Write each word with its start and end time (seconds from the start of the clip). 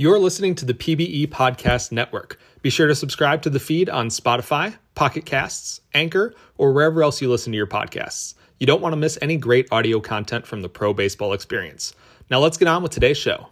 You're 0.00 0.18
listening 0.18 0.54
to 0.54 0.64
the 0.64 0.72
PBE 0.72 1.26
Podcast 1.26 1.92
Network. 1.92 2.38
Be 2.62 2.70
sure 2.70 2.86
to 2.86 2.94
subscribe 2.94 3.42
to 3.42 3.50
the 3.50 3.60
feed 3.60 3.90
on 3.90 4.08
Spotify, 4.08 4.78
Pocket 4.94 5.26
Casts, 5.26 5.82
Anchor, 5.92 6.32
or 6.56 6.72
wherever 6.72 7.02
else 7.02 7.20
you 7.20 7.28
listen 7.28 7.52
to 7.52 7.58
your 7.58 7.66
podcasts. 7.66 8.32
You 8.58 8.66
don't 8.66 8.80
want 8.80 8.94
to 8.94 8.96
miss 8.96 9.18
any 9.20 9.36
great 9.36 9.68
audio 9.70 10.00
content 10.00 10.46
from 10.46 10.62
the 10.62 10.70
pro 10.70 10.94
baseball 10.94 11.34
experience. 11.34 11.94
Now 12.30 12.38
let's 12.38 12.56
get 12.56 12.66
on 12.66 12.82
with 12.82 12.92
today's 12.92 13.18
show. 13.18 13.48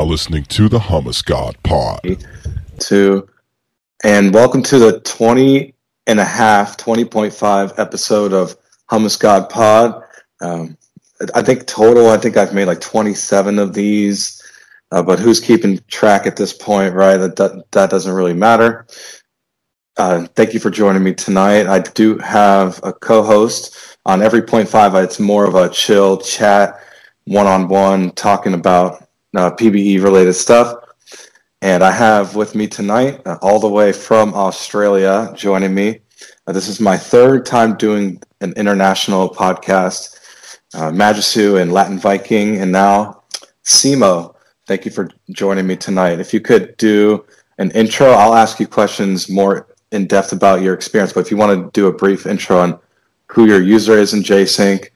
Now 0.00 0.06
listening 0.06 0.42
to 0.44 0.66
the 0.66 0.78
Hummus 0.78 1.22
God 1.22 1.58
Pod. 1.62 2.24
Two, 2.78 3.28
and 4.02 4.32
welcome 4.32 4.62
to 4.62 4.78
the 4.78 4.98
20 5.00 5.74
and 6.06 6.18
a 6.18 6.24
half 6.24 6.78
20.5 6.78 7.78
episode 7.78 8.32
of 8.32 8.56
hummus 8.90 9.20
god 9.20 9.50
pod. 9.50 10.02
Um, 10.40 10.78
i 11.34 11.42
think 11.42 11.66
total 11.66 12.08
i 12.08 12.16
think 12.16 12.38
i've 12.38 12.54
made 12.54 12.64
like 12.64 12.80
27 12.80 13.58
of 13.58 13.74
these 13.74 14.42
uh, 14.90 15.02
but 15.02 15.18
who's 15.18 15.38
keeping 15.38 15.78
track 15.88 16.26
at 16.26 16.36
this 16.36 16.54
point 16.54 16.94
right? 16.94 17.18
That, 17.18 17.36
that, 17.36 17.70
that 17.72 17.90
doesn't 17.90 18.14
really 18.14 18.32
matter. 18.32 18.86
Uh, 19.98 20.26
thank 20.34 20.54
you 20.54 20.60
for 20.60 20.70
joining 20.70 21.04
me 21.04 21.12
tonight. 21.12 21.66
I 21.66 21.80
do 21.80 22.16
have 22.18 22.80
a 22.82 22.94
co-host. 22.94 23.98
On 24.06 24.22
every 24.22 24.40
point 24.40 24.70
five 24.70 24.94
it's 24.94 25.20
more 25.20 25.44
of 25.44 25.56
a 25.56 25.68
chill 25.68 26.16
chat 26.16 26.80
one-on-one 27.26 28.12
talking 28.12 28.54
about 28.54 29.09
uh, 29.36 29.50
pbe 29.50 30.02
related 30.02 30.34
stuff 30.34 30.74
and 31.62 31.82
I 31.84 31.90
have 31.90 32.36
with 32.36 32.54
me 32.54 32.66
tonight, 32.66 33.20
uh, 33.26 33.36
all 33.42 33.60
the 33.60 33.68
way 33.68 33.92
from 33.92 34.32
Australia, 34.32 35.30
joining 35.36 35.74
me. 35.74 36.00
Uh, 36.46 36.52
this 36.52 36.68
is 36.68 36.80
my 36.80 36.96
third 36.96 37.44
time 37.44 37.76
doing 37.76 38.22
an 38.40 38.54
international 38.56 39.28
podcast. 39.28 40.16
Uh, 40.72 40.90
Magisu 40.90 41.60
and 41.60 41.72
Latin 41.72 41.98
Viking, 41.98 42.58
and 42.58 42.72
now 42.72 43.24
Simo. 43.64 44.34
Thank 44.66 44.84
you 44.84 44.90
for 44.90 45.10
joining 45.32 45.66
me 45.66 45.76
tonight. 45.76 46.20
If 46.20 46.32
you 46.32 46.40
could 46.40 46.76
do 46.76 47.26
an 47.58 47.72
intro, 47.72 48.08
I'll 48.08 48.34
ask 48.34 48.60
you 48.60 48.66
questions 48.66 49.28
more 49.28 49.66
in 49.90 50.06
depth 50.06 50.32
about 50.32 50.62
your 50.62 50.72
experience. 50.72 51.12
But 51.12 51.20
if 51.20 51.30
you 51.30 51.36
want 51.36 51.60
to 51.60 51.70
do 51.78 51.88
a 51.88 51.92
brief 51.92 52.24
intro 52.24 52.58
on 52.58 52.78
who 53.26 53.46
your 53.46 53.60
user 53.60 53.98
is 53.98 54.14
in 54.14 54.22
JSync, 54.22 54.88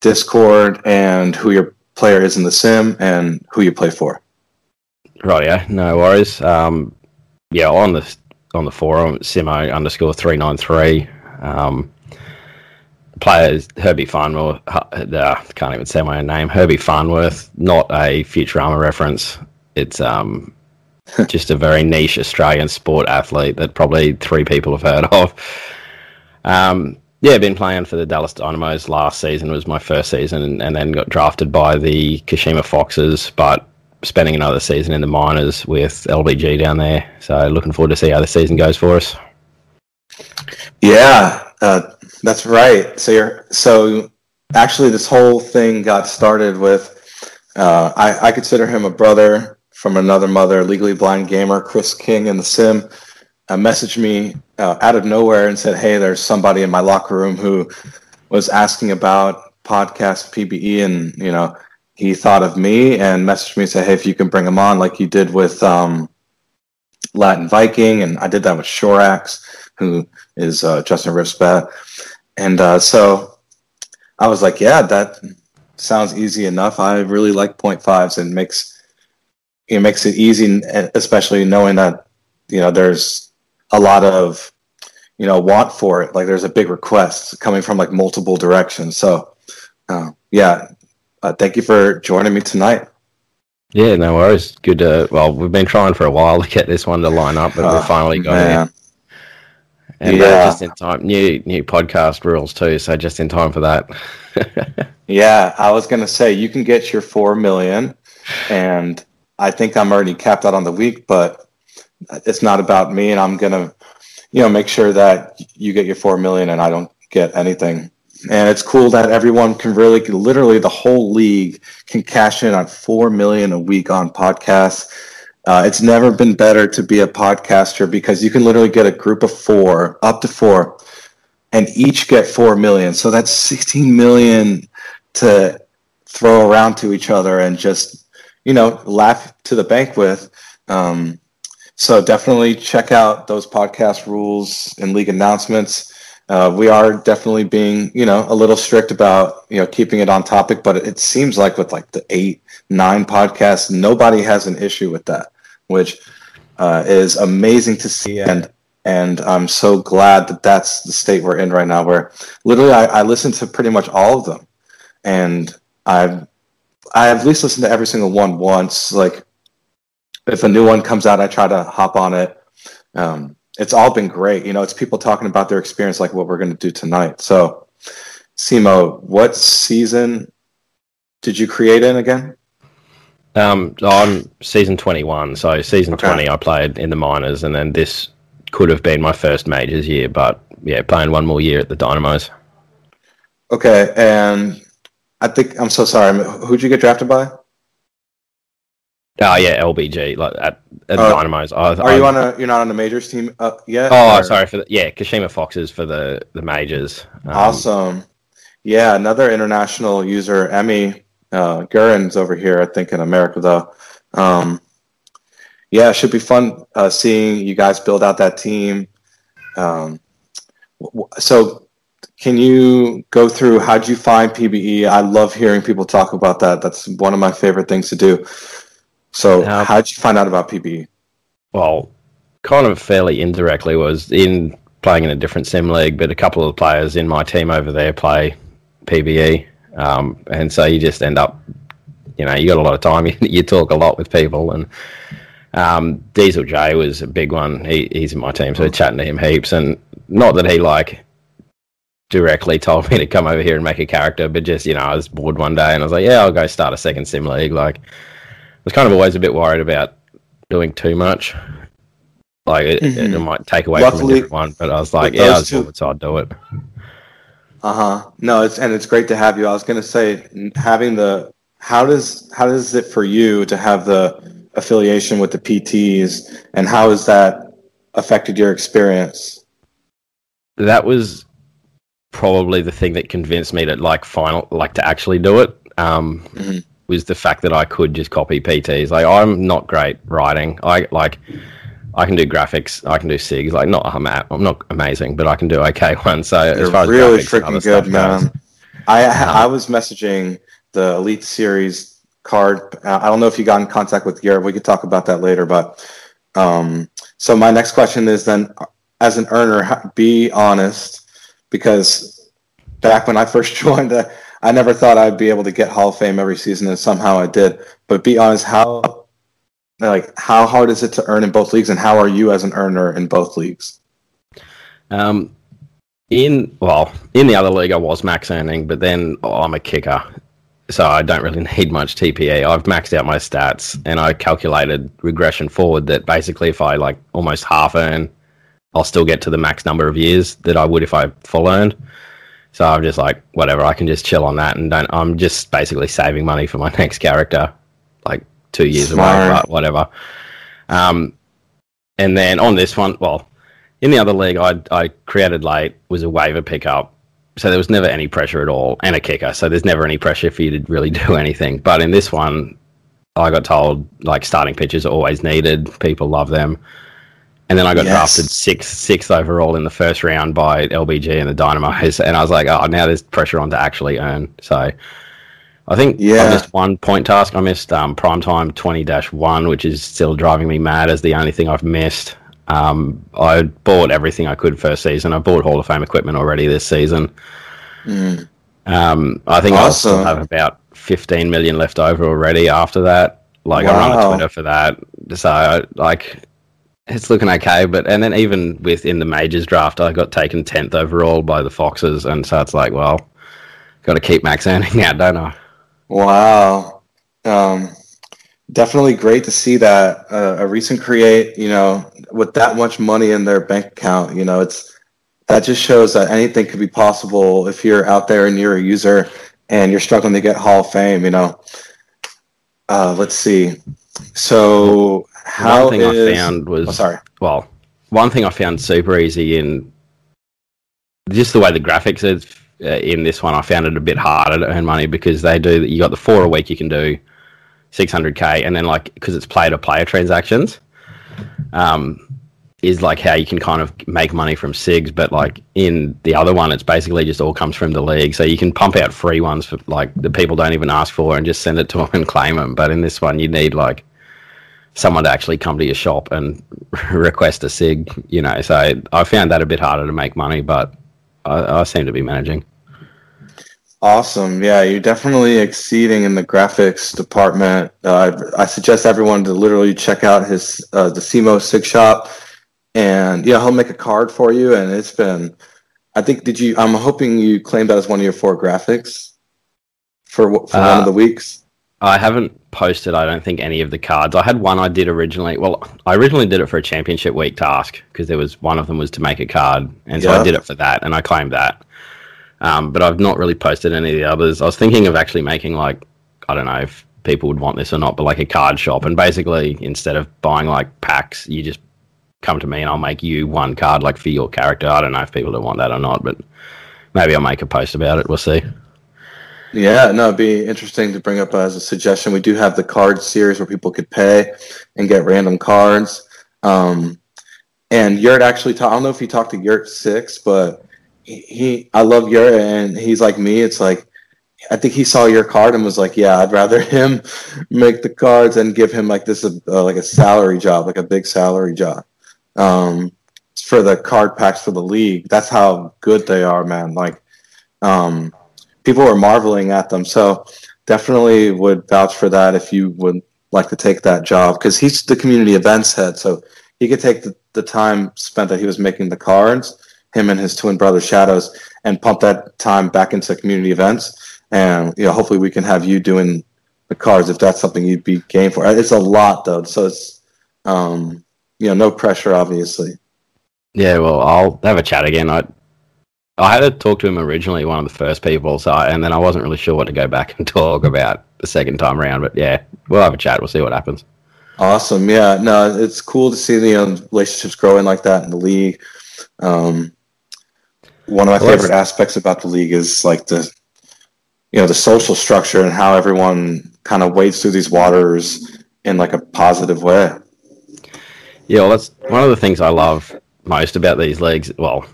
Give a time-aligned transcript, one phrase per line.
[0.00, 4.20] Discord, and who your player is in the sim, and who you play for.
[5.22, 6.40] Right, yeah, no worries.
[6.40, 6.94] Um,
[7.50, 8.16] yeah, on the
[8.54, 11.08] on the forum, Simo underscore three nine three.
[11.40, 11.90] Um,
[13.20, 14.60] players Herbie Farnworth.
[14.66, 16.48] Uh, can't even say my own name.
[16.48, 19.38] Herbie Farnworth, not a Futurama reference.
[19.74, 20.52] It's um,
[21.28, 25.34] just a very niche Australian sport athlete that probably three people have heard of.
[26.44, 30.62] Um, yeah, been playing for the Dallas Dynamos last season was my first season, and,
[30.62, 33.66] and then got drafted by the Kashima Foxes, but
[34.02, 37.10] spending another season in the minors with LBG down there.
[37.20, 39.16] So looking forward to see how the season goes for us.
[40.82, 43.00] Yeah, uh, that's right.
[43.00, 44.12] So you're so
[44.52, 46.90] actually this whole thing got started with
[47.56, 52.26] uh, I, I consider him a brother from another mother, legally blind gamer, Chris King
[52.26, 52.86] in the sim.
[53.54, 57.16] Uh, messaged me uh, out of nowhere and said, "Hey, there's somebody in my locker
[57.16, 57.70] room who
[58.28, 61.56] was asking about podcast PBE, and you know,
[61.94, 64.58] he thought of me and messaged me and said, "Hey, if you can bring him
[64.58, 66.08] on, like you did with um,
[67.14, 70.04] Latin Viking, and I did that with Shorax, who
[70.36, 71.68] is uh, Justin Ripsbat,
[72.36, 73.38] and uh, so
[74.18, 75.20] I was like, yeah, that
[75.76, 76.80] sounds easy enough.
[76.80, 78.82] I really like point fives and makes
[79.68, 80.60] it makes it easy,
[80.96, 82.08] especially knowing that
[82.48, 83.30] you know there's
[83.74, 84.52] a lot of
[85.18, 86.14] you know want for it.
[86.14, 88.96] Like there's a big request coming from like multiple directions.
[88.96, 89.34] So
[89.88, 90.68] uh, yeah,
[91.22, 92.88] uh, thank you for joining me tonight.
[93.72, 94.52] Yeah, no worries.
[94.62, 94.82] Good.
[94.82, 97.54] Uh, well, we've been trying for a while to get this one to line up,
[97.56, 98.66] but oh, we finally got man.
[98.68, 98.74] it.
[100.00, 100.30] And uh, yeah.
[100.30, 102.78] Uh, just in time, new new podcast rules too.
[102.78, 103.90] So just in time for that.
[105.08, 107.94] yeah, I was gonna say you can get your four million,
[108.48, 109.04] and
[109.38, 111.43] I think I'm already capped out on the week, but
[112.26, 113.74] it's not about me, and I'm gonna,
[114.30, 117.90] you know, make sure that you get your four million and I don't get anything.
[118.30, 122.66] And it's cool that everyone can really literally the whole league can cash in on
[122.66, 124.90] 4 million a week on podcasts.
[125.46, 128.90] Uh, it's never been better to be a podcaster because you can literally get a
[128.90, 130.78] group of four up to four
[131.52, 132.94] and each get 4 million.
[132.94, 134.68] So that's 16 million
[135.14, 135.60] to
[136.06, 138.06] throw around to each other and just
[138.44, 140.30] you know laugh to the bank with.
[140.68, 141.20] Um,
[141.76, 145.94] so definitely check out those podcast rules and league announcements
[146.28, 150.08] uh, we are definitely being, you know, a little strict about, you know, keeping it
[150.08, 150.62] on topic.
[150.62, 155.04] But it seems like with like the eight, nine podcasts, nobody has an issue with
[155.04, 155.32] that,
[155.66, 155.98] which
[156.58, 158.20] uh, is amazing to see.
[158.20, 158.50] And
[158.86, 162.12] and I'm so glad that that's the state we're in right now, where
[162.44, 164.46] literally I, I listen to pretty much all of them,
[165.04, 166.26] and I've
[166.94, 168.92] I have at least listened to every single one once.
[168.92, 169.24] Like
[170.26, 172.36] if a new one comes out, I try to hop on it.
[172.94, 174.44] Um, it's all been great.
[174.46, 177.20] You know, it's people talking about their experience, like what we're going to do tonight.
[177.20, 177.66] So,
[178.36, 180.30] Simo, what season
[181.22, 182.36] did you create in again?
[183.36, 185.36] Um, I'm season 21.
[185.36, 186.06] So, season okay.
[186.06, 188.08] 20, I played in the minors, and then this
[188.52, 191.76] could have been my first majors year, but yeah, playing one more year at the
[191.76, 192.30] Dynamos.
[193.50, 194.64] Okay, and
[195.20, 196.24] I think I'm so sorry.
[196.46, 197.30] Who'd you get drafted by?
[199.20, 201.52] Oh yeah, LBG like at, at uh, Dynamos.
[201.52, 202.34] I, are I, you on a?
[202.36, 203.92] You're not on the majors team uh, yet?
[203.92, 204.24] Oh, or?
[204.24, 207.06] sorry for the yeah, Kashima Foxes for the the majors.
[207.24, 208.04] Um, awesome.
[208.64, 213.72] Yeah, another international user, Emmy uh, Gurins over here, I think in America though.
[214.14, 214.60] Um,
[215.70, 218.88] yeah, it should be fun uh, seeing you guys build out that team.
[219.56, 220.00] Um,
[221.18, 221.68] so,
[222.18, 224.88] can you go through how'd you find PBE?
[224.88, 226.60] I love hearing people talk about that.
[226.62, 228.24] That's one of my favorite things to do.
[229.14, 230.88] So, um, how did you find out about PBE?
[231.52, 231.88] Well,
[232.42, 236.46] kind of fairly indirectly was in playing in a different sim league, but a couple
[236.46, 238.34] of players in my team over there play
[238.86, 239.46] PBE,
[239.76, 241.40] um, and so you just end up,
[242.18, 243.06] you know, you got a lot of time.
[243.20, 244.66] You, talk a lot with people, and
[245.54, 247.64] um, Diesel J was a big one.
[247.64, 249.78] He, he's in my team, so we're chatting to him heaps, and
[250.08, 251.04] not that he like
[252.10, 254.80] directly told me to come over here and make a character, but just you know,
[254.80, 257.06] I was bored one day and I was like, yeah, I'll go start a second
[257.06, 257.52] sim league.
[257.52, 257.78] Like,
[258.64, 259.94] was kind of always a bit worried about
[260.50, 261.34] doing too much.
[262.46, 263.14] Like it, mm-hmm.
[263.14, 265.38] it might take away Luckily, from a different one, but I was like, yeah, I
[265.38, 266.32] was bored, so I'd do it.
[267.62, 268.10] Uh huh.
[268.18, 269.46] No, it's and it's great to have you.
[269.46, 273.56] I was going to say having the how does how does it for you to
[273.56, 277.54] have the affiliation with the PTs, and how has that
[277.94, 279.46] affected your experience?
[280.58, 281.24] That was
[282.10, 285.58] probably the thing that convinced me to like final like to actually do it.
[285.78, 286.58] Um, mm-hmm.
[286.86, 288.90] Was the fact that I could just copy PTs.
[288.90, 290.58] Like I'm not great writing.
[290.62, 291.18] I like
[291.94, 292.86] I can do graphics.
[292.88, 293.52] I can do SIGs.
[293.52, 296.28] Like not I'm, I'm not amazing, but I can do okay ones.
[296.28, 298.20] So You're as far as really freaking good, man.
[298.20, 298.30] Goes,
[298.86, 300.38] I um, I was messaging
[300.72, 302.76] the Elite Series card.
[302.84, 304.44] I don't know if you got in contact with Garrett.
[304.44, 305.46] We could talk about that later.
[305.46, 305.86] But
[306.34, 308.52] um, so my next question is then,
[309.00, 311.08] as an earner, be honest,
[311.50, 312.30] because
[312.80, 314.08] back when I first joined, uh,
[314.44, 317.18] I never thought I'd be able to get Hall of Fame every season, and somehow
[317.18, 317.58] I did.
[317.86, 319.06] But be honest, how
[319.80, 322.44] like how hard is it to earn in both leagues, and how are you as
[322.44, 323.80] an earner in both leagues?
[324.90, 325.34] Um,
[326.10, 329.58] in well, in the other league, I was max earning, but then oh, I'm a
[329.58, 330.02] kicker,
[330.68, 332.44] so I don't really need much TPE.
[332.44, 336.98] I've maxed out my stats, and I calculated regression forward that basically, if I like
[337.14, 338.10] almost half earn,
[338.74, 341.48] I'll still get to the max number of years that I would if I full
[341.48, 341.74] earned.
[342.54, 344.86] So I'm just like, whatever, I can just chill on that, and don't.
[344.90, 347.52] I'm just basically saving money for my next character,
[348.06, 349.26] like two years Smart.
[349.26, 349.88] away, but whatever.
[350.68, 351.18] Um,
[351.98, 353.28] and then on this one, well,
[353.80, 356.94] in the other league, I I created late was a waiver pickup,
[357.36, 359.98] so there was never any pressure at all, and a kicker, so there's never any
[359.98, 361.58] pressure for you to really do anything.
[361.58, 362.56] But in this one,
[363.16, 365.68] I got told like starting pitchers are always needed.
[365.80, 366.60] People love them.
[367.48, 367.92] And then I got yes.
[367.92, 372.22] drafted sixth, sixth overall in the first round by LBG and the Dynamos, and I
[372.22, 374.32] was like, oh, now there's pressure on to actually earn.
[374.40, 374.70] So
[375.68, 376.24] I think yeah.
[376.24, 377.34] I missed one point task.
[377.34, 381.48] I missed um, primetime 20-1, which is still driving me mad as the only thing
[381.48, 382.16] I've missed.
[382.48, 385.12] Um, I bought everything I could first season.
[385.12, 387.10] I bought Hall of Fame equipment already this season.
[387.84, 388.28] Mm.
[388.66, 389.66] Um, I think awesome.
[389.66, 393.22] I still have about 15 million left over already after that.
[393.44, 393.74] Like wow.
[393.74, 394.78] I run a Twitter for that.
[395.14, 396.24] So like
[396.86, 397.66] it's looking okay.
[397.66, 401.50] But and then even within the majors draft, I got taken 10th overall by the
[401.50, 402.04] Foxes.
[402.04, 403.08] And so it's like, well,
[403.82, 405.36] got to keep max earning now, don't I?
[405.88, 406.82] Wow.
[407.24, 407.70] Um,
[408.52, 413.12] definitely great to see that uh, a recent create, you know, with that much money
[413.12, 414.70] in their bank account, you know, it's
[415.26, 418.62] that just shows that anything could be possible if you're out there and you're a
[418.62, 419.08] user
[419.48, 421.40] and you're struggling to get Hall of Fame, you know.
[422.68, 423.56] Uh, let's see.
[424.14, 426.08] So how one thing is...
[426.08, 426.98] I found was oh, sorry.
[427.20, 427.48] Well,
[427.88, 429.72] one thing I found super easy in
[431.10, 432.26] just the way the graphics is
[432.62, 435.38] uh, in this one, I found it a bit harder to earn money because they
[435.38, 435.60] do.
[435.60, 435.68] That.
[435.68, 436.98] You got the four a week you can do,
[437.70, 440.60] six hundred k, and then like because it's player to player transactions,
[441.52, 442.00] um,
[442.62, 444.94] is like how you can kind of make money from SIGs.
[444.94, 448.22] But like in the other one, it's basically just all comes from the league, so
[448.22, 451.26] you can pump out free ones for like the people don't even ask for and
[451.26, 452.54] just send it to them and claim them.
[452.54, 453.84] But in this one, you need like
[454.74, 456.42] someone to actually come to your shop and
[456.92, 460.40] request a sig you know so i found that a bit harder to make money
[460.40, 460.74] but
[461.24, 462.44] I, I seem to be managing.
[463.82, 464.42] Awesome.
[464.42, 467.70] Yeah, you're definitely exceeding in the graphics department.
[467.84, 472.08] Uh, I, I, suggest everyone to literally check out his uh, the Simo Sig Shop,
[472.74, 474.54] and yeah, he'll make a card for you.
[474.54, 475.36] And it's been,
[475.94, 476.54] I think, did you?
[476.56, 479.12] I'm hoping you claimed that as one of your four graphics
[480.06, 481.43] for for uh, one of the weeks.
[481.84, 484.14] I haven't posted, I don't think, any of the cards.
[484.14, 485.36] I had one I did originally.
[485.36, 488.66] Well, I originally did it for a championship week task because there was one of
[488.66, 490.20] them was to make a card, and so yeah.
[490.20, 491.64] I did it for that, and I claimed that.
[492.40, 494.42] Um, but I've not really posted any of the others.
[494.42, 495.84] I was thinking of actually making like
[496.28, 498.84] I don't know if people would want this or not, but like a card shop,
[498.84, 501.60] and basically instead of buying like packs, you just
[502.22, 504.66] come to me and I'll make you one card like for your character.
[504.66, 506.16] I don't know if people don't want that or not, but
[506.94, 508.08] maybe I'll make a post about it.
[508.08, 508.42] We'll see.
[509.54, 512.12] Yeah, no, it'd be interesting to bring up as a suggestion.
[512.12, 514.32] We do have the card series where people could pay
[514.74, 516.08] and get random cards.
[516.42, 517.00] Um,
[517.70, 520.66] and Yurt actually, ta- I don't know if he talked to Yurt Six, but
[521.04, 523.42] he, he I love Yurt, and he's like me.
[523.42, 523.86] It's like
[524.50, 527.00] I think he saw your card and was like, "Yeah, I'd rather him
[527.50, 530.82] make the cards and give him like this, uh, like a salary job, like a
[530.82, 531.84] big salary job,
[532.34, 532.90] um,
[533.40, 535.08] for the card packs for the league.
[535.08, 536.74] That's how good they are, man.
[536.74, 537.00] Like,
[537.62, 538.12] um,
[538.64, 539.84] people were marveling at them.
[539.84, 540.24] So
[540.66, 544.82] definitely would vouch for that if you would like to take that job because he's
[544.82, 545.98] the community events head.
[545.98, 546.22] So
[546.60, 549.58] he could take the, the time spent that he was making the cards,
[549.94, 554.20] him and his twin brother Shadows, and pump that time back into community events.
[554.30, 556.24] And you know, hopefully we can have you doing
[556.68, 558.46] the cards if that's something you'd be game for.
[558.46, 560.00] It's a lot though, so it's
[560.44, 561.04] um,
[561.38, 562.72] you know no pressure, obviously.
[563.52, 565.10] Yeah, well, I'll have a chat again.
[565.10, 565.22] I
[566.16, 568.84] I had to talk to him originally, one of the first people, so I, and
[568.84, 571.80] then I wasn't really sure what to go back and talk about the second time
[571.80, 572.02] around.
[572.02, 573.20] But yeah, we'll have a chat.
[573.20, 573.84] We'll see what happens.
[574.38, 574.88] Awesome.
[574.88, 575.18] Yeah.
[575.20, 578.60] No, it's cool to see the um, relationships growing like that in the league.
[579.20, 579.72] Um,
[580.86, 583.30] one of my well, favorite aspects about the league is like the,
[584.32, 588.76] you know, the social structure and how everyone kind of wades through these waters in
[588.76, 589.92] like a positive way.
[591.26, 592.94] Yeah, well, that's one of the things I love
[593.24, 594.32] most about these leagues.
[594.36, 594.66] Well,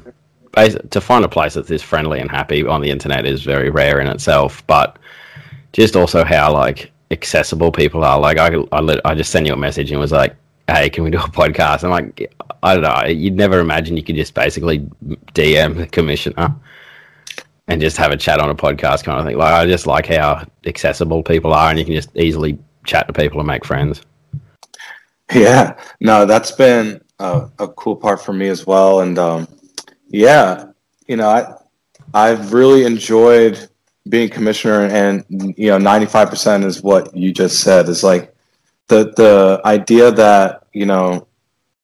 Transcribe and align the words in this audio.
to 0.54 1.00
find 1.00 1.24
a 1.24 1.28
place 1.28 1.54
that's 1.54 1.68
this 1.68 1.82
friendly 1.82 2.20
and 2.20 2.30
happy 2.30 2.66
on 2.66 2.80
the 2.80 2.90
internet 2.90 3.26
is 3.26 3.42
very 3.42 3.70
rare 3.70 4.00
in 4.00 4.06
itself. 4.06 4.66
But 4.66 4.98
just 5.72 5.96
also 5.96 6.24
how 6.24 6.52
like 6.52 6.90
accessible 7.10 7.72
people 7.72 8.04
are. 8.04 8.18
Like 8.18 8.38
I, 8.38 8.56
I, 8.72 9.00
I 9.04 9.14
just 9.14 9.30
sent 9.30 9.46
you 9.46 9.52
a 9.52 9.56
message 9.56 9.90
and 9.90 10.00
was 10.00 10.12
like, 10.12 10.36
"Hey, 10.68 10.90
can 10.90 11.04
we 11.04 11.10
do 11.10 11.18
a 11.18 11.22
podcast?" 11.22 11.84
I'm 11.84 11.90
like, 11.90 12.32
I 12.62 12.74
don't 12.74 12.82
know. 12.82 13.06
You'd 13.08 13.36
never 13.36 13.60
imagine 13.60 13.96
you 13.96 14.02
could 14.02 14.16
just 14.16 14.34
basically 14.34 14.80
DM 15.34 15.76
the 15.76 15.86
commissioner 15.86 16.54
and 17.68 17.80
just 17.80 17.96
have 17.96 18.10
a 18.10 18.16
chat 18.16 18.40
on 18.40 18.50
a 18.50 18.54
podcast 18.54 19.04
kind 19.04 19.18
of 19.18 19.26
thing. 19.26 19.38
Like 19.38 19.52
I 19.52 19.66
just 19.66 19.86
like 19.86 20.06
how 20.06 20.44
accessible 20.66 21.22
people 21.22 21.52
are, 21.52 21.70
and 21.70 21.78
you 21.78 21.84
can 21.84 21.94
just 21.94 22.14
easily 22.16 22.58
chat 22.84 23.06
to 23.06 23.12
people 23.12 23.40
and 23.40 23.46
make 23.46 23.64
friends. 23.64 24.02
Yeah, 25.32 25.78
no, 26.00 26.26
that's 26.26 26.50
been 26.50 27.00
a, 27.20 27.48
a 27.60 27.68
cool 27.68 27.94
part 27.94 28.20
for 28.20 28.32
me 28.32 28.48
as 28.48 28.66
well, 28.66 29.00
and 29.00 29.18
um, 29.18 29.46
yeah, 30.10 30.66
you 31.06 31.16
know, 31.16 31.28
I 31.28 31.54
I've 32.12 32.52
really 32.52 32.84
enjoyed 32.84 33.68
being 34.08 34.28
commissioner, 34.28 34.86
and 34.86 35.24
you 35.56 35.68
know, 35.68 35.78
ninety 35.78 36.06
five 36.06 36.28
percent 36.28 36.64
is 36.64 36.82
what 36.82 37.16
you 37.16 37.32
just 37.32 37.60
said. 37.60 37.88
Is 37.88 38.02
like 38.02 38.34
the 38.88 39.12
the 39.16 39.60
idea 39.64 40.10
that 40.10 40.66
you 40.72 40.86
know 40.86 41.26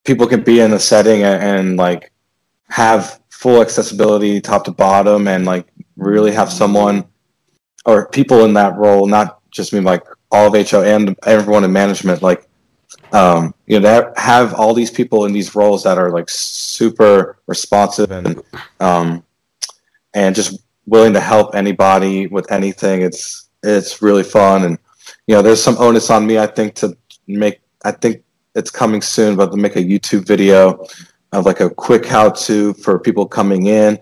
people 0.04 0.26
can 0.26 0.42
be 0.42 0.60
in 0.60 0.72
a 0.72 0.78
setting 0.78 1.22
and, 1.22 1.42
and 1.42 1.76
like 1.76 2.12
have 2.68 3.20
full 3.30 3.62
accessibility 3.62 4.40
top 4.40 4.64
to 4.64 4.72
bottom, 4.72 5.28
and 5.28 5.46
like 5.46 5.66
really 5.96 6.32
have 6.32 6.52
someone 6.52 7.04
or 7.84 8.08
people 8.08 8.44
in 8.44 8.54
that 8.54 8.76
role, 8.76 9.06
not 9.06 9.40
just 9.50 9.72
me, 9.72 9.80
like 9.80 10.02
all 10.32 10.52
of 10.52 10.70
HO 10.70 10.82
and 10.82 11.16
everyone 11.24 11.62
in 11.62 11.72
management, 11.72 12.20
like 12.20 12.45
um, 13.12 13.54
you 13.66 13.78
know, 13.78 14.00
to 14.00 14.20
have 14.20 14.54
all 14.54 14.74
these 14.74 14.90
people 14.90 15.24
in 15.24 15.32
these 15.32 15.54
roles 15.54 15.84
that 15.84 15.98
are 15.98 16.10
like 16.10 16.28
super 16.28 17.38
responsive 17.46 18.10
and 18.10 18.42
um, 18.80 19.24
and 20.14 20.34
just 20.34 20.60
willing 20.86 21.12
to 21.12 21.20
help 21.20 21.54
anybody 21.54 22.26
with 22.26 22.50
anything. 22.50 23.02
It's 23.02 23.48
it's 23.62 24.02
really 24.02 24.22
fun, 24.22 24.64
and 24.64 24.78
you 25.26 25.34
know, 25.34 25.42
there's 25.42 25.62
some 25.62 25.76
onus 25.78 26.10
on 26.10 26.26
me. 26.26 26.38
I 26.38 26.46
think 26.46 26.74
to 26.76 26.96
make. 27.26 27.60
I 27.84 27.92
think 27.92 28.22
it's 28.54 28.70
coming 28.70 29.02
soon, 29.02 29.36
but 29.36 29.50
to 29.50 29.56
make 29.56 29.76
a 29.76 29.84
YouTube 29.84 30.26
video 30.26 30.84
of 31.32 31.46
like 31.46 31.60
a 31.60 31.70
quick 31.70 32.06
how-to 32.06 32.72
for 32.74 32.98
people 32.98 33.26
coming 33.26 33.66
in, 33.66 33.98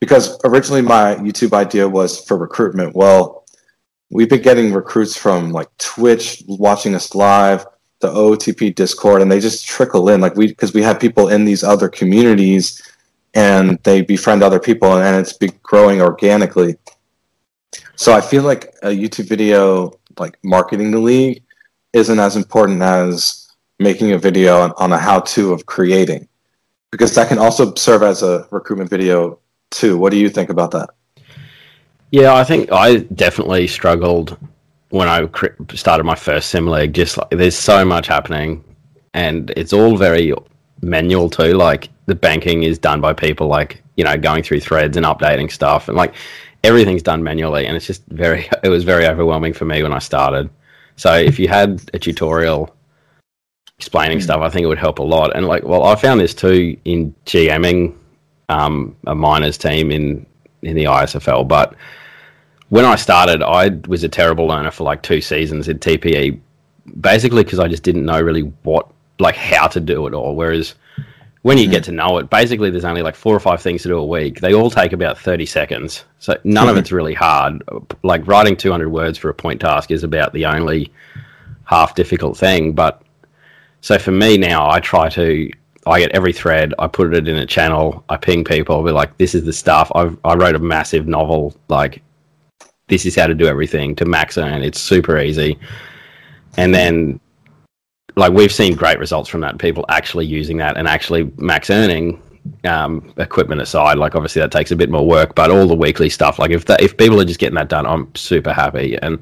because 0.00 0.38
originally 0.44 0.82
my 0.82 1.16
YouTube 1.16 1.52
idea 1.52 1.88
was 1.88 2.24
for 2.24 2.36
recruitment. 2.36 2.94
Well, 2.94 3.44
we've 4.10 4.28
been 4.28 4.42
getting 4.42 4.72
recruits 4.72 5.16
from 5.16 5.50
like 5.50 5.68
Twitch 5.78 6.42
watching 6.46 6.94
us 6.94 7.14
live 7.14 7.66
the 8.00 8.08
OTP 8.08 8.74
Discord, 8.74 9.22
and 9.22 9.30
they 9.30 9.40
just 9.40 9.66
trickle 9.66 10.08
in. 10.08 10.20
Like 10.20 10.36
we, 10.36 10.48
because 10.48 10.74
we 10.74 10.82
have 10.82 11.00
people 11.00 11.28
in 11.28 11.44
these 11.44 11.64
other 11.64 11.88
communities, 11.88 12.82
and 13.34 13.78
they 13.84 14.02
befriend 14.02 14.42
other 14.42 14.60
people, 14.60 14.96
and 14.96 15.16
it's 15.16 15.32
be 15.32 15.48
growing 15.62 16.00
organically. 16.00 16.76
So 17.96 18.12
I 18.12 18.20
feel 18.20 18.42
like 18.42 18.74
a 18.82 18.88
YouTube 18.88 19.28
video, 19.28 19.98
like 20.18 20.38
marketing 20.42 20.90
the 20.90 20.98
league, 20.98 21.42
isn't 21.92 22.18
as 22.18 22.36
important 22.36 22.82
as 22.82 23.48
making 23.78 24.12
a 24.12 24.18
video 24.18 24.60
on, 24.60 24.72
on 24.76 24.92
a 24.92 24.98
how-to 24.98 25.52
of 25.52 25.66
creating, 25.66 26.28
because 26.90 27.14
that 27.14 27.28
can 27.28 27.38
also 27.38 27.74
serve 27.74 28.02
as 28.02 28.22
a 28.22 28.46
recruitment 28.50 28.90
video 28.90 29.38
too. 29.70 29.98
What 29.98 30.12
do 30.12 30.18
you 30.18 30.28
think 30.28 30.50
about 30.50 30.70
that? 30.72 30.90
Yeah, 32.10 32.34
I 32.34 32.44
think 32.44 32.70
I 32.72 32.98
definitely 32.98 33.66
struggled 33.66 34.38
when 34.90 35.08
I 35.08 35.28
started 35.74 36.04
my 36.04 36.14
first 36.14 36.50
sim 36.50 36.66
league, 36.66 36.92
just 36.92 37.16
like 37.16 37.30
there's 37.30 37.56
so 37.56 37.84
much 37.84 38.06
happening, 38.06 38.62
and 39.14 39.52
it's 39.56 39.72
all 39.72 39.96
very 39.96 40.32
manual 40.82 41.28
too. 41.28 41.54
Like 41.54 41.88
the 42.06 42.14
banking 42.14 42.62
is 42.62 42.78
done 42.78 43.00
by 43.00 43.12
people, 43.12 43.48
like 43.48 43.82
you 43.96 44.04
know, 44.04 44.16
going 44.16 44.42
through 44.42 44.60
threads 44.60 44.96
and 44.96 45.06
updating 45.06 45.50
stuff, 45.50 45.88
and 45.88 45.96
like 45.96 46.14
everything's 46.64 47.02
done 47.02 47.22
manually, 47.22 47.66
and 47.66 47.76
it's 47.76 47.86
just 47.86 48.04
very. 48.08 48.48
It 48.62 48.68
was 48.68 48.84
very 48.84 49.06
overwhelming 49.06 49.52
for 49.52 49.64
me 49.64 49.82
when 49.82 49.92
I 49.92 49.98
started. 49.98 50.50
So 50.96 51.12
if 51.14 51.38
you 51.38 51.48
had 51.48 51.82
a 51.92 51.98
tutorial 51.98 52.74
explaining 53.78 54.18
mm. 54.18 54.22
stuff, 54.22 54.40
I 54.40 54.48
think 54.48 54.64
it 54.64 54.68
would 54.68 54.78
help 54.78 54.98
a 54.98 55.02
lot. 55.02 55.36
And 55.36 55.46
like, 55.46 55.62
well, 55.62 55.84
I 55.84 55.94
found 55.94 56.20
this 56.20 56.34
too 56.34 56.76
in 56.84 57.14
GMing 57.26 57.94
um, 58.48 58.96
a 59.06 59.14
minors 59.14 59.58
team 59.58 59.90
in 59.90 60.26
in 60.62 60.74
the 60.74 60.84
ISFL, 60.84 61.46
but 61.46 61.74
when 62.68 62.84
I 62.84 62.96
started, 62.96 63.42
I 63.42 63.80
was 63.86 64.02
a 64.04 64.08
terrible 64.08 64.46
learner 64.46 64.70
for 64.70 64.84
like 64.84 65.02
two 65.02 65.20
seasons 65.20 65.68
in 65.68 65.78
TPE, 65.78 66.38
basically 67.00 67.44
because 67.44 67.58
I 67.58 67.68
just 67.68 67.82
didn't 67.82 68.04
know 68.04 68.20
really 68.20 68.42
what, 68.62 68.90
like, 69.18 69.36
how 69.36 69.66
to 69.68 69.80
do 69.80 70.06
it 70.06 70.14
all. 70.14 70.34
Whereas 70.34 70.74
when 71.42 71.58
you 71.58 71.68
mm. 71.68 71.70
get 71.70 71.84
to 71.84 71.92
know 71.92 72.18
it, 72.18 72.28
basically 72.28 72.70
there's 72.70 72.84
only 72.84 73.02
like 73.02 73.14
four 73.14 73.34
or 73.34 73.40
five 73.40 73.62
things 73.62 73.82
to 73.82 73.88
do 73.88 73.98
a 73.98 74.04
week. 74.04 74.40
They 74.40 74.52
all 74.52 74.70
take 74.70 74.92
about 74.92 75.18
30 75.18 75.46
seconds. 75.46 76.04
So 76.18 76.36
none 76.42 76.66
mm. 76.66 76.70
of 76.70 76.76
it's 76.76 76.90
really 76.90 77.14
hard. 77.14 77.62
Like, 78.02 78.26
writing 78.26 78.56
200 78.56 78.88
words 78.88 79.16
for 79.16 79.28
a 79.28 79.34
point 79.34 79.60
task 79.60 79.90
is 79.90 80.02
about 80.02 80.32
the 80.32 80.46
only 80.46 80.92
half 81.64 81.94
difficult 81.94 82.36
thing. 82.36 82.72
But 82.72 83.00
so 83.80 83.98
for 83.98 84.10
me 84.10 84.36
now, 84.38 84.68
I 84.68 84.80
try 84.80 85.08
to 85.10 85.50
I 85.86 86.00
get 86.00 86.10
every 86.10 86.32
thread, 86.32 86.74
I 86.80 86.88
put 86.88 87.14
it 87.14 87.28
in 87.28 87.36
a 87.36 87.46
channel, 87.46 88.04
I 88.08 88.16
ping 88.16 88.42
people, 88.42 88.74
I'll 88.74 88.82
be 88.82 88.90
like, 88.90 89.16
this 89.18 89.36
is 89.36 89.44
the 89.44 89.52
stuff. 89.52 89.92
i 89.94 90.10
I 90.24 90.34
wrote 90.34 90.56
a 90.56 90.58
massive 90.58 91.06
novel, 91.06 91.54
like 91.68 92.02
this 92.88 93.04
is 93.04 93.16
how 93.16 93.26
to 93.26 93.34
do 93.34 93.46
everything 93.46 93.94
to 93.96 94.04
max 94.04 94.38
earn. 94.38 94.62
It's 94.62 94.80
super 94.80 95.18
easy. 95.18 95.58
And 96.56 96.74
then 96.74 97.20
like 98.16 98.32
we've 98.32 98.52
seen 98.52 98.74
great 98.74 98.98
results 98.98 99.28
from 99.28 99.40
that. 99.42 99.58
People 99.58 99.84
actually 99.88 100.26
using 100.26 100.56
that 100.58 100.76
and 100.76 100.88
actually 100.88 101.30
max 101.36 101.70
earning. 101.70 102.22
Um, 102.62 103.12
equipment 103.16 103.60
aside, 103.60 103.98
like 103.98 104.14
obviously 104.14 104.40
that 104.40 104.52
takes 104.52 104.70
a 104.70 104.76
bit 104.76 104.88
more 104.88 105.04
work, 105.04 105.34
but 105.34 105.50
all 105.50 105.66
the 105.66 105.74
weekly 105.74 106.08
stuff, 106.08 106.38
like 106.38 106.52
if 106.52 106.66
that, 106.66 106.80
if 106.80 106.96
people 106.96 107.20
are 107.20 107.24
just 107.24 107.40
getting 107.40 107.56
that 107.56 107.68
done, 107.68 107.84
I'm 107.84 108.14
super 108.14 108.52
happy. 108.52 108.96
And 109.02 109.18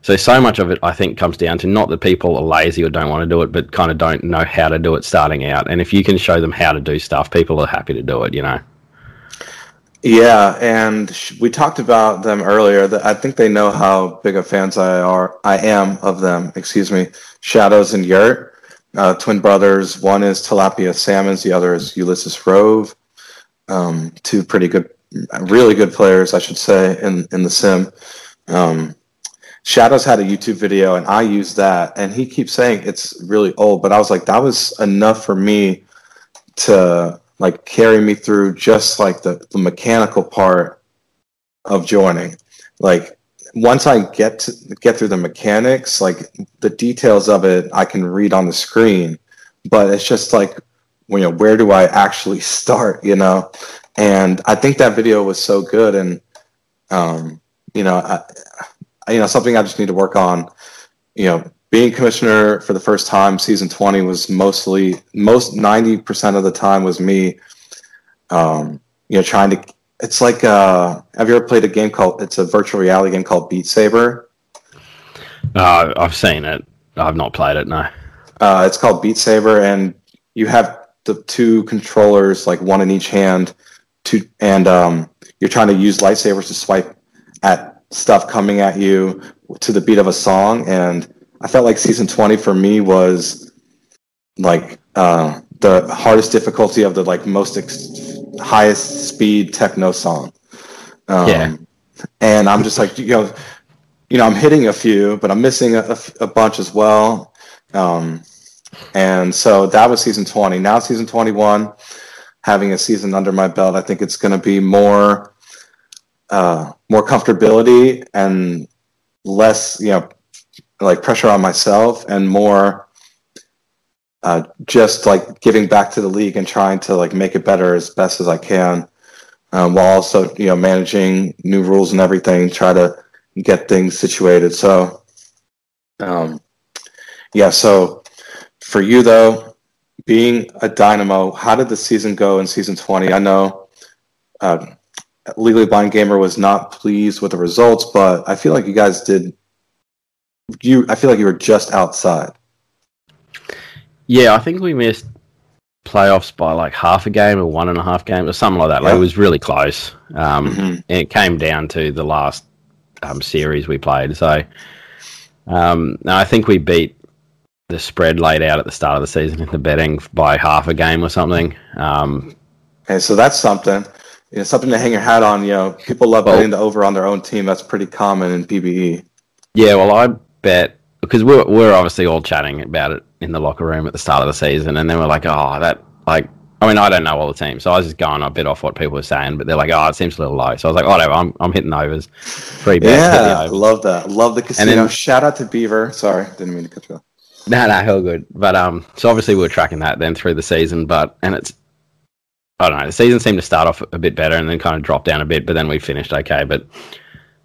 so 0.00 0.16
so 0.16 0.40
much 0.40 0.58
of 0.58 0.70
it, 0.70 0.78
I 0.82 0.92
think, 0.94 1.18
comes 1.18 1.36
down 1.36 1.58
to 1.58 1.66
not 1.66 1.90
that 1.90 1.98
people 1.98 2.38
are 2.38 2.42
lazy 2.42 2.82
or 2.82 2.88
don't 2.88 3.10
want 3.10 3.20
to 3.20 3.26
do 3.26 3.42
it, 3.42 3.52
but 3.52 3.72
kind 3.72 3.90
of 3.90 3.98
don't 3.98 4.24
know 4.24 4.46
how 4.46 4.68
to 4.70 4.78
do 4.78 4.94
it 4.94 5.04
starting 5.04 5.44
out. 5.44 5.70
And 5.70 5.82
if 5.82 5.92
you 5.92 6.02
can 6.02 6.16
show 6.16 6.40
them 6.40 6.50
how 6.50 6.72
to 6.72 6.80
do 6.80 6.98
stuff, 6.98 7.30
people 7.30 7.60
are 7.60 7.66
happy 7.66 7.92
to 7.92 8.02
do 8.02 8.22
it. 8.22 8.32
You 8.32 8.40
know. 8.40 8.60
Yeah, 10.02 10.56
and 10.60 11.10
we 11.40 11.50
talked 11.50 11.80
about 11.80 12.22
them 12.22 12.42
earlier. 12.42 12.86
That 12.86 13.04
I 13.04 13.14
think 13.14 13.34
they 13.34 13.48
know 13.48 13.70
how 13.70 14.20
big 14.22 14.36
of 14.36 14.46
fans 14.46 14.78
I 14.78 15.00
are. 15.00 15.38
I 15.42 15.58
am 15.58 15.98
of 15.98 16.20
them. 16.20 16.52
Excuse 16.54 16.92
me. 16.92 17.08
Shadows 17.40 17.94
and 17.94 18.06
Yurt, 18.06 18.54
uh, 18.96 19.14
twin 19.14 19.40
brothers. 19.40 20.00
One 20.00 20.22
is 20.22 20.40
Tilapia 20.40 20.94
Salmons. 20.94 21.42
The 21.42 21.52
other 21.52 21.74
is 21.74 21.96
Ulysses 21.96 22.46
Rove. 22.46 22.94
Um, 23.68 24.12
two 24.22 24.44
pretty 24.44 24.68
good, 24.68 24.88
really 25.40 25.74
good 25.74 25.92
players, 25.92 26.32
I 26.32 26.38
should 26.38 26.58
say, 26.58 27.00
in 27.02 27.26
in 27.32 27.42
the 27.42 27.50
sim. 27.50 27.90
Um, 28.46 28.94
Shadows 29.64 30.04
had 30.04 30.20
a 30.20 30.24
YouTube 30.24 30.54
video, 30.54 30.94
and 30.94 31.06
I 31.06 31.22
used 31.22 31.56
that, 31.56 31.92
and 31.98 32.12
he 32.12 32.24
keeps 32.24 32.52
saying 32.52 32.84
it's 32.86 33.20
really 33.26 33.52
old, 33.56 33.82
but 33.82 33.92
I 33.92 33.98
was 33.98 34.10
like, 34.10 34.24
that 34.26 34.42
was 34.42 34.78
enough 34.80 35.26
for 35.26 35.34
me 35.34 35.82
to 36.56 37.20
like 37.38 37.64
carry 37.64 38.00
me 38.00 38.14
through 38.14 38.54
just 38.54 38.98
like 38.98 39.22
the, 39.22 39.44
the 39.50 39.58
mechanical 39.58 40.24
part 40.24 40.82
of 41.64 41.86
joining. 41.86 42.36
Like 42.80 43.18
once 43.54 43.86
I 43.86 44.10
get 44.12 44.38
to 44.40 44.52
get 44.80 44.96
through 44.96 45.08
the 45.08 45.16
mechanics, 45.16 46.00
like 46.00 46.18
the 46.60 46.70
details 46.70 47.28
of 47.28 47.44
it, 47.44 47.70
I 47.72 47.84
can 47.84 48.04
read 48.04 48.32
on 48.32 48.46
the 48.46 48.52
screen, 48.52 49.18
but 49.70 49.90
it's 49.90 50.06
just 50.06 50.32
like, 50.32 50.58
you 51.08 51.18
know, 51.18 51.30
where 51.30 51.56
do 51.56 51.70
I 51.70 51.84
actually 51.84 52.40
start? 52.58 53.04
You 53.04 53.16
know, 53.16 53.50
and 53.96 54.40
I 54.46 54.54
think 54.54 54.78
that 54.78 54.96
video 54.96 55.22
was 55.22 55.42
so 55.42 55.62
good, 55.62 55.94
and 55.94 56.20
um, 56.90 57.40
you 57.74 57.84
know, 57.84 57.96
I, 57.96 58.22
you 59.12 59.18
know, 59.18 59.26
something 59.26 59.56
I 59.56 59.62
just 59.62 59.78
need 59.78 59.88
to 59.88 59.94
work 59.94 60.16
on. 60.16 60.48
You 61.14 61.24
know, 61.24 61.50
being 61.70 61.92
commissioner 61.92 62.60
for 62.60 62.72
the 62.72 62.80
first 62.80 63.06
time, 63.06 63.38
season 63.38 63.68
twenty 63.68 64.02
was 64.02 64.28
mostly 64.28 64.96
most 65.14 65.54
ninety 65.54 65.98
percent 65.98 66.36
of 66.36 66.44
the 66.44 66.52
time 66.52 66.84
was 66.84 67.00
me. 67.00 67.38
Um, 68.30 68.80
you 69.08 69.18
know, 69.18 69.22
trying 69.22 69.50
to. 69.50 69.64
It's 70.00 70.20
like, 70.20 70.44
uh, 70.44 71.00
have 71.16 71.28
you 71.28 71.36
ever 71.36 71.44
played 71.44 71.64
a 71.64 71.68
game 71.68 71.90
called? 71.90 72.22
It's 72.22 72.38
a 72.38 72.44
virtual 72.44 72.80
reality 72.80 73.10
game 73.10 73.24
called 73.24 73.50
Beat 73.50 73.66
Saber. 73.66 74.30
Uh, 75.54 75.92
I've 75.96 76.14
seen 76.14 76.44
it. 76.44 76.64
I've 76.96 77.16
not 77.16 77.32
played 77.32 77.56
it. 77.56 77.66
No. 77.66 77.88
Uh, 78.40 78.64
it's 78.66 78.76
called 78.76 79.02
Beat 79.02 79.18
Saber, 79.18 79.62
and 79.62 79.94
you 80.34 80.46
have 80.46 80.86
the 81.04 81.22
two 81.24 81.64
controllers, 81.64 82.46
like 82.46 82.60
one 82.60 82.80
in 82.80 82.90
each 82.90 83.08
hand, 83.08 83.54
to 84.04 84.20
and 84.40 84.68
um, 84.68 85.10
you're 85.40 85.50
trying 85.50 85.68
to 85.68 85.74
use 85.74 85.98
lightsabers 85.98 86.46
to 86.46 86.54
swipe 86.54 86.96
at 87.42 87.82
stuff 87.90 88.28
coming 88.28 88.60
at 88.60 88.78
you 88.78 89.20
to 89.60 89.72
the 89.72 89.80
beat 89.80 89.98
of 89.98 90.06
a 90.06 90.12
song. 90.12 90.68
And 90.68 91.12
I 91.40 91.48
felt 91.48 91.64
like 91.64 91.78
season 91.78 92.06
20 92.06 92.36
for 92.36 92.54
me 92.54 92.80
was 92.80 93.52
like 94.38 94.78
uh, 94.94 95.40
the 95.60 95.86
hardest 95.94 96.32
difficulty 96.32 96.82
of 96.82 96.94
the 96.94 97.04
like 97.04 97.26
most 97.26 97.56
ex- 97.56 98.18
highest 98.40 99.08
speed 99.08 99.54
techno 99.54 99.92
song. 99.92 100.32
Um, 101.08 101.28
Yeah. 101.28 101.56
And 102.20 102.48
I'm 102.48 102.62
just 102.62 102.78
like, 102.78 102.96
you 102.98 103.06
know, 103.08 103.32
you 104.08 104.18
know, 104.18 104.24
I'm 104.24 104.34
hitting 104.34 104.68
a 104.68 104.72
few, 104.72 105.16
but 105.18 105.30
I'm 105.30 105.40
missing 105.40 105.74
a, 105.76 105.80
a- 105.80 106.24
a 106.24 106.26
bunch 106.26 106.58
as 106.60 106.72
well. 106.72 107.34
Um, 107.74 108.22
and 108.94 109.34
so 109.34 109.66
that 109.66 109.90
was 109.90 110.00
season 110.00 110.24
20. 110.24 110.58
Now 110.60 110.78
season 110.78 111.06
21, 111.06 111.72
having 112.44 112.72
a 112.72 112.78
season 112.78 113.14
under 113.14 113.32
my 113.32 113.48
belt, 113.48 113.74
I 113.74 113.80
think 113.80 114.00
it's 114.00 114.16
going 114.16 114.32
to 114.32 114.38
be 114.38 114.60
more, 114.60 115.34
uh, 116.30 116.72
more 116.88 117.04
comfortability 117.04 118.04
and 118.14 118.68
less, 119.24 119.80
you 119.80 119.88
know, 119.88 120.08
like 120.80 121.02
pressure 121.02 121.28
on 121.28 121.40
myself 121.40 122.04
and 122.08 122.28
more, 122.28 122.88
uh, 124.22 124.42
just 124.66 125.06
like 125.06 125.40
giving 125.40 125.66
back 125.66 125.90
to 125.92 126.00
the 126.00 126.08
league 126.08 126.36
and 126.36 126.46
trying 126.46 126.78
to 126.80 126.94
like 126.94 127.14
make 127.14 127.34
it 127.34 127.44
better 127.44 127.74
as 127.74 127.90
best 127.90 128.20
as 128.20 128.28
I 128.28 128.38
can, 128.38 128.88
um, 129.52 129.74
while 129.74 129.94
also 129.94 130.34
you 130.36 130.46
know 130.46 130.56
managing 130.56 131.34
new 131.44 131.62
rules 131.62 131.92
and 131.92 132.00
everything. 132.00 132.50
Try 132.50 132.72
to 132.72 132.96
get 133.42 133.68
things 133.68 133.98
situated. 133.98 134.54
So, 134.54 135.02
um, 136.00 136.40
yeah. 137.34 137.50
So 137.50 138.02
for 138.60 138.80
you 138.80 139.02
though, 139.02 139.56
being 140.04 140.48
a 140.62 140.68
Dynamo, 140.68 141.32
how 141.32 141.54
did 141.54 141.68
the 141.68 141.76
season 141.76 142.14
go 142.14 142.40
in 142.40 142.46
season 142.46 142.76
twenty? 142.76 143.12
I 143.12 143.18
know. 143.18 143.68
Uh, 144.40 144.74
Legally 145.36 145.66
Blind 145.66 145.92
Gamer 145.92 146.16
was 146.16 146.38
not 146.38 146.72
pleased 146.72 147.20
with 147.20 147.32
the 147.32 147.36
results, 147.36 147.90
but 147.92 148.26
I 148.28 148.34
feel 148.34 148.52
like 148.52 148.66
you 148.66 148.72
guys 148.72 149.02
did. 149.02 149.36
You, 150.62 150.86
I 150.88 150.94
feel 150.94 151.10
like 151.10 151.18
you 151.18 151.26
were 151.26 151.32
just 151.32 151.72
outside. 151.72 152.30
Yeah, 154.06 154.34
I 154.34 154.38
think 154.38 154.60
we 154.60 154.72
missed 154.72 155.06
playoffs 155.84 156.34
by 156.34 156.52
like 156.52 156.74
half 156.74 157.06
a 157.06 157.10
game 157.10 157.38
or 157.38 157.46
one 157.46 157.68
and 157.68 157.78
a 157.78 157.82
half 157.82 158.04
games 158.04 158.28
or 158.28 158.32
something 158.32 158.58
like 158.58 158.70
that. 158.70 158.82
Like 158.82 158.92
Yeah. 158.92 158.96
it 158.96 159.00
was 159.00 159.16
really 159.18 159.38
close. 159.38 159.94
Um, 160.14 160.54
Mhm. 160.54 160.82
and 160.88 160.98
it 161.02 161.10
came 161.10 161.38
down 161.38 161.68
to 161.68 161.92
the 161.92 162.04
last 162.04 162.44
um, 163.02 163.22
series 163.22 163.68
we 163.68 163.78
played. 163.78 164.16
So 164.16 164.42
um, 165.46 165.96
I 166.06 166.24
think 166.24 166.48
we 166.48 166.58
beat 166.58 166.96
the 167.68 167.78
spread 167.78 168.18
laid 168.18 168.42
out 168.42 168.58
at 168.58 168.64
the 168.64 168.70
start 168.72 168.96
of 168.96 169.02
the 169.02 169.06
season 169.06 169.40
in 169.40 169.48
the 169.50 169.58
betting 169.58 169.98
by 170.14 170.36
half 170.38 170.68
a 170.68 170.74
game 170.74 171.04
or 171.04 171.08
something. 171.08 171.54
Um, 171.76 172.34
Okay, 172.90 172.98
so 172.98 173.14
that's 173.14 173.38
something. 173.38 173.84
You 174.30 174.38
know, 174.38 174.44
something 174.44 174.70
to 174.70 174.78
hang 174.78 174.92
your 174.92 175.02
hat 175.02 175.22
on. 175.22 175.42
You 175.42 175.52
know, 175.52 175.72
people 175.72 176.08
love 176.08 176.24
Well- 176.24 176.36
betting 176.36 176.50
the 176.50 176.56
over 176.56 176.82
on 176.84 176.94
their 176.94 177.04
own 177.06 177.20
team. 177.20 177.44
That's 177.44 177.62
pretty 177.62 177.84
common 177.84 178.32
in. 178.32 178.44
PBE. 178.46 179.04
Yeah, 179.54 179.74
well, 179.74 179.94
I 179.94 180.08
bet 180.48 180.78
because 181.00 181.22
we're 181.24 181.44
we're 181.46 181.74
obviously 181.74 182.06
all 182.06 182.22
chatting 182.22 182.62
about 182.62 182.90
it 182.92 183.02
in 183.20 183.32
the 183.32 183.40
locker 183.40 183.66
room 183.66 183.86
at 183.86 183.92
the 183.92 183.98
start 183.98 184.22
of 184.22 184.26
the 184.28 184.32
season, 184.32 184.76
and 184.76 184.88
then 184.88 184.98
we're 184.98 185.06
like, 185.06 185.26
oh, 185.26 185.58
that 185.60 185.82
like. 186.06 186.28
I 186.60 186.66
mean, 186.66 186.76
I 186.76 186.88
don't 186.88 187.04
know 187.04 187.16
all 187.16 187.28
the 187.32 187.34
teams, 187.46 187.62
so 187.62 187.70
I 187.70 187.76
was 187.76 187.86
just 187.86 187.98
going 187.98 188.20
a 188.20 188.30
bit 188.30 188.44
off 188.48 188.64
what 188.64 188.74
people 188.74 188.94
were 188.94 189.02
saying, 189.04 189.38
but 189.38 189.46
they're 189.46 189.54
like, 189.54 189.70
"Oh, 189.70 189.86
it 189.86 189.94
seems 189.94 190.18
a 190.18 190.22
little 190.22 190.36
low." 190.36 190.56
So 190.56 190.68
I 190.68 190.72
was 190.72 190.74
like, 190.74 190.86
"Oh, 190.86 190.88
whatever, 190.88 191.12
I'm 191.12 191.32
I'm 191.38 191.52
hitting 191.52 191.72
overs, 191.72 192.06
free 192.16 192.80
bet." 192.80 192.98
Yeah, 192.98 193.42
over. 193.44 193.54
love 193.54 193.82
that. 193.82 194.10
Love 194.10 194.34
the 194.34 194.42
casino. 194.42 194.74
then- 194.74 194.88
Shout 194.88 195.22
out 195.22 195.36
to 195.36 195.44
Beaver. 195.44 195.92
Sorry, 195.92 196.26
didn't 196.36 196.54
mean 196.54 196.64
to 196.64 196.68
cut 196.68 196.88
you 196.88 196.96
off. 196.96 197.02
No, 197.46 197.64
no, 197.68 197.74
hell 197.74 198.02
good. 198.02 198.26
But 198.34 198.56
um, 198.56 198.84
so 198.96 199.08
obviously 199.08 199.36
we 199.36 199.42
were 199.42 199.48
tracking 199.48 199.78
that 199.78 200.00
then 200.00 200.16
through 200.16 200.34
the 200.34 200.42
season, 200.42 200.84
but 200.84 201.16
and 201.22 201.32
it's 201.36 201.52
I 202.58 202.68
don't 202.70 202.80
know. 202.80 202.86
The 202.86 202.92
season 202.92 203.20
seemed 203.20 203.38
to 203.38 203.42
start 203.42 203.68
off 203.68 203.80
a 203.92 203.98
bit 203.98 204.16
better 204.16 204.34
and 204.34 204.48
then 204.48 204.58
kind 204.58 204.74
of 204.74 204.82
drop 204.82 205.04
down 205.04 205.20
a 205.20 205.24
bit, 205.26 205.46
but 205.46 205.52
then 205.52 205.68
we 205.68 205.78
finished 205.78 206.12
okay. 206.12 206.42
But 206.42 206.66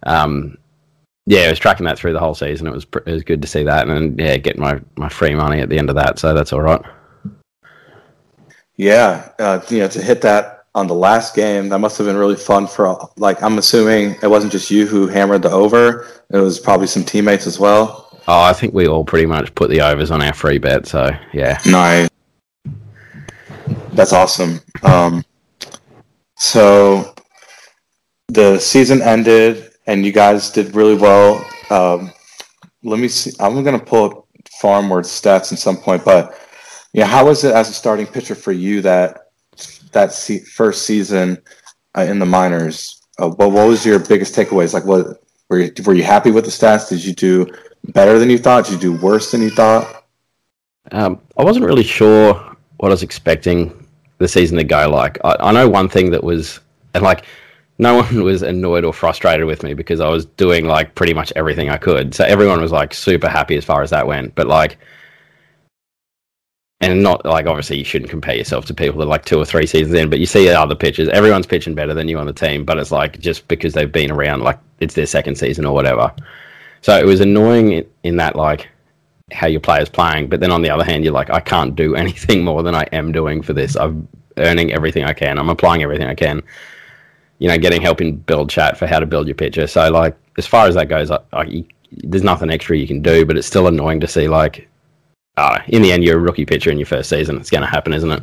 um, 0.02 0.56
yeah, 1.26 1.42
I 1.42 1.50
was 1.50 1.58
tracking 1.58 1.86
that 1.86 1.98
through 1.98 2.12
the 2.12 2.20
whole 2.20 2.34
season. 2.34 2.66
It 2.66 2.72
was 2.72 2.84
pr- 2.84 2.98
it 3.06 3.12
was 3.12 3.24
good 3.24 3.42
to 3.42 3.48
see 3.48 3.62
that, 3.64 3.88
and 3.88 4.18
yeah, 4.18 4.36
get 4.36 4.58
my 4.58 4.80
my 4.96 5.08
free 5.08 5.34
money 5.34 5.60
at 5.60 5.68
the 5.68 5.78
end 5.78 5.88
of 5.88 5.96
that. 5.96 6.18
So 6.18 6.34
that's 6.34 6.52
all 6.52 6.62
right. 6.62 6.82
Yeah, 8.76 9.28
uh, 9.38 9.60
you 9.68 9.78
know, 9.78 9.88
to 9.88 10.02
hit 10.02 10.20
that 10.22 10.66
on 10.74 10.88
the 10.88 10.94
last 10.94 11.36
game, 11.36 11.68
that 11.68 11.78
must 11.78 11.96
have 11.98 12.06
been 12.06 12.16
really 12.16 12.36
fun 12.36 12.66
for. 12.66 13.08
Like, 13.16 13.40
I'm 13.42 13.58
assuming 13.58 14.16
it 14.22 14.28
wasn't 14.28 14.52
just 14.52 14.70
you 14.70 14.86
who 14.86 15.06
hammered 15.06 15.42
the 15.42 15.50
over. 15.50 16.08
It 16.30 16.38
was 16.38 16.58
probably 16.58 16.88
some 16.88 17.04
teammates 17.04 17.46
as 17.46 17.60
well. 17.60 18.00
Oh, 18.26 18.42
I 18.42 18.52
think 18.52 18.74
we 18.74 18.88
all 18.88 19.04
pretty 19.04 19.26
much 19.26 19.54
put 19.54 19.70
the 19.70 19.80
overs 19.80 20.10
on 20.10 20.22
our 20.22 20.32
free 20.32 20.58
bet. 20.58 20.86
So 20.86 21.10
yeah, 21.32 21.60
Nice. 21.66 22.08
That's 23.92 24.12
awesome. 24.12 24.60
Um, 24.82 25.24
so 26.36 27.14
the 28.28 28.58
season 28.58 29.00
ended, 29.02 29.63
and 29.86 30.04
you 30.04 30.12
guys 30.12 30.50
did 30.50 30.74
really 30.74 30.94
well. 30.96 31.44
Um, 31.70 32.12
let 32.82 32.98
me 32.98 33.08
see. 33.08 33.32
I'm 33.40 33.62
going 33.62 33.78
to 33.78 33.84
pull 33.84 34.04
up 34.04 34.28
Farnworth 34.60 35.06
stats 35.06 35.52
at 35.52 35.58
some 35.58 35.76
point, 35.76 36.04
but 36.04 36.38
yeah, 36.92 37.06
how 37.06 37.26
was 37.26 37.44
it 37.44 37.54
as 37.54 37.68
a 37.68 37.72
starting 37.72 38.06
pitcher 38.06 38.34
for 38.34 38.52
you 38.52 38.80
that 38.82 39.28
that 39.92 40.12
se- 40.12 40.44
first 40.44 40.86
season 40.86 41.42
uh, 41.96 42.02
in 42.02 42.18
the 42.18 42.26
minors? 42.26 43.02
Uh, 43.18 43.28
what, 43.28 43.52
what 43.52 43.68
was 43.68 43.84
your 43.84 43.98
biggest 43.98 44.34
takeaways? 44.34 44.74
Like, 44.74 44.84
what 44.84 45.22
were 45.48 45.60
you, 45.60 45.72
were 45.84 45.94
you 45.94 46.04
happy 46.04 46.30
with 46.30 46.44
the 46.44 46.50
stats? 46.50 46.88
Did 46.88 47.04
you 47.04 47.14
do 47.14 47.46
better 47.88 48.18
than 48.18 48.30
you 48.30 48.38
thought? 48.38 48.64
Did 48.64 48.74
you 48.74 48.78
do 48.78 49.02
worse 49.02 49.30
than 49.30 49.42
you 49.42 49.50
thought? 49.50 50.04
Um, 50.92 51.20
I 51.36 51.44
wasn't 51.44 51.64
really 51.64 51.82
sure 51.82 52.34
what 52.76 52.88
I 52.88 52.90
was 52.90 53.02
expecting 53.02 53.86
the 54.18 54.28
season 54.28 54.56
to 54.58 54.64
go 54.64 54.88
like. 54.88 55.18
I, 55.24 55.36
I 55.40 55.52
know 55.52 55.68
one 55.68 55.88
thing 55.88 56.10
that 56.10 56.22
was, 56.22 56.60
and 56.94 57.02
like, 57.02 57.24
no 57.78 57.96
one 58.02 58.22
was 58.22 58.42
annoyed 58.42 58.84
or 58.84 58.92
frustrated 58.92 59.46
with 59.46 59.62
me 59.62 59.74
because 59.74 60.00
I 60.00 60.08
was 60.08 60.26
doing 60.26 60.66
like 60.66 60.94
pretty 60.94 61.14
much 61.14 61.32
everything 61.36 61.70
I 61.70 61.76
could. 61.76 62.14
So 62.14 62.24
everyone 62.24 62.60
was 62.60 62.72
like 62.72 62.94
super 62.94 63.28
happy 63.28 63.56
as 63.56 63.64
far 63.64 63.82
as 63.82 63.90
that 63.90 64.06
went. 64.06 64.34
But 64.34 64.46
like, 64.46 64.78
and 66.80 67.02
not 67.02 67.24
like 67.24 67.46
obviously 67.46 67.78
you 67.78 67.84
shouldn't 67.84 68.10
compare 68.10 68.36
yourself 68.36 68.66
to 68.66 68.74
people 68.74 68.98
that 68.98 69.04
are 69.04 69.08
like 69.08 69.24
two 69.24 69.38
or 69.38 69.44
three 69.44 69.66
seasons 69.66 69.94
in, 69.94 70.10
but 70.10 70.20
you 70.20 70.26
see 70.26 70.48
other 70.50 70.74
pitchers, 70.74 71.08
everyone's 71.08 71.46
pitching 71.46 71.74
better 71.74 71.94
than 71.94 72.08
you 72.08 72.18
on 72.18 72.26
the 72.26 72.32
team, 72.32 72.64
but 72.64 72.78
it's 72.78 72.92
like 72.92 73.18
just 73.20 73.48
because 73.48 73.72
they've 73.72 73.90
been 73.90 74.10
around, 74.10 74.42
like 74.42 74.58
it's 74.80 74.94
their 74.94 75.06
second 75.06 75.36
season 75.36 75.64
or 75.64 75.72
whatever. 75.72 76.12
So 76.82 76.98
it 76.98 77.06
was 77.06 77.20
annoying 77.20 77.72
in, 77.72 77.86
in 78.02 78.16
that 78.18 78.36
like 78.36 78.68
how 79.32 79.46
your 79.46 79.60
player's 79.60 79.88
playing, 79.88 80.28
but 80.28 80.40
then 80.40 80.50
on 80.50 80.60
the 80.60 80.68
other 80.68 80.84
hand, 80.84 81.04
you're 81.04 81.14
like, 81.14 81.30
I 81.30 81.40
can't 81.40 81.74
do 81.74 81.94
anything 81.96 82.44
more 82.44 82.62
than 82.62 82.74
I 82.74 82.82
am 82.92 83.12
doing 83.12 83.40
for 83.40 83.54
this. 83.54 83.76
I'm 83.76 84.06
earning 84.36 84.72
everything 84.72 85.04
I 85.04 85.12
can. 85.12 85.38
I'm 85.38 85.48
applying 85.48 85.82
everything 85.82 86.08
I 86.08 86.14
can. 86.14 86.42
You 87.38 87.48
know, 87.48 87.58
getting 87.58 87.82
help 87.82 88.00
in 88.00 88.16
build 88.16 88.48
chat 88.48 88.76
for 88.76 88.86
how 88.86 89.00
to 89.00 89.06
build 89.06 89.26
your 89.26 89.34
pitcher. 89.34 89.66
So 89.66 89.90
like, 89.90 90.16
as 90.38 90.46
far 90.46 90.66
as 90.66 90.74
that 90.74 90.88
goes, 90.88 91.10
you, 91.46 91.64
there's 91.90 92.22
nothing 92.22 92.50
extra 92.50 92.76
you 92.76 92.86
can 92.86 93.02
do, 93.02 93.24
but 93.24 93.36
it's 93.36 93.46
still 93.46 93.66
annoying 93.66 94.00
to 94.00 94.08
see 94.08 94.28
like, 94.28 94.68
uh, 95.36 95.60
in 95.68 95.82
the 95.82 95.92
end, 95.92 96.04
you're 96.04 96.18
a 96.18 96.20
rookie 96.20 96.46
pitcher 96.46 96.70
in 96.70 96.78
your 96.78 96.86
first 96.86 97.10
season. 97.10 97.36
It's 97.36 97.50
going 97.50 97.62
to 97.62 97.68
happen, 97.68 97.92
isn't 97.92 98.10
it? 98.10 98.22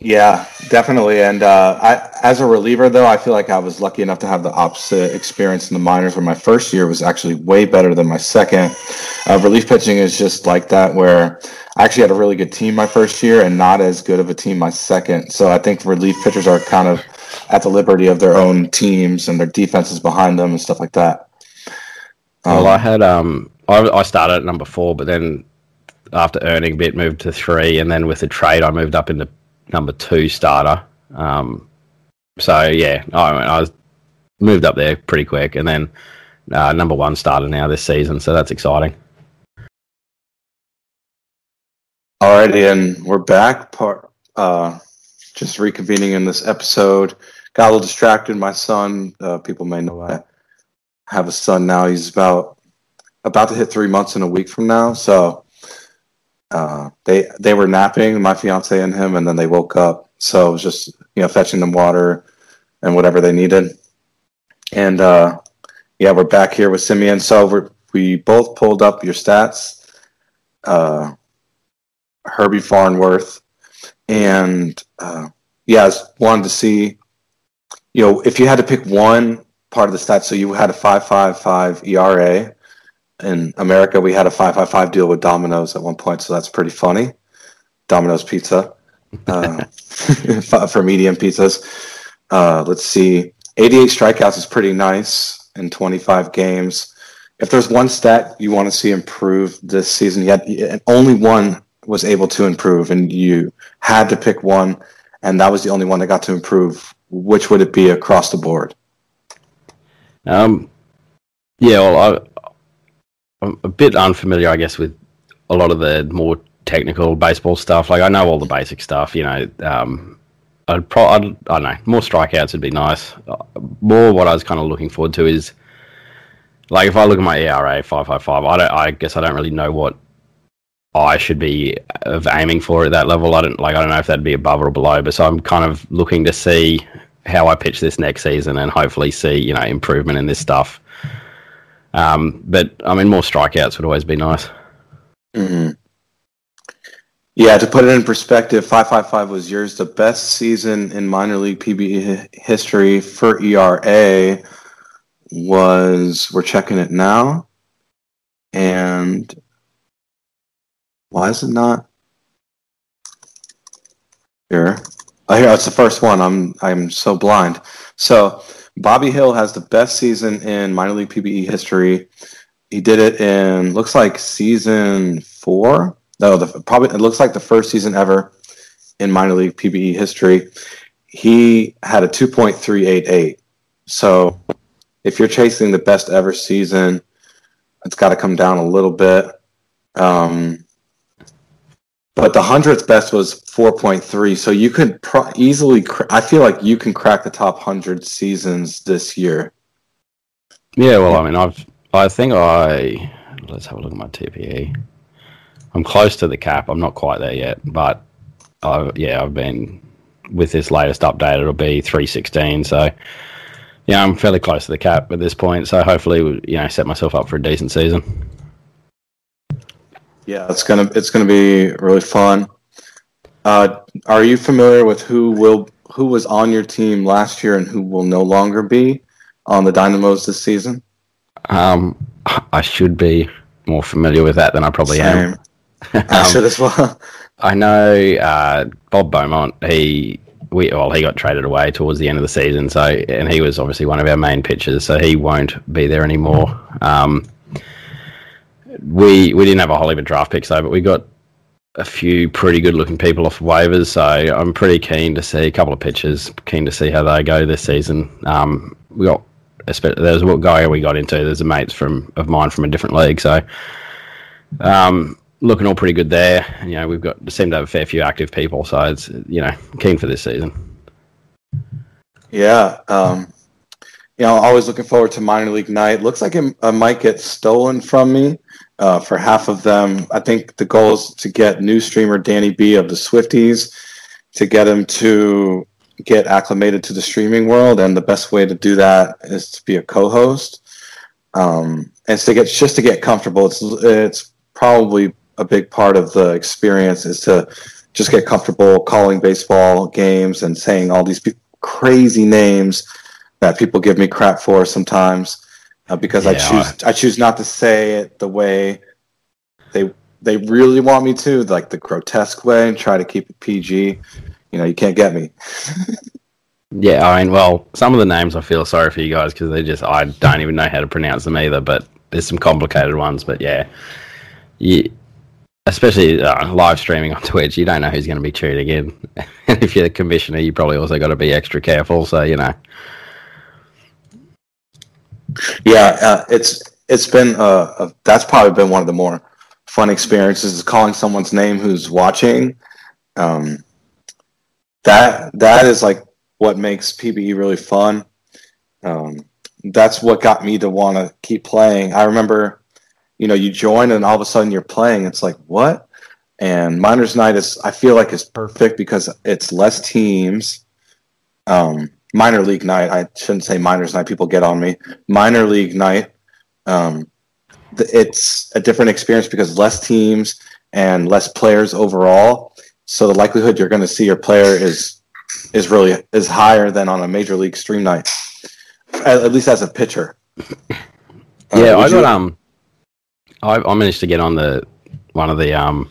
Yeah, 0.00 0.46
definitely. 0.68 1.22
And 1.22 1.42
uh, 1.42 1.76
I, 1.82 2.08
as 2.22 2.40
a 2.40 2.46
reliever, 2.46 2.88
though, 2.88 3.06
I 3.06 3.16
feel 3.16 3.32
like 3.32 3.50
I 3.50 3.58
was 3.58 3.80
lucky 3.80 4.00
enough 4.00 4.20
to 4.20 4.28
have 4.28 4.44
the 4.44 4.52
opposite 4.52 5.12
experience 5.12 5.70
in 5.70 5.74
the 5.74 5.80
minors, 5.80 6.14
where 6.14 6.24
my 6.24 6.34
first 6.34 6.72
year 6.72 6.86
was 6.86 7.02
actually 7.02 7.34
way 7.34 7.64
better 7.64 7.96
than 7.96 8.06
my 8.06 8.16
second. 8.16 8.76
Uh, 9.26 9.40
relief 9.42 9.68
pitching 9.68 9.96
is 9.96 10.16
just 10.16 10.46
like 10.46 10.68
that, 10.68 10.94
where 10.94 11.40
I 11.76 11.84
actually 11.84 12.02
had 12.02 12.12
a 12.12 12.14
really 12.14 12.36
good 12.36 12.52
team 12.52 12.76
my 12.76 12.86
first 12.86 13.20
year 13.24 13.42
and 13.42 13.58
not 13.58 13.80
as 13.80 14.00
good 14.00 14.20
of 14.20 14.30
a 14.30 14.34
team 14.34 14.56
my 14.56 14.70
second. 14.70 15.32
So 15.32 15.50
I 15.50 15.58
think 15.58 15.84
relief 15.84 16.14
pitchers 16.22 16.46
are 16.46 16.60
kind 16.60 16.86
of 16.86 17.04
at 17.50 17.62
the 17.62 17.68
liberty 17.68 18.06
of 18.06 18.20
their 18.20 18.36
own 18.36 18.70
teams 18.70 19.28
and 19.28 19.40
their 19.40 19.48
defenses 19.48 19.98
behind 19.98 20.38
them 20.38 20.50
and 20.50 20.60
stuff 20.60 20.78
like 20.78 20.92
that. 20.92 21.28
Um, 22.44 22.54
well, 22.54 22.66
I 22.68 22.78
had 22.78 23.02
um, 23.02 23.50
I, 23.66 23.80
I 23.90 24.02
started 24.04 24.34
at 24.34 24.44
number 24.44 24.64
four, 24.64 24.94
but 24.94 25.08
then 25.08 25.44
after 26.12 26.38
earning 26.42 26.74
a 26.74 26.76
bit, 26.76 26.94
moved 26.94 27.20
to 27.22 27.32
three, 27.32 27.80
and 27.80 27.90
then 27.90 28.06
with 28.06 28.20
the 28.20 28.28
trade, 28.28 28.62
I 28.62 28.70
moved 28.70 28.94
up 28.94 29.10
into 29.10 29.28
number 29.72 29.92
two 29.92 30.28
starter. 30.28 30.84
Um, 31.14 31.68
so 32.38 32.68
yeah, 32.68 33.04
I, 33.12 33.30
I 33.30 33.60
was 33.60 33.72
moved 34.40 34.64
up 34.64 34.76
there 34.76 34.96
pretty 34.96 35.24
quick, 35.24 35.56
and 35.56 35.66
then 35.66 35.90
uh, 36.52 36.72
number 36.72 36.94
one 36.94 37.16
starter 37.16 37.48
now 37.48 37.68
this 37.68 37.82
season, 37.82 38.20
so 38.20 38.32
that's 38.32 38.50
exciting. 38.50 38.94
Alrighty, 42.22 42.70
and 42.70 43.04
we're 43.04 43.18
back. 43.18 43.70
Part 43.72 44.10
uh, 44.36 44.78
just 45.34 45.58
reconvening 45.58 46.12
in 46.12 46.24
this 46.24 46.46
episode. 46.46 47.14
Got 47.54 47.64
a 47.64 47.72
little 47.72 47.80
distracted. 47.80 48.36
My 48.36 48.52
son, 48.52 49.14
uh, 49.20 49.38
people 49.38 49.66
may 49.66 49.80
know 49.80 50.00
I 50.00 50.22
have 51.08 51.28
a 51.28 51.32
son 51.32 51.66
now. 51.66 51.86
He's 51.86 52.08
about 52.08 52.58
about 53.24 53.48
to 53.48 53.54
hit 53.54 53.70
three 53.70 53.88
months 53.88 54.16
in 54.16 54.22
a 54.22 54.26
week 54.26 54.48
from 54.48 54.66
now. 54.66 54.92
So 54.92 55.44
uh, 56.50 56.90
they 57.04 57.28
they 57.38 57.54
were 57.54 57.66
napping, 57.66 58.20
my 58.20 58.34
fiance 58.34 58.80
and 58.80 58.94
him, 58.94 59.16
and 59.16 59.26
then 59.26 59.36
they 59.36 59.46
woke 59.46 59.76
up. 59.76 60.10
So 60.18 60.48
it 60.48 60.52
was 60.52 60.62
just 60.62 60.88
you 61.14 61.22
know 61.22 61.28
fetching 61.28 61.60
them 61.60 61.72
water 61.72 62.24
and 62.82 62.94
whatever 62.94 63.20
they 63.20 63.32
needed. 63.32 63.78
And 64.72 65.00
uh, 65.00 65.40
yeah, 65.98 66.12
we're 66.12 66.24
back 66.24 66.54
here 66.54 66.70
with 66.70 66.80
Simeon. 66.80 67.20
So 67.20 67.46
we 67.46 67.60
we 67.92 68.16
both 68.16 68.56
pulled 68.56 68.82
up 68.82 69.04
your 69.04 69.14
stats. 69.14 69.74
Uh, 70.64 71.14
Herbie 72.24 72.60
Farnworth, 72.60 73.40
and 74.08 74.82
uh, 74.98 75.28
yeah, 75.66 75.86
I 75.86 75.90
wanted 76.18 76.42
to 76.42 76.50
see, 76.50 76.98
you 77.94 78.02
know, 78.02 78.20
if 78.20 78.38
you 78.38 78.46
had 78.46 78.56
to 78.56 78.62
pick 78.62 78.84
one 78.84 79.44
part 79.70 79.88
of 79.88 79.92
the 79.92 79.98
stats. 79.98 80.24
So 80.24 80.34
you 80.34 80.52
had 80.52 80.70
a 80.70 80.74
five 80.74 81.06
five 81.06 81.38
five 81.38 81.82
ERA. 81.86 82.54
In 83.22 83.52
America, 83.56 84.00
we 84.00 84.12
had 84.12 84.26
a 84.26 84.30
five 84.30 84.54
five 84.54 84.70
five 84.70 84.92
deal 84.92 85.08
with 85.08 85.20
Domino's 85.20 85.74
at 85.74 85.82
one 85.82 85.96
point, 85.96 86.22
so 86.22 86.32
that's 86.32 86.48
pretty 86.48 86.70
funny. 86.70 87.12
Domino's 87.88 88.22
Pizza 88.22 88.74
uh, 89.26 89.64
for 90.66 90.82
medium 90.82 91.16
pizzas. 91.16 92.06
Uh, 92.30 92.62
let's 92.66 92.84
see, 92.84 93.32
88 93.56 93.88
strikeouts 93.88 94.38
is 94.38 94.46
pretty 94.46 94.72
nice 94.72 95.50
in 95.56 95.70
25 95.70 96.32
games. 96.32 96.94
If 97.40 97.50
there's 97.50 97.68
one 97.68 97.88
stat 97.88 98.36
you 98.38 98.50
want 98.50 98.66
to 98.66 98.70
see 98.70 98.90
improve 98.90 99.58
this 99.62 99.90
season, 99.90 100.24
yet 100.24 100.46
only 100.86 101.14
one 101.14 101.62
was 101.86 102.04
able 102.04 102.28
to 102.28 102.44
improve, 102.44 102.90
and 102.90 103.12
you 103.12 103.52
had 103.80 104.08
to 104.10 104.16
pick 104.16 104.42
one, 104.42 104.76
and 105.22 105.40
that 105.40 105.50
was 105.50 105.64
the 105.64 105.70
only 105.70 105.86
one 105.86 106.00
that 106.00 106.08
got 106.08 106.22
to 106.24 106.32
improve, 106.32 106.94
which 107.10 107.50
would 107.50 107.60
it 107.60 107.72
be 107.72 107.90
across 107.90 108.30
the 108.30 108.36
board? 108.36 108.74
Um, 110.26 110.68
yeah, 111.58 111.78
well, 111.78 112.14
I, 112.14 112.37
I'm 113.42 113.58
a 113.64 113.68
bit 113.68 113.94
unfamiliar, 113.94 114.48
I 114.48 114.56
guess, 114.56 114.78
with 114.78 114.98
a 115.50 115.56
lot 115.56 115.70
of 115.70 115.78
the 115.78 116.04
more 116.12 116.40
technical 116.66 117.16
baseball 117.16 117.56
stuff. 117.56 117.90
Like 117.90 118.02
I 118.02 118.08
know 118.08 118.26
all 118.28 118.38
the 118.38 118.46
basic 118.46 118.80
stuff, 118.80 119.14
you 119.14 119.22
know. 119.22 119.48
Um, 119.60 120.18
I'd 120.68 120.88
pro- 120.88 121.06
I'd, 121.06 121.24
I 121.24 121.58
don't 121.58 121.62
know, 121.62 121.76
more 121.86 122.00
strikeouts 122.00 122.52
would 122.52 122.60
be 122.60 122.70
nice. 122.70 123.14
More 123.80 124.12
what 124.12 124.28
I 124.28 124.34
was 124.34 124.44
kind 124.44 124.60
of 124.60 124.66
looking 124.66 124.90
forward 124.90 125.14
to 125.14 125.26
is, 125.26 125.52
like, 126.68 126.88
if 126.88 126.96
I 126.96 127.04
look 127.06 127.18
at 127.18 127.24
my 127.24 127.38
ERA 127.38 127.82
five 127.82 128.06
five 128.06 128.22
five, 128.22 128.44
I 128.44 128.56
don't. 128.58 128.70
I 128.70 128.90
guess 128.90 129.16
I 129.16 129.22
don't 129.22 129.34
really 129.34 129.50
know 129.50 129.72
what 129.72 129.96
I 130.94 131.16
should 131.16 131.38
be 131.38 131.76
of 132.02 132.26
aiming 132.26 132.60
for 132.60 132.84
at 132.84 132.92
that 132.92 133.06
level. 133.06 133.34
I 133.34 133.42
don't 133.42 133.58
like. 133.58 133.76
I 133.76 133.80
don't 133.80 133.88
know 133.88 133.98
if 133.98 134.06
that'd 134.06 134.24
be 134.24 134.34
above 134.34 134.60
or 134.60 134.70
below, 134.70 135.00
but 135.00 135.14
so 135.14 135.26
I'm 135.26 135.40
kind 135.40 135.64
of 135.64 135.90
looking 135.90 136.24
to 136.24 136.32
see 136.32 136.86
how 137.24 137.46
I 137.48 137.54
pitch 137.54 137.80
this 137.80 137.98
next 137.98 138.22
season 138.22 138.58
and 138.58 138.70
hopefully 138.70 139.10
see 139.10 139.36
you 139.36 139.54
know 139.54 139.62
improvement 139.62 140.18
in 140.18 140.26
this 140.26 140.38
stuff. 140.38 140.80
Um, 141.94 142.42
but 142.44 142.74
I 142.84 142.94
mean, 142.94 143.08
more 143.08 143.22
strikeouts 143.22 143.78
would 143.78 143.84
always 143.84 144.04
be 144.04 144.16
nice. 144.16 144.48
Mm-hmm. 145.34 145.70
Yeah, 147.34 147.56
to 147.56 147.66
put 147.68 147.84
it 147.84 147.90
in 147.90 148.02
perspective, 148.02 148.66
five 148.66 148.88
five 148.88 149.08
five 149.08 149.30
was 149.30 149.50
yours. 149.50 149.76
The 149.76 149.84
best 149.84 150.32
season 150.32 150.90
in 150.90 151.06
minor 151.06 151.36
league 151.36 151.60
PBE 151.60 152.34
history 152.34 153.00
for 153.00 153.40
ERA 153.40 154.42
was. 155.30 156.32
We're 156.32 156.42
checking 156.42 156.78
it 156.78 156.90
now, 156.90 157.46
and 158.52 159.32
why 161.10 161.30
is 161.30 161.44
it 161.44 161.50
not 161.50 161.86
here? 164.50 164.78
Oh, 165.28 165.36
here 165.36 165.50
it's 165.50 165.64
the 165.64 165.70
first 165.70 166.02
one. 166.02 166.20
I'm 166.20 166.54
I'm 166.60 166.90
so 166.90 167.16
blind. 167.16 167.60
So 167.94 168.42
Bobby 168.78 169.10
Hill 169.10 169.32
has 169.32 169.52
the 169.52 169.60
best 169.60 169.98
season 169.98 170.42
in 170.42 170.74
minor 170.74 170.92
league 170.92 171.10
PBE 171.10 171.48
history. 171.48 172.08
He 172.70 172.80
did 172.80 172.98
it 172.98 173.20
in 173.20 173.74
looks 173.74 173.94
like 173.94 174.18
season 174.18 175.20
four. 175.20 175.96
No, 176.20 176.36
the 176.36 176.60
probably 176.62 176.90
it 176.90 177.00
looks 177.00 177.20
like 177.20 177.32
the 177.32 177.40
first 177.40 177.70
season 177.70 177.94
ever 177.94 178.32
in 179.00 179.10
minor 179.10 179.34
league 179.34 179.56
PBE 179.56 179.94
history. 179.94 180.50
He 181.06 181.74
had 181.82 182.04
a 182.04 182.08
2.388. 182.08 183.38
So 183.86 184.38
if 185.04 185.18
you're 185.18 185.28
chasing 185.28 185.70
the 185.70 185.78
best 185.78 186.10
ever 186.10 186.32
season, 186.32 187.00
it's 187.84 187.94
got 187.94 188.10
to 188.10 188.16
come 188.16 188.36
down 188.36 188.58
a 188.58 188.66
little 188.66 188.90
bit. 188.90 189.26
Um, 189.94 190.64
but 192.18 192.32
the 192.32 192.42
hundredth 192.42 192.88
best 192.88 193.12
was 193.12 193.40
4.3 193.42 194.36
so 194.36 194.50
you 194.50 194.70
could 194.70 195.00
pro- 195.02 195.30
easily 195.36 195.86
i 196.10 196.20
feel 196.20 196.40
like 196.40 196.60
you 196.62 196.76
can 196.76 196.92
crack 196.92 197.22
the 197.22 197.30
top 197.30 197.54
100 197.54 198.04
seasons 198.04 198.80
this 198.80 199.16
year. 199.16 199.52
Yeah 200.76 200.98
well 200.98 201.16
i 201.16 201.22
mean 201.22 201.36
i've 201.36 201.64
i 201.94 202.08
think 202.08 202.32
i 202.32 203.10
let's 203.48 203.66
have 203.66 203.78
a 203.78 203.80
look 203.80 203.92
at 203.92 203.98
my 203.98 204.08
tpe 204.08 204.76
i'm 205.74 205.84
close 205.84 206.16
to 206.16 206.26
the 206.26 206.36
cap 206.36 206.68
i'm 206.68 206.80
not 206.80 206.96
quite 206.96 207.20
there 207.20 207.32
yet 207.32 207.60
but 207.64 208.02
I, 208.62 208.90
yeah 208.96 209.22
i've 209.22 209.34
been 209.34 209.80
with 210.32 210.50
this 210.50 210.70
latest 210.70 211.02
update 211.02 211.38
it'll 211.38 211.52
be 211.52 211.80
316 211.80 212.64
so 212.64 212.90
yeah 213.86 214.02
i'm 214.02 214.16
fairly 214.16 214.40
close 214.40 214.66
to 214.66 214.72
the 214.72 214.78
cap 214.78 215.12
at 215.12 215.20
this 215.20 215.34
point 215.34 215.68
so 215.68 215.82
hopefully 215.82 216.40
you 216.48 216.56
know 216.56 216.66
set 216.66 216.86
myself 216.86 217.14
up 217.14 217.28
for 217.28 217.36
a 217.36 217.42
decent 217.42 217.70
season 217.70 218.28
yeah, 220.28 220.46
it's 220.50 220.62
gonna 220.62 220.90
it's 220.94 221.08
gonna 221.08 221.24
be 221.24 221.72
really 221.78 222.02
fun. 222.02 222.48
Uh, 223.46 223.80
are 224.04 224.22
you 224.22 224.36
familiar 224.36 224.84
with 224.84 225.00
who 225.00 225.30
will 225.30 225.70
who 225.90 226.04
was 226.04 226.26
on 226.26 226.52
your 226.52 226.62
team 226.62 227.02
last 227.02 227.42
year 227.42 227.56
and 227.56 227.66
who 227.66 227.80
will 227.80 228.02
no 228.02 228.22
longer 228.22 228.62
be 228.62 229.00
on 229.46 229.64
the 229.64 229.72
Dynamos 229.72 230.26
this 230.26 230.42
season? 230.42 230.82
Um, 231.48 231.96
I 232.52 232.60
should 232.60 232.98
be 232.98 233.30
more 233.64 233.82
familiar 233.82 234.22
with 234.22 234.36
that 234.36 234.52
than 234.52 234.64
I 234.64 234.70
probably 234.70 234.98
Same. 234.98 235.32
am. 235.32 235.38
I 236.10 236.20
um, 236.20 236.30
should 236.30 236.44
as 236.44 236.58
well. 236.58 237.00
I 237.38 237.54
know 237.54 238.16
uh, 238.16 238.66
Bob 238.90 239.10
Beaumont. 239.10 239.54
He 239.64 240.20
we 240.50 240.68
well 240.70 240.90
he 240.92 241.00
got 241.00 241.16
traded 241.16 241.46
away 241.46 241.70
towards 241.70 241.98
the 241.98 242.06
end 242.06 242.18
of 242.18 242.22
the 242.22 242.28
season. 242.28 242.68
So 242.68 242.82
and 242.82 243.32
he 243.32 243.40
was 243.40 243.58
obviously 243.58 243.86
one 243.86 243.98
of 243.98 244.06
our 244.06 244.18
main 244.18 244.42
pitchers. 244.42 244.84
So 244.84 244.98
he 244.98 245.16
won't 245.16 245.72
be 245.72 245.86
there 245.86 246.04
anymore. 246.04 246.60
Um, 246.82 247.24
we 248.82 249.34
we 249.34 249.44
didn't 249.44 249.60
have 249.60 249.70
a 249.70 249.76
Hollywood 249.78 250.04
draft 250.04 250.32
pick, 250.32 250.44
so 250.44 250.60
but 250.62 250.70
we 250.70 250.80
got 250.80 251.04
a 251.74 251.84
few 251.84 252.28
pretty 252.28 252.60
good 252.60 252.74
looking 252.74 252.98
people 252.98 253.26
off 253.26 253.38
waivers. 253.38 253.86
So 253.86 254.02
I'm 254.02 254.52
pretty 254.52 254.78
keen 254.78 255.14
to 255.14 255.22
see 255.22 255.46
a 255.46 255.50
couple 255.50 255.72
of 255.72 255.80
pitchers. 255.80 256.30
Keen 256.44 256.64
to 256.66 256.72
see 256.72 256.90
how 256.90 257.02
they 257.02 257.22
go 257.22 257.46
this 257.46 257.62
season. 257.62 258.10
Um, 258.26 258.76
we 258.90 259.06
got 259.06 259.22
there's 259.66 260.24
what 260.24 260.40
guy 260.40 260.66
we 260.66 260.80
got 260.80 260.96
into. 260.96 261.16
There's 261.16 261.40
a 261.40 261.44
mates 261.44 261.74
from 261.74 262.12
of 262.16 262.28
mine 262.28 262.50
from 262.50 262.64
a 262.64 262.68
different 262.68 262.96
league. 262.96 263.20
So 263.20 263.40
um, 264.60 265.18
looking 265.40 265.66
all 265.66 265.74
pretty 265.74 265.94
good 265.94 266.10
there. 266.10 266.44
You 266.62 266.72
know, 266.72 266.88
we've 266.88 267.00
got 267.00 267.16
seem 267.30 267.50
to 267.50 267.56
have 267.56 267.64
a 267.64 267.68
fair 267.68 267.86
few 267.86 268.02
active 268.02 268.30
people. 268.30 268.64
So 268.64 268.80
it's 268.84 269.08
you 269.28 269.40
know 269.40 269.52
keen 269.78 269.98
for 269.98 270.06
this 270.06 270.22
season. 270.22 270.76
Yeah. 272.30 272.80
Um, 272.88 273.32
you 274.18 274.26
know, 274.26 274.34
always 274.34 274.66
looking 274.66 274.84
forward 274.84 275.12
to 275.12 275.20
minor 275.20 275.50
league 275.50 275.68
night. 275.68 276.02
Looks 276.02 276.20
like 276.20 276.34
it 276.34 276.56
uh, 276.62 276.72
might 276.72 277.00
get 277.00 277.20
stolen 277.20 277.80
from 277.80 278.12
me 278.12 278.38
uh, 278.78 279.00
for 279.00 279.18
half 279.18 279.48
of 279.48 279.62
them. 279.62 280.06
I 280.10 280.20
think 280.20 280.56
the 280.56 280.64
goal 280.64 280.94
is 280.94 281.14
to 281.14 281.28
get 281.28 281.62
new 281.62 281.80
streamer 281.80 282.18
Danny 282.18 282.50
B 282.50 282.74
of 282.76 282.88
the 282.88 282.94
Swifties 282.94 283.74
to 284.34 284.46
get 284.46 284.68
him 284.68 284.84
to 284.84 285.66
get 286.04 286.26
acclimated 286.26 286.84
to 286.84 286.92
the 286.92 287.02
streaming 287.02 287.48
world, 287.48 287.80
and 287.80 287.96
the 287.96 288.00
best 288.00 288.30
way 288.30 288.46
to 288.46 288.54
do 288.54 288.76
that 288.76 289.16
is 289.24 289.50
to 289.50 289.64
be 289.64 289.76
a 289.76 289.82
co-host. 289.82 290.62
Um, 291.34 291.92
and 292.08 292.18
to 292.18 292.34
get 292.34 292.46
just 292.46 292.76
to 292.76 292.82
get 292.82 293.02
comfortable. 293.02 293.46
It's 293.46 293.62
it's 293.62 294.32
probably 294.54 295.12
a 295.36 295.44
big 295.44 295.70
part 295.70 295.96
of 295.96 296.12
the 296.12 296.30
experience 296.30 297.04
is 297.04 297.20
to 297.20 297.48
just 297.92 298.10
get 298.10 298.26
comfortable 298.26 298.80
calling 298.80 299.20
baseball 299.20 299.86
games 299.86 300.42
and 300.42 300.56
saying 300.56 300.90
all 300.90 301.04
these 301.04 301.22
crazy 301.60 302.24
names 302.24 302.86
that 303.40 303.58
people 303.58 303.80
give 303.80 303.98
me 303.98 304.08
crap 304.08 304.40
for 304.40 304.64
sometimes 304.64 305.44
uh, 305.88 305.96
because 305.96 306.24
yeah. 306.24 306.32
I 306.32 306.34
choose 306.34 306.82
I 306.84 306.92
choose 306.92 307.18
not 307.18 307.36
to 307.38 307.44
say 307.44 307.94
it 307.94 308.18
the 308.18 308.28
way 308.28 308.80
they 309.72 309.92
they 310.22 310.36
really 310.36 310.80
want 310.80 311.04
me 311.04 311.14
to, 311.14 311.44
like 311.44 311.70
the 311.70 311.78
grotesque 311.78 312.44
way, 312.44 312.68
and 312.68 312.76
try 312.76 312.98
to 312.98 313.04
keep 313.04 313.30
it 313.30 313.38
PG. 313.40 313.98
You 314.50 314.58
know, 314.58 314.64
you 314.64 314.74
can't 314.74 314.96
get 314.96 315.14
me. 315.14 315.30
Yeah, 316.70 317.08
I 317.08 317.22
mean, 317.22 317.32
well, 317.32 317.66
some 317.74 317.94
of 317.94 317.98
the 317.98 318.04
names 318.04 318.36
I 318.36 318.42
feel 318.42 318.64
sorry 318.66 318.90
for 318.90 319.00
you 319.00 319.10
guys 319.10 319.32
because 319.32 319.50
they 319.50 319.62
just 319.62 319.82
I 319.82 320.04
don't 320.04 320.42
even 320.42 320.54
know 320.54 320.68
how 320.68 320.80
to 320.80 320.86
pronounce 320.86 321.24
them 321.24 321.36
either. 321.36 321.62
But 321.62 321.88
there's 322.10 322.26
some 322.26 322.38
complicated 322.38 322.94
ones. 322.94 323.24
But 323.24 323.40
yeah, 323.40 323.66
you, 324.58 324.90
especially 325.64 326.22
uh, 326.22 326.52
live 326.52 326.78
streaming 326.78 327.14
on 327.14 327.22
Twitch, 327.22 327.56
you 327.56 327.64
don't 327.64 327.80
know 327.80 327.88
who's 327.88 328.06
going 328.06 328.18
to 328.18 328.22
be 328.22 328.32
tuning 328.32 328.68
in. 328.68 329.08
and 329.46 329.62
if 329.64 329.74
you're 329.74 329.84
the 329.84 329.90
commissioner, 329.90 330.40
you 330.40 330.52
probably 330.52 330.76
also 330.76 330.98
got 330.98 331.08
to 331.08 331.16
be 331.16 331.32
extra 331.32 331.60
careful. 331.60 332.04
So 332.04 332.22
you 332.22 332.36
know. 332.36 332.52
Yeah, 335.64 335.96
uh, 336.00 336.24
it's 336.30 336.62
it's 336.88 337.06
been 337.06 337.36
uh, 337.36 337.74
uh, 337.78 337.90
that's 338.04 338.24
probably 338.24 338.52
been 338.52 338.70
one 338.70 338.80
of 338.80 338.86
the 338.86 338.92
more 338.92 339.22
fun 339.66 339.90
experiences 339.90 340.54
is 340.54 340.62
calling 340.62 340.94
someone's 340.94 341.32
name 341.32 341.58
who's 341.58 341.90
watching. 341.90 342.56
Um, 343.16 343.64
that 344.84 345.30
that 345.38 345.66
is 345.66 345.82
like 345.82 346.02
what 346.38 346.56
makes 346.56 346.92
PBE 346.92 347.36
really 347.36 347.56
fun. 347.56 348.04
Um, 348.82 349.18
that's 349.64 350.02
what 350.02 350.22
got 350.22 350.44
me 350.44 350.58
to 350.58 350.70
want 350.70 350.96
to 350.96 351.14
keep 351.22 351.44
playing. 351.44 351.92
I 351.92 352.04
remember, 352.04 352.62
you 353.18 353.26
know, 353.28 353.34
you 353.34 353.50
join 353.50 353.90
and 353.90 354.04
all 354.04 354.14
of 354.14 354.20
a 354.20 354.24
sudden 354.24 354.52
you're 354.52 354.62
playing. 354.62 355.04
It's 355.04 355.22
like 355.22 355.36
what? 355.46 355.88
And 356.38 356.80
Minors 356.80 357.16
Night 357.16 357.36
is 357.36 357.58
I 357.64 357.72
feel 357.72 357.96
like 357.96 358.12
is 358.12 358.24
perfect 358.24 358.76
because 358.76 359.08
it's 359.24 359.52
less 359.52 359.86
teams. 359.86 360.64
Um, 361.46 361.90
minor 362.14 362.42
league 362.42 362.64
night. 362.64 362.90
I 362.90 363.06
shouldn't 363.16 363.44
say 363.44 363.58
minors 363.58 363.94
night. 363.94 364.06
People 364.06 364.26
get 364.26 364.42
on 364.42 364.60
me. 364.60 364.76
Minor 365.08 365.44
league 365.44 365.74
night. 365.74 366.10
Um, 366.66 367.10
it's 367.78 368.50
a 368.54 368.60
different 368.60 368.90
experience 368.90 369.28
because 369.28 369.58
less 369.58 369.86
teams 369.86 370.40
and 370.72 371.08
less 371.08 371.28
players 371.28 371.74
overall. 371.74 372.54
So 372.86 373.06
the 373.06 373.14
likelihood 373.14 373.58
you're 373.58 373.68
going 373.68 373.82
to 373.82 373.88
see 373.88 374.04
your 374.04 374.16
player 374.16 374.56
is 374.56 375.02
is 375.52 375.70
really 375.70 376.02
is 376.12 376.26
higher 376.26 376.70
than 376.70 376.88
on 376.88 377.02
a 377.02 377.08
major 377.08 377.36
league 377.36 377.56
stream 377.56 377.82
night, 377.82 378.08
at, 378.92 379.22
at 379.22 379.32
least 379.32 379.48
as 379.48 379.60
a 379.62 379.68
pitcher. 379.68 380.16
Yeah, 381.54 381.74
uh, 381.74 381.78
I 381.78 381.90
got 381.90 381.90
you... 381.90 382.06
um, 382.06 382.38
I, 383.42 383.56
I 383.56 383.74
managed 383.74 384.00
to 384.00 384.06
get 384.06 384.20
on 384.20 384.34
the 384.34 384.62
one 385.12 385.30
of 385.30 385.38
the 385.38 385.52
um 385.52 385.90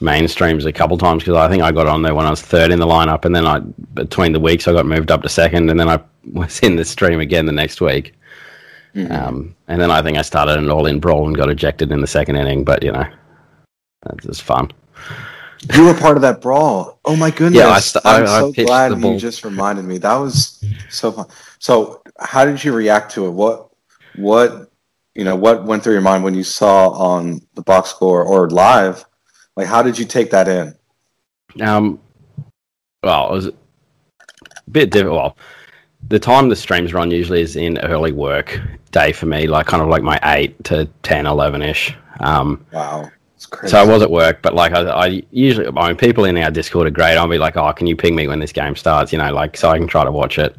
main 0.00 0.28
streams 0.28 0.64
a 0.64 0.72
couple 0.72 0.96
times 0.96 1.22
because 1.22 1.36
I 1.36 1.48
think 1.48 1.62
I 1.62 1.72
got 1.72 1.86
on 1.86 2.02
there 2.02 2.14
when 2.14 2.26
I 2.26 2.30
was 2.30 2.42
third 2.42 2.70
in 2.70 2.78
the 2.78 2.86
lineup, 2.86 3.24
and 3.24 3.34
then 3.34 3.46
I 3.46 3.60
between 3.94 4.32
the 4.32 4.40
weeks 4.40 4.68
I 4.68 4.72
got 4.72 4.86
moved 4.86 5.10
up 5.10 5.22
to 5.22 5.28
second, 5.28 5.70
and 5.70 5.78
then 5.78 5.88
I 5.88 6.00
was 6.32 6.60
in 6.60 6.76
the 6.76 6.84
stream 6.84 7.20
again 7.20 7.46
the 7.46 7.52
next 7.52 7.80
week. 7.80 8.14
Mm-hmm. 8.94 9.12
Um, 9.12 9.54
and 9.68 9.80
then 9.80 9.90
I 9.90 10.02
think 10.02 10.18
I 10.18 10.22
started 10.22 10.56
an 10.56 10.70
all-in 10.70 10.98
brawl 10.98 11.26
and 11.26 11.36
got 11.36 11.50
ejected 11.50 11.92
in 11.92 12.00
the 12.00 12.06
second 12.06 12.36
inning, 12.36 12.64
but 12.64 12.82
you 12.82 12.90
know, 12.90 13.04
that's 14.02 14.24
just 14.24 14.42
fun. 14.42 14.72
You 15.74 15.86
were 15.86 15.94
part 15.94 16.16
of 16.16 16.22
that 16.22 16.40
brawl. 16.40 17.00
Oh 17.04 17.16
my 17.16 17.30
goodness! 17.30 17.60
Yeah, 17.60 17.68
I 17.68 17.80
st- 17.80 18.06
I'm 18.06 18.22
I, 18.22 18.26
so 18.26 18.48
I 18.56 18.64
glad 18.64 19.02
you 19.02 19.18
just 19.18 19.44
reminded 19.44 19.84
me. 19.84 19.98
That 19.98 20.16
was 20.16 20.64
so 20.88 21.12
fun. 21.12 21.26
So, 21.58 22.02
how 22.20 22.44
did 22.44 22.62
you 22.62 22.72
react 22.72 23.12
to 23.14 23.26
it? 23.26 23.30
What, 23.30 23.70
what, 24.14 24.70
you 25.16 25.24
know, 25.24 25.34
what 25.34 25.64
went 25.64 25.82
through 25.82 25.94
your 25.94 26.02
mind 26.02 26.22
when 26.22 26.34
you 26.34 26.44
saw 26.44 26.90
on 26.90 27.40
the 27.54 27.62
box 27.62 27.90
score 27.90 28.22
or 28.22 28.48
live 28.48 29.04
like, 29.58 29.66
how 29.66 29.82
did 29.82 29.98
you 29.98 30.04
take 30.04 30.30
that 30.30 30.46
in? 30.46 30.72
Um, 31.60 31.98
well, 33.02 33.28
it 33.28 33.32
was 33.32 33.46
a 33.46 33.52
bit 34.70 34.90
difficult. 34.90 35.16
Well, 35.16 35.36
the 36.10 36.20
time 36.20 36.48
the 36.48 36.54
streams 36.54 36.94
run 36.94 37.10
usually 37.10 37.40
is 37.40 37.56
in 37.56 37.76
early 37.78 38.12
work 38.12 38.60
day 38.92 39.10
for 39.10 39.26
me, 39.26 39.48
like 39.48 39.66
kind 39.66 39.82
of 39.82 39.88
like 39.88 40.04
my 40.04 40.20
8 40.22 40.62
to 40.64 40.88
10, 41.02 41.26
11 41.26 41.62
ish. 41.62 41.96
Um, 42.20 42.64
wow. 42.72 43.10
So 43.66 43.78
I 43.78 43.84
was 43.84 44.00
at 44.00 44.12
work, 44.12 44.42
but 44.42 44.54
like 44.54 44.72
I, 44.72 44.82
I, 44.82 45.22
usually, 45.32 45.66
I 45.66 45.88
mean, 45.88 45.96
people 45.96 46.24
in 46.24 46.36
our 46.36 46.52
Discord 46.52 46.86
are 46.86 46.90
great. 46.90 47.16
I'll 47.16 47.26
be 47.26 47.38
like, 47.38 47.56
oh, 47.56 47.72
can 47.72 47.88
you 47.88 47.96
ping 47.96 48.14
me 48.14 48.28
when 48.28 48.38
this 48.38 48.52
game 48.52 48.76
starts? 48.76 49.12
You 49.12 49.18
know, 49.18 49.32
like, 49.32 49.56
so 49.56 49.70
I 49.70 49.78
can 49.78 49.88
try 49.88 50.04
to 50.04 50.12
watch 50.12 50.38
it. 50.38 50.54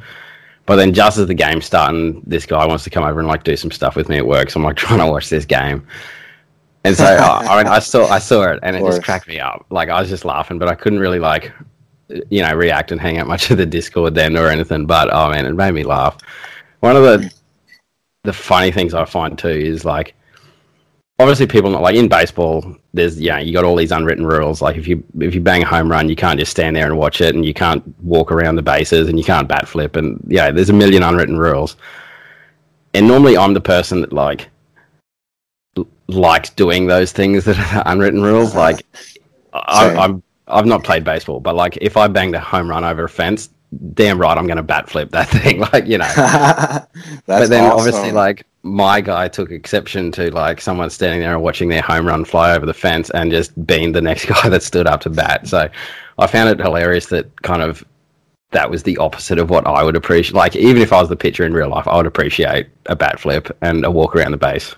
But 0.66 0.76
then 0.76 0.94
just 0.94 1.18
as 1.18 1.28
the 1.28 1.34
game's 1.34 1.66
starting, 1.66 2.22
this 2.28 2.46
guy 2.46 2.66
wants 2.66 2.84
to 2.84 2.90
come 2.90 3.06
over 3.06 3.20
and 3.20 3.30
like 3.30 3.46
do 3.46 3.56
some 3.56 3.72
stuff 3.72 3.96
with 3.96 4.10
me 4.10 4.18
at 4.18 4.28
work. 4.28 4.50
So 4.50 4.60
I'm 4.60 4.66
like 4.66 4.76
trying 4.76 5.00
to 5.00 5.08
watch 5.08 5.30
this 5.30 5.46
game. 5.46 5.88
And 6.84 6.96
so 6.96 7.04
uh, 7.06 7.46
I 7.50 7.58
mean, 7.58 7.68
I 7.72 7.80
saw 7.80 8.08
I 8.08 8.20
saw 8.20 8.44
it, 8.52 8.60
and 8.64 8.76
it 8.76 8.80
just 8.80 9.04
cracked 9.04 9.28
me 9.28 9.40
up. 9.40 9.66
Like 9.70 9.90
I 9.90 10.00
was 10.00 10.10
just 10.10 10.26
laughing, 10.26 10.60
but 10.60 10.70
I 10.70 10.76
couldn't 10.76 11.00
really 11.00 11.20
like, 11.20 11.52
you 12.30 12.42
know, 12.42 12.54
react 12.54 12.92
and 12.92 13.00
hang 13.00 13.18
out 13.18 13.28
much 13.28 13.52
of 13.52 13.58
the 13.58 13.66
Discord 13.66 14.16
then 14.16 14.38
or 14.38 14.48
anything. 14.48 14.86
But 14.86 15.10
oh 15.14 15.30
man, 15.30 15.46
it 15.46 15.54
made 15.54 15.74
me 15.74 15.84
laugh. 15.84 16.18
One 16.80 16.96
of 16.96 17.04
the 17.04 17.32
the 18.24 18.34
funny 18.34 18.72
things 18.72 18.94
I 18.94 19.06
find 19.06 19.38
too 19.38 19.48
is 19.48 19.86
like, 19.86 20.14
obviously 21.20 21.48
people 21.48 21.70
not 21.70 21.82
like 21.82 21.96
in 21.96 22.08
baseball. 22.08 22.76
There's 22.94 23.20
yeah, 23.20 23.40
you 23.40 23.54
got 23.54 23.66
all 23.66 23.76
these 23.76 23.92
unwritten 23.92 24.26
rules. 24.26 24.62
Like 24.62 24.78
if 24.78 24.88
you 24.88 25.04
if 25.20 25.36
you 25.36 25.42
bang 25.42 25.64
a 25.64 25.66
home 25.66 25.92
run, 25.92 26.10
you 26.10 26.16
can't 26.16 26.40
just 26.40 26.52
stand 26.52 26.76
there 26.76 26.86
and 26.86 26.98
watch 26.98 27.22
it, 27.22 27.36
and 27.36 27.46
you 27.46 27.54
can't 27.54 27.84
walk 28.04 28.32
around 28.32 28.56
the 28.56 28.62
bases, 28.62 29.10
and 29.10 29.18
you 29.18 29.26
can't 29.26 29.48
bat 29.48 29.68
flip, 29.68 29.96
and 29.96 30.24
yeah, 30.28 30.50
there's 30.52 30.70
a 30.70 30.74
million 30.74 31.04
unwritten 31.04 31.38
rules. 31.38 31.76
And 32.94 33.08
normally 33.08 33.38
I'm 33.38 33.54
the 33.54 33.62
person 33.62 34.02
that 34.02 34.14
like 34.14 34.50
liked 36.08 36.56
doing 36.56 36.88
those 36.88 37.12
things 37.12 37.46
that 37.46 37.58
are 37.58 37.84
unwritten 37.86 38.22
rules. 38.22 38.52
Uh-huh. 38.52 38.60
Like, 38.60 38.86
I, 39.54 39.96
I'm 39.96 40.24
I've 40.50 40.66
not 40.66 40.84
played 40.84 41.04
baseball, 41.04 41.40
but 41.40 41.56
like 41.56 41.78
if 41.82 41.96
I 41.98 42.08
banged 42.08 42.36
a 42.36 42.40
home 42.40 42.70
run 42.70 42.84
over 42.84 43.04
a 43.04 43.10
fence, 43.10 43.50
damn 43.94 44.20
right 44.20 44.38
I'm 44.38 44.48
going 44.48 44.58
to 44.58 44.64
bat 44.64 44.90
flip 44.90 45.12
that 45.12 45.30
thing. 45.30 45.60
Like 45.60 45.86
you 45.86 45.98
know. 45.98 46.12
but 47.26 47.50
then 47.50 47.66
awesome. 47.66 47.80
obviously 47.80 48.12
like 48.12 48.46
my 48.64 49.00
guy 49.00 49.28
took 49.28 49.52
exception 49.52 50.12
to 50.14 50.32
like 50.32 50.60
someone 50.60 50.90
standing 50.90 51.22
there 51.22 51.34
and 51.34 51.44
watching 51.44 51.70
their 51.70 51.82
home 51.82 52.08
run 52.08 52.26
fly 52.26 52.56
over 52.56 52.66
the 52.66 52.74
fence 52.74 53.10
and 53.12 53.32
just 53.32 53.66
being 53.66 53.92
the 53.92 54.02
next 54.02 54.26
guy 54.44 54.50
that 54.50 54.64
stood 54.64 54.88
up 54.88 55.02
to 55.02 55.10
bat. 55.10 55.48
So 55.48 55.70
I 56.18 56.28
found 56.28 56.50
it 56.50 56.60
hilarious 56.60 57.08
that 57.08 57.42
kind 57.44 57.62
of 57.62 57.84
that 58.52 58.72
was 58.72 58.82
the 58.82 58.98
opposite 58.98 59.38
of 59.38 59.52
what 59.52 59.68
I 59.68 59.84
would 59.84 59.96
appreciate. 59.96 60.34
Like 60.34 60.56
even 60.56 60.82
if 60.82 60.92
I 60.92 61.00
was 61.00 61.10
the 61.10 61.16
pitcher 61.16 61.46
in 61.46 61.54
real 61.54 61.70
life, 61.70 61.88
I 61.88 61.96
would 61.98 62.08
appreciate 62.08 62.68
a 62.88 62.96
bat 62.96 63.20
flip 63.20 63.56
and 63.62 63.86
a 63.86 63.92
walk 63.92 64.16
around 64.16 64.32
the 64.32 64.38
base. 64.38 64.76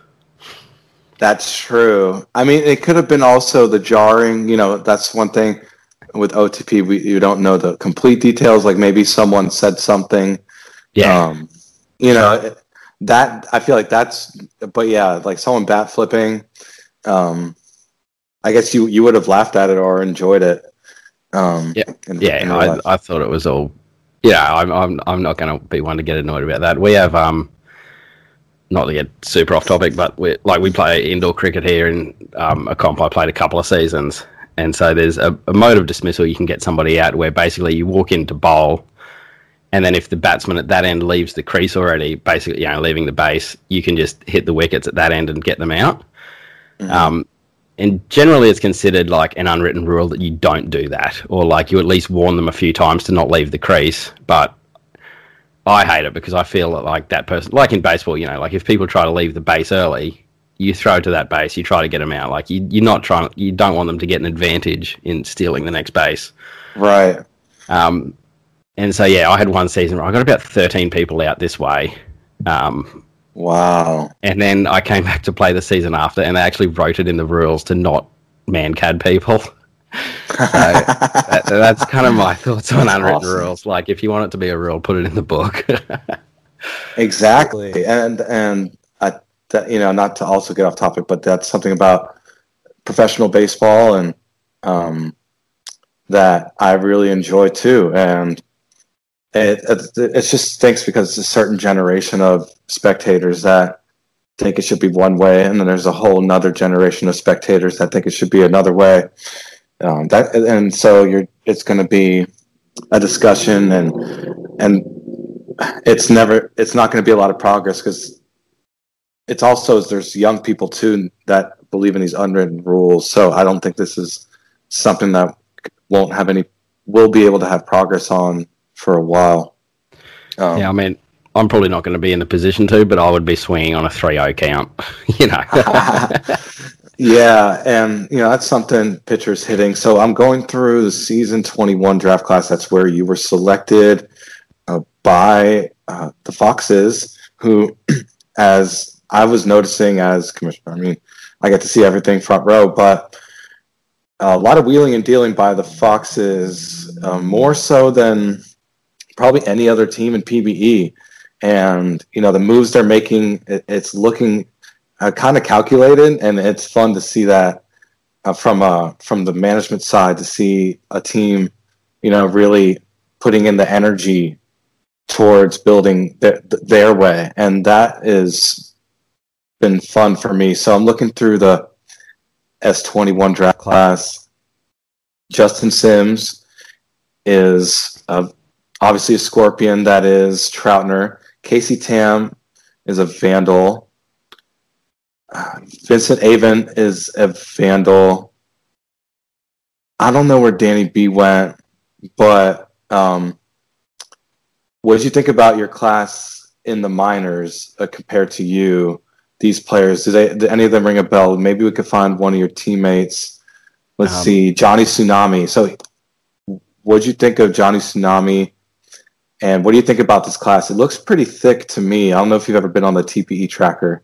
That's 1.22 1.56
true. 1.56 2.26
I 2.34 2.44
mean, 2.44 2.64
it 2.64 2.82
could 2.82 2.96
have 2.96 3.08
been 3.08 3.22
also 3.22 3.68
the 3.68 3.78
jarring. 3.78 4.50
You 4.50 4.58
know, 4.58 4.78
that's 4.78 5.14
one 5.14 5.30
thing 5.30 5.62
with 6.16 6.32
OTP. 6.32 6.84
We 6.84 7.00
you 7.00 7.20
don't 7.20 7.44
know 7.44 7.58
the 7.58 7.78
complete 7.78 8.22
details. 8.22 8.66
Like 8.66 8.76
maybe 8.76 9.04
someone 9.04 9.52
said 9.52 9.78
something. 9.78 10.40
Yeah. 10.96 11.26
Um, 11.26 11.48
you 12.00 12.16
know 12.16 12.56
that 13.02 13.46
I 13.54 13.60
feel 13.60 13.76
like 13.76 13.88
that's. 13.88 14.36
But 14.74 14.88
yeah, 14.88 15.22
like 15.24 15.38
someone 15.38 15.64
bat 15.64 15.92
flipping. 15.92 16.44
Um, 17.06 17.56
I 18.44 18.52
guess 18.52 18.74
you 18.74 18.88
you 18.88 19.04
would 19.04 19.14
have 19.14 19.28
laughed 19.28 19.56
at 19.56 19.70
it 19.70 19.78
or 19.78 20.02
enjoyed 20.02 20.42
it. 20.42 20.66
Um, 21.34 21.74
yeah. 21.76 21.94
In, 22.08 22.20
yeah. 22.20 22.42
In 22.42 22.50
I, 22.50 22.80
I 22.84 22.98
thought 22.98 23.22
it 23.22 23.30
was 23.30 23.46
all. 23.46 23.72
Yeah, 24.24 24.52
I'm 24.52 24.72
I'm 24.72 25.00
I'm 25.06 25.22
not 25.22 25.38
going 25.38 25.60
to 25.60 25.64
be 25.68 25.82
one 25.82 25.98
to 25.98 26.04
get 26.04 26.18
annoyed 26.18 26.44
about 26.44 26.62
that. 26.62 26.80
We 26.80 26.94
have 26.94 27.14
um 27.14 27.52
not 28.72 28.86
to 28.86 28.94
get 28.94 29.10
super 29.22 29.54
off 29.54 29.66
topic, 29.66 29.96
but 29.96 30.18
we 30.18 30.38
like 30.44 30.62
we 30.62 30.72
play 30.72 31.12
indoor 31.12 31.34
cricket 31.34 31.64
here 31.64 31.88
in 31.88 32.16
um, 32.36 32.68
a 32.68 32.76
comp 32.76 33.02
I 33.02 33.10
played 33.10 33.30
a 33.30 33.34
couple 33.34 33.60
of 33.60 33.66
seasons, 33.66 34.26
and 34.58 34.76
so 34.76 34.94
there's 34.94 35.18
a, 35.18 35.38
a, 35.48 35.54
mode 35.54 35.78
of 35.78 35.86
dismissal 35.86 36.26
you 36.26 36.36
can 36.36 36.46
get 36.46 36.62
somebody 36.62 37.00
out 37.00 37.16
where 37.16 37.32
basically 37.32 37.76
you 37.76 37.86
walk 37.86 38.12
into 38.12 38.34
bowl, 38.34 38.86
and 39.74 39.84
then 39.84 39.94
if 39.94 40.10
the 40.10 40.16
batsman 40.16 40.58
at 40.58 40.70
that 40.70 40.86
end 40.86 41.04
leaves 41.04 41.34
the 41.34 41.44
crease 41.44 41.76
already, 41.76 42.16
basically 42.16 42.62
you 42.62 42.68
know 42.68 42.80
leaving 42.80 43.06
the 43.06 43.12
base, 43.12 43.58
you 43.68 43.84
can 43.84 43.98
just 43.98 44.24
hit 44.28 44.46
the 44.46 44.54
wickets 44.54 44.88
at 44.88 44.96
that 44.96 45.12
end 45.12 45.30
and 45.30 45.44
get 45.44 45.60
them 45.60 45.72
out. 45.72 46.04
Mm-hmm. 46.80 46.92
Um, 46.92 47.28
and 47.78 48.08
generally, 48.10 48.50
it's 48.50 48.60
considered 48.60 49.10
like 49.10 49.38
an 49.38 49.48
unwritten 49.48 49.86
rule 49.86 50.08
that 50.10 50.22
you 50.22 50.32
don't 50.32 50.70
do 50.70 50.88
that, 50.90 51.22
or 51.30 51.44
like 51.44 51.72
you 51.72 51.80
at 51.80 51.86
least 51.86 52.10
warn 52.10 52.38
them 52.38 52.48
a 52.48 52.54
few 52.54 52.72
times 52.72 53.04
to 53.06 53.12
not 53.12 53.30
leave 53.30 53.52
the 53.52 53.58
crease. 53.58 54.14
But 54.28 54.56
I 55.66 55.86
hate 55.86 56.06
it 56.06 56.14
because 56.14 56.34
I 56.34 56.44
feel 56.44 56.70
like 56.70 57.10
that 57.10 57.28
person, 57.28 57.52
like 57.52 57.72
in 57.72 57.82
baseball, 57.82 58.18
you 58.18 58.26
know, 58.26 58.40
like 58.40 58.54
if 58.54 58.66
people 58.66 58.88
try 58.88 59.04
to 59.04 59.12
leave 59.12 59.34
the 59.34 59.42
base 59.42 59.72
early, 59.72 60.26
you 60.58 60.74
throw 60.74 61.00
to 61.00 61.10
that 61.12 61.30
base, 61.30 61.56
you 61.56 61.64
try 61.64 61.82
to 61.82 61.88
get 61.88 62.00
them 62.00 62.12
out. 62.12 62.32
Like 62.32 62.50
you, 62.50 62.68
you're 62.70 62.84
not 62.84 63.04
trying, 63.04 63.30
you 63.36 63.52
don't 63.52 63.76
want 63.76 63.88
them 63.88 64.00
to 64.00 64.06
get 64.06 64.20
an 64.20 64.26
advantage 64.26 64.98
in 65.04 65.24
stealing 65.24 65.66
the 65.66 65.72
next 65.72 65.92
base. 65.92 66.32
Right. 66.76 67.20
Um, 67.70 68.18
and 68.78 68.96
so 68.96 69.06
yeah, 69.06 69.30
I 69.30 69.38
had 69.38 69.50
one 69.50 69.70
season 69.70 69.98
where 69.98 70.06
I 70.06 70.12
got 70.12 70.22
about 70.22 70.42
13 70.42 70.90
people 70.90 71.22
out 71.22 71.40
this 71.40 71.60
way. 71.60 71.94
Um, 72.48 73.06
wow. 73.36 74.10
And 74.24 74.42
then 74.42 74.66
I 74.66 74.82
came 74.82 75.04
back 75.04 75.22
to 75.24 75.34
play 75.34 75.54
the 75.54 75.62
season 75.62 75.94
after, 75.94 76.22
and 76.22 76.36
they 76.36 76.42
actually 76.42 76.68
wrote 76.68 77.00
it 77.00 77.08
in 77.08 77.18
the 77.18 77.26
rules 77.26 77.64
to 77.66 77.76
not 77.76 78.08
Mankad 78.48 79.04
people. 79.04 79.44
so 79.94 80.38
that, 80.38 81.44
that's 81.48 81.86
kind 81.86 82.06
of 82.06 82.14
my 82.14 82.34
thoughts 82.34 82.72
on 82.72 82.88
unwritten 82.88 83.18
awesome. 83.18 83.40
rules. 83.40 83.66
Like, 83.66 83.90
if 83.90 84.02
you 84.04 84.10
want 84.10 84.26
it 84.26 84.32
to 84.32 84.38
be 84.38 84.50
a 84.50 84.58
rule, 84.58 84.80
put 84.80 84.98
it 84.98 85.06
in 85.06 85.16
the 85.16 85.22
book. 85.22 85.66
exactly, 86.98 87.86
and 87.86 88.22
and 88.22 88.78
I, 89.02 89.14
that, 89.50 89.70
you 89.70 89.80
know, 89.80 89.92
not 89.92 90.16
to 90.18 90.26
also 90.26 90.54
get 90.54 90.66
off 90.66 90.76
topic, 90.76 91.06
but 91.08 91.24
that's 91.24 91.48
something 91.48 91.72
about 91.72 92.18
professional 92.86 93.30
baseball 93.30 93.96
and 93.96 94.14
um, 94.64 95.16
that 96.10 96.54
I 96.60 96.74
really 96.74 97.10
enjoy 97.10 97.50
too. 97.50 97.94
And 97.94 98.42
it, 99.34 99.60
it 99.68 99.82
it's 99.98 100.32
just 100.32 100.54
stinks 100.54 100.86
because 100.86 101.10
it's 101.10 101.28
a 101.28 101.30
certain 101.30 101.58
generation 101.58 102.22
of 102.22 102.50
spectators 102.68 103.42
that 103.44 103.82
think 104.38 104.58
it 104.58 104.64
should 104.64 104.80
be 104.80 104.88
one 104.88 105.18
way, 105.18 105.46
and 105.46 105.60
then 105.60 105.68
there's 105.68 105.86
a 105.86 105.92
whole 105.92 106.22
another 106.22 106.52
generation 106.52 107.08
of 107.08 107.16
spectators 107.16 107.78
that 107.78 107.92
think 107.92 108.06
it 108.06 108.12
should 108.12 108.30
be 108.30 108.44
another 108.44 108.74
way. 108.74 109.06
Um, 109.84 110.08
that 110.10 110.36
and 110.36 110.74
so 110.74 111.04
you're 111.04 111.28
it's 111.46 111.64
going 111.64 111.80
to 111.80 111.88
be 111.88 112.28
a 112.92 113.00
discussion 113.00 113.72
and 113.72 113.92
and 114.60 114.84
it's 115.86 116.10
never 116.10 116.52
it's 116.58 116.76
not 116.76 116.92
going 116.92 117.04
to 117.04 117.08
be 117.08 117.12
a 117.12 117.18
lot 117.18 117.30
of 117.30 117.40
progress 117.40 117.80
because 117.80 118.22
it's 119.28 119.44
also 119.44 119.82
there's 119.82 120.16
young 120.16 120.40
people 120.40 120.68
too 120.68 121.10
that 121.28 121.70
believe 121.72 121.96
in 121.96 122.02
these 122.02 122.14
unwritten 122.14 122.64
rules. 122.64 123.10
So 123.10 123.32
I 123.32 123.44
don't 123.44 123.62
think 123.62 123.76
this 123.76 123.98
is 123.98 124.28
something 124.70 125.12
that 125.14 125.36
won't 125.90 126.14
have 126.14 126.30
any 126.30 126.46
will 126.86 127.10
be 127.10 127.26
able 127.26 127.40
to 127.40 127.48
have 127.48 127.66
progress 127.66 128.12
on 128.12 128.46
for 128.74 128.98
a 128.98 129.02
while. 129.02 129.56
Um, 130.38 130.60
yeah, 130.60 130.70
I 130.70 130.72
mean, 130.72 130.98
I'm 131.36 131.48
probably 131.48 131.70
not 131.70 131.84
going 131.84 131.94
to 131.94 132.00
be 132.00 132.12
in 132.12 132.20
the 132.20 132.26
position 132.26 132.68
to, 132.68 132.86
but 132.86 133.00
I 133.00 133.10
would 133.10 133.26
be 133.26 133.36
swinging 133.36 133.76
on 133.76 133.86
a 133.86 133.90
3-0 133.90 134.36
count. 134.38 134.72
you 135.20 135.28
know. 135.28 135.44
yeah, 137.04 137.64
and 137.66 138.08
you 138.12 138.20
know 138.20 138.30
that's 138.30 138.46
something 138.46 138.98
pitchers 139.00 139.44
hitting. 139.44 139.74
So 139.74 140.00
I'm 140.00 140.14
going 140.14 140.46
through 140.46 140.84
the 140.84 140.92
season 140.92 141.42
21 141.42 141.98
draft 141.98 142.24
class. 142.24 142.48
That's 142.48 142.70
where 142.70 142.86
you 142.86 143.06
were 143.08 143.16
selected 143.16 144.08
uh, 144.68 144.82
by 145.02 145.72
uh, 145.88 146.12
the 146.26 146.32
Foxes, 146.32 147.18
who, 147.38 147.76
as 148.38 149.02
I 149.10 149.26
was 149.26 149.48
noticing 149.48 150.00
as 150.00 150.32
commissioner, 150.32 150.76
I 150.76 150.78
mean, 150.78 150.98
I 151.42 151.50
get 151.50 151.62
to 151.62 151.68
see 151.68 151.84
everything 151.84 152.20
front 152.20 152.46
row, 152.46 152.68
but 152.68 153.20
a 154.20 154.38
lot 154.38 154.60
of 154.60 154.66
wheeling 154.66 154.94
and 154.94 155.04
dealing 155.04 155.34
by 155.34 155.56
the 155.56 155.64
Foxes, 155.64 157.00
uh, 157.02 157.18
more 157.18 157.56
so 157.56 157.90
than 157.90 158.44
probably 159.18 159.44
any 159.48 159.68
other 159.68 159.88
team 159.88 160.14
in 160.14 160.22
PBE. 160.22 160.94
And 161.42 162.06
you 162.14 162.22
know 162.22 162.32
the 162.32 162.38
moves 162.38 162.72
they're 162.72 162.84
making, 162.84 163.42
it, 163.48 163.66
it's 163.68 163.96
looking 163.96 164.46
uh, 165.02 165.12
kind 165.12 165.36
of 165.36 165.44
calculated, 165.44 166.20
and 166.20 166.40
it's 166.40 166.72
fun 166.72 166.94
to 166.94 167.02
see 167.02 167.26
that 167.26 167.66
uh, 168.24 168.34
from 168.34 168.62
uh, 168.62 168.94
from 169.00 169.26
the 169.26 169.34
management 169.34 169.82
side 169.82 170.18
to 170.18 170.24
see 170.24 170.80
a 170.92 171.02
team, 171.02 171.50
you 172.02 172.12
know, 172.12 172.26
really 172.26 172.78
putting 173.20 173.46
in 173.46 173.58
the 173.58 173.70
energy 173.70 174.38
towards 175.08 175.58
building 175.58 176.16
their, 176.20 176.42
their 176.46 176.94
way, 176.94 177.32
and 177.36 177.66
that 177.66 178.06
is 178.06 178.76
been 179.60 179.80
fun 179.80 180.16
for 180.16 180.34
me. 180.34 180.54
So 180.54 180.76
I'm 180.76 180.86
looking 180.86 181.12
through 181.12 181.38
the 181.38 181.70
S21 182.64 183.36
draft 183.36 183.60
class. 183.60 184.28
Justin 185.32 185.72
Sims 185.72 186.46
is 187.26 188.04
uh, 188.08 188.28
obviously 188.82 189.16
a 189.16 189.20
Scorpion 189.20 189.84
that 189.84 190.04
is 190.04 190.50
Troutner. 190.52 191.20
Casey 191.44 191.78
Tam 191.78 192.36
is 192.86 192.98
a 192.98 193.06
Vandal. 193.06 193.91
Vincent 195.86 196.24
Avon 196.24 196.70
is 196.76 197.10
a 197.16 197.28
Vandal. 197.28 198.34
I 200.00 200.12
don't 200.12 200.28
know 200.28 200.40
where 200.40 200.52
Danny 200.52 200.90
B 200.90 201.08
went, 201.08 201.58
but 202.18 202.72
um, 202.90 203.38
what 204.82 204.98
did 204.98 205.04
you 205.04 205.10
think 205.10 205.28
about 205.28 205.58
your 205.58 205.68
class 205.68 206.52
in 206.66 206.82
the 206.82 206.90
minors 206.90 207.76
uh, 207.80 207.88
compared 207.88 208.32
to 208.32 208.44
you? 208.44 209.02
These 209.40 209.60
players, 209.60 210.04
did, 210.04 210.12
they, 210.12 210.28
did 210.30 210.44
any 210.46 210.66
of 210.66 210.72
them 210.72 210.86
ring 210.86 210.98
a 210.98 211.04
bell? 211.04 211.38
Maybe 211.38 211.64
we 211.64 211.72
could 211.72 211.88
find 211.88 212.20
one 212.20 212.34
of 212.34 212.40
your 212.40 212.48
teammates. 212.48 213.42
Let's 213.98 214.16
um, 214.18 214.24
see, 214.24 214.54
Johnny 214.54 214.84
Tsunami. 214.84 215.48
So, 215.48 215.76
what 216.84 217.00
did 217.00 217.08
you 217.08 217.14
think 217.14 217.40
of 217.40 217.54
Johnny 217.54 217.80
Tsunami? 217.80 218.54
And 219.42 219.66
what 219.66 219.72
do 219.72 219.78
you 219.78 219.84
think 219.84 220.00
about 220.00 220.24
this 220.24 220.38
class? 220.38 220.70
It 220.70 220.76
looks 220.76 220.98
pretty 220.98 221.26
thick 221.26 221.68
to 221.70 221.82
me. 221.82 222.14
I 222.14 222.20
don't 222.20 222.30
know 222.30 222.36
if 222.36 222.48
you've 222.48 222.58
ever 222.58 222.68
been 222.68 222.84
on 222.84 222.94
the 222.94 223.04
TPE 223.04 223.50
tracker. 223.50 224.04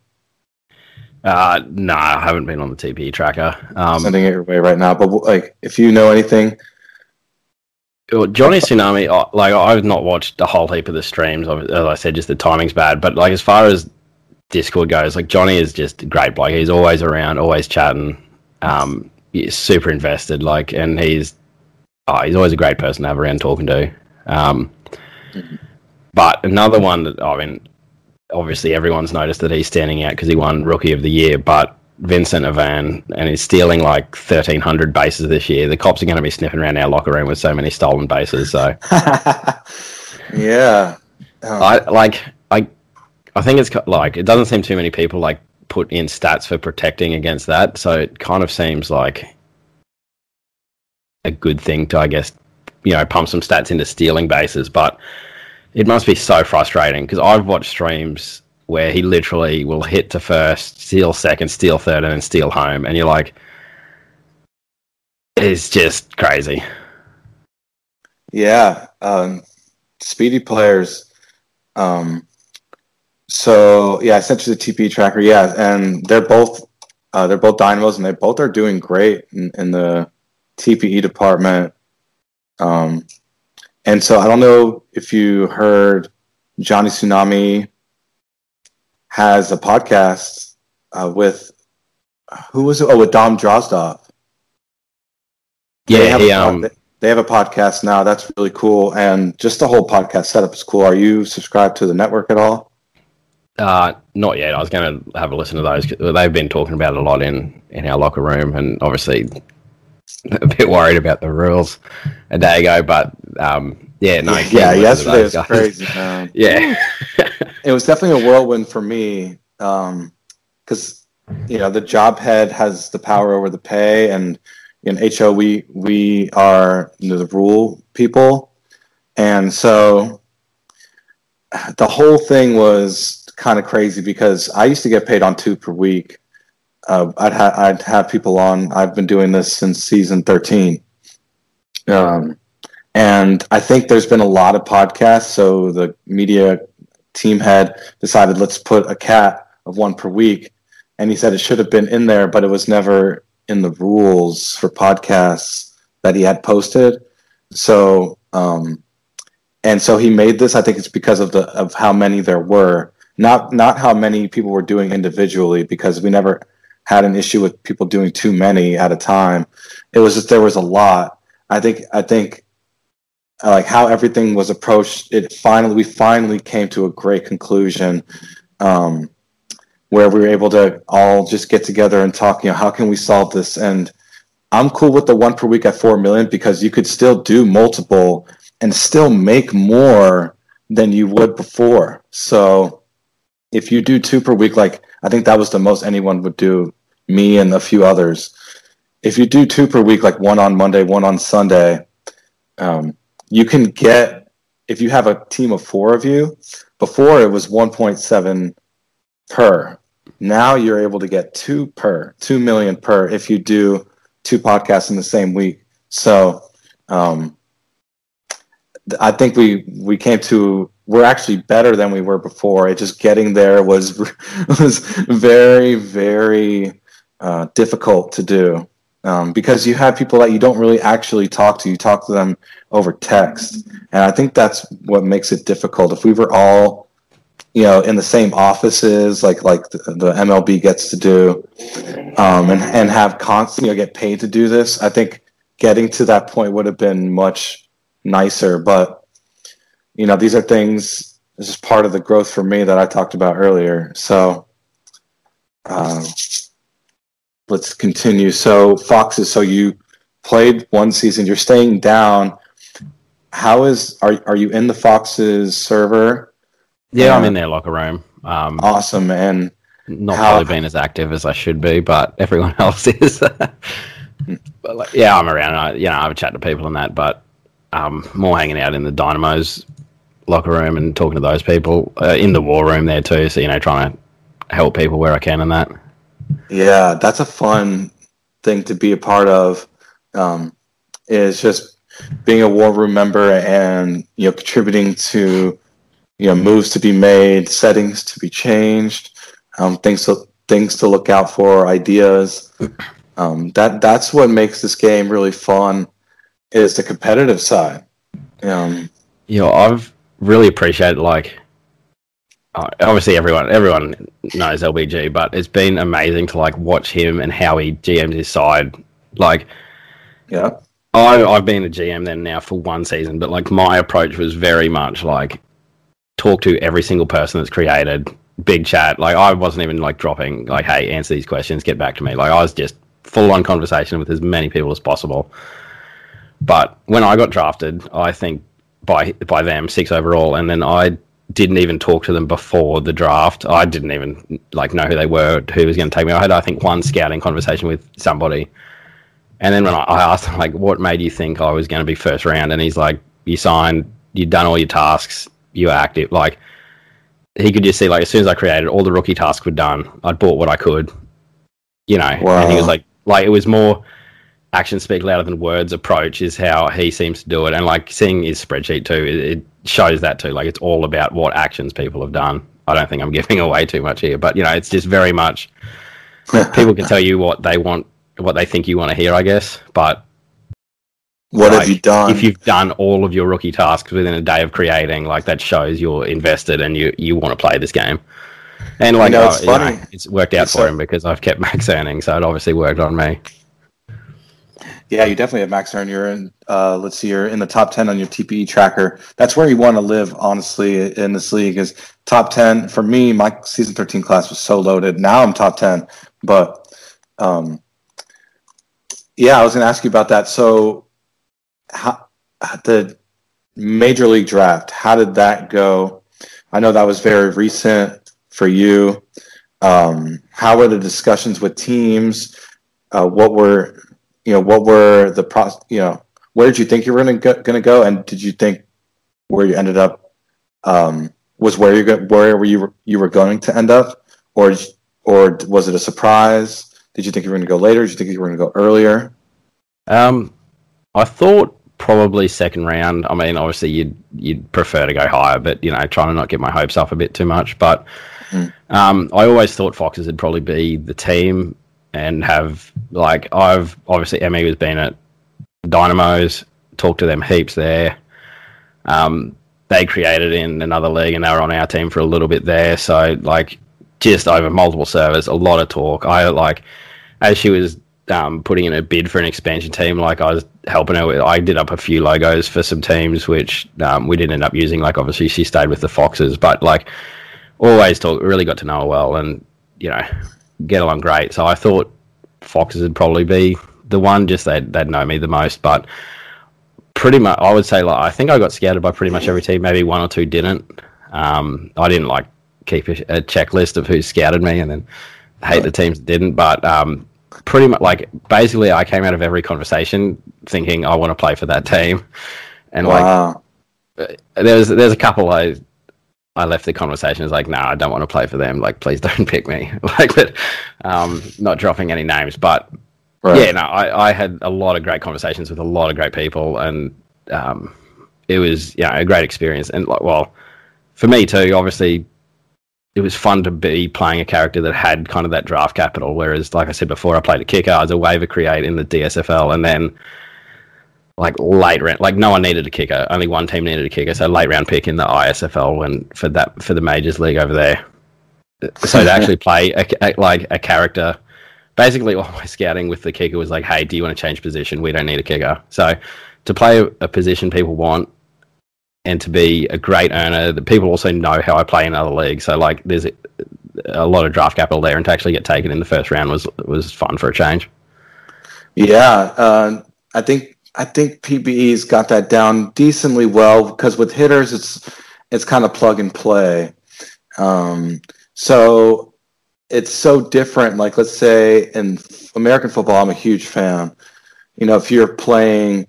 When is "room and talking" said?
280.51-281.15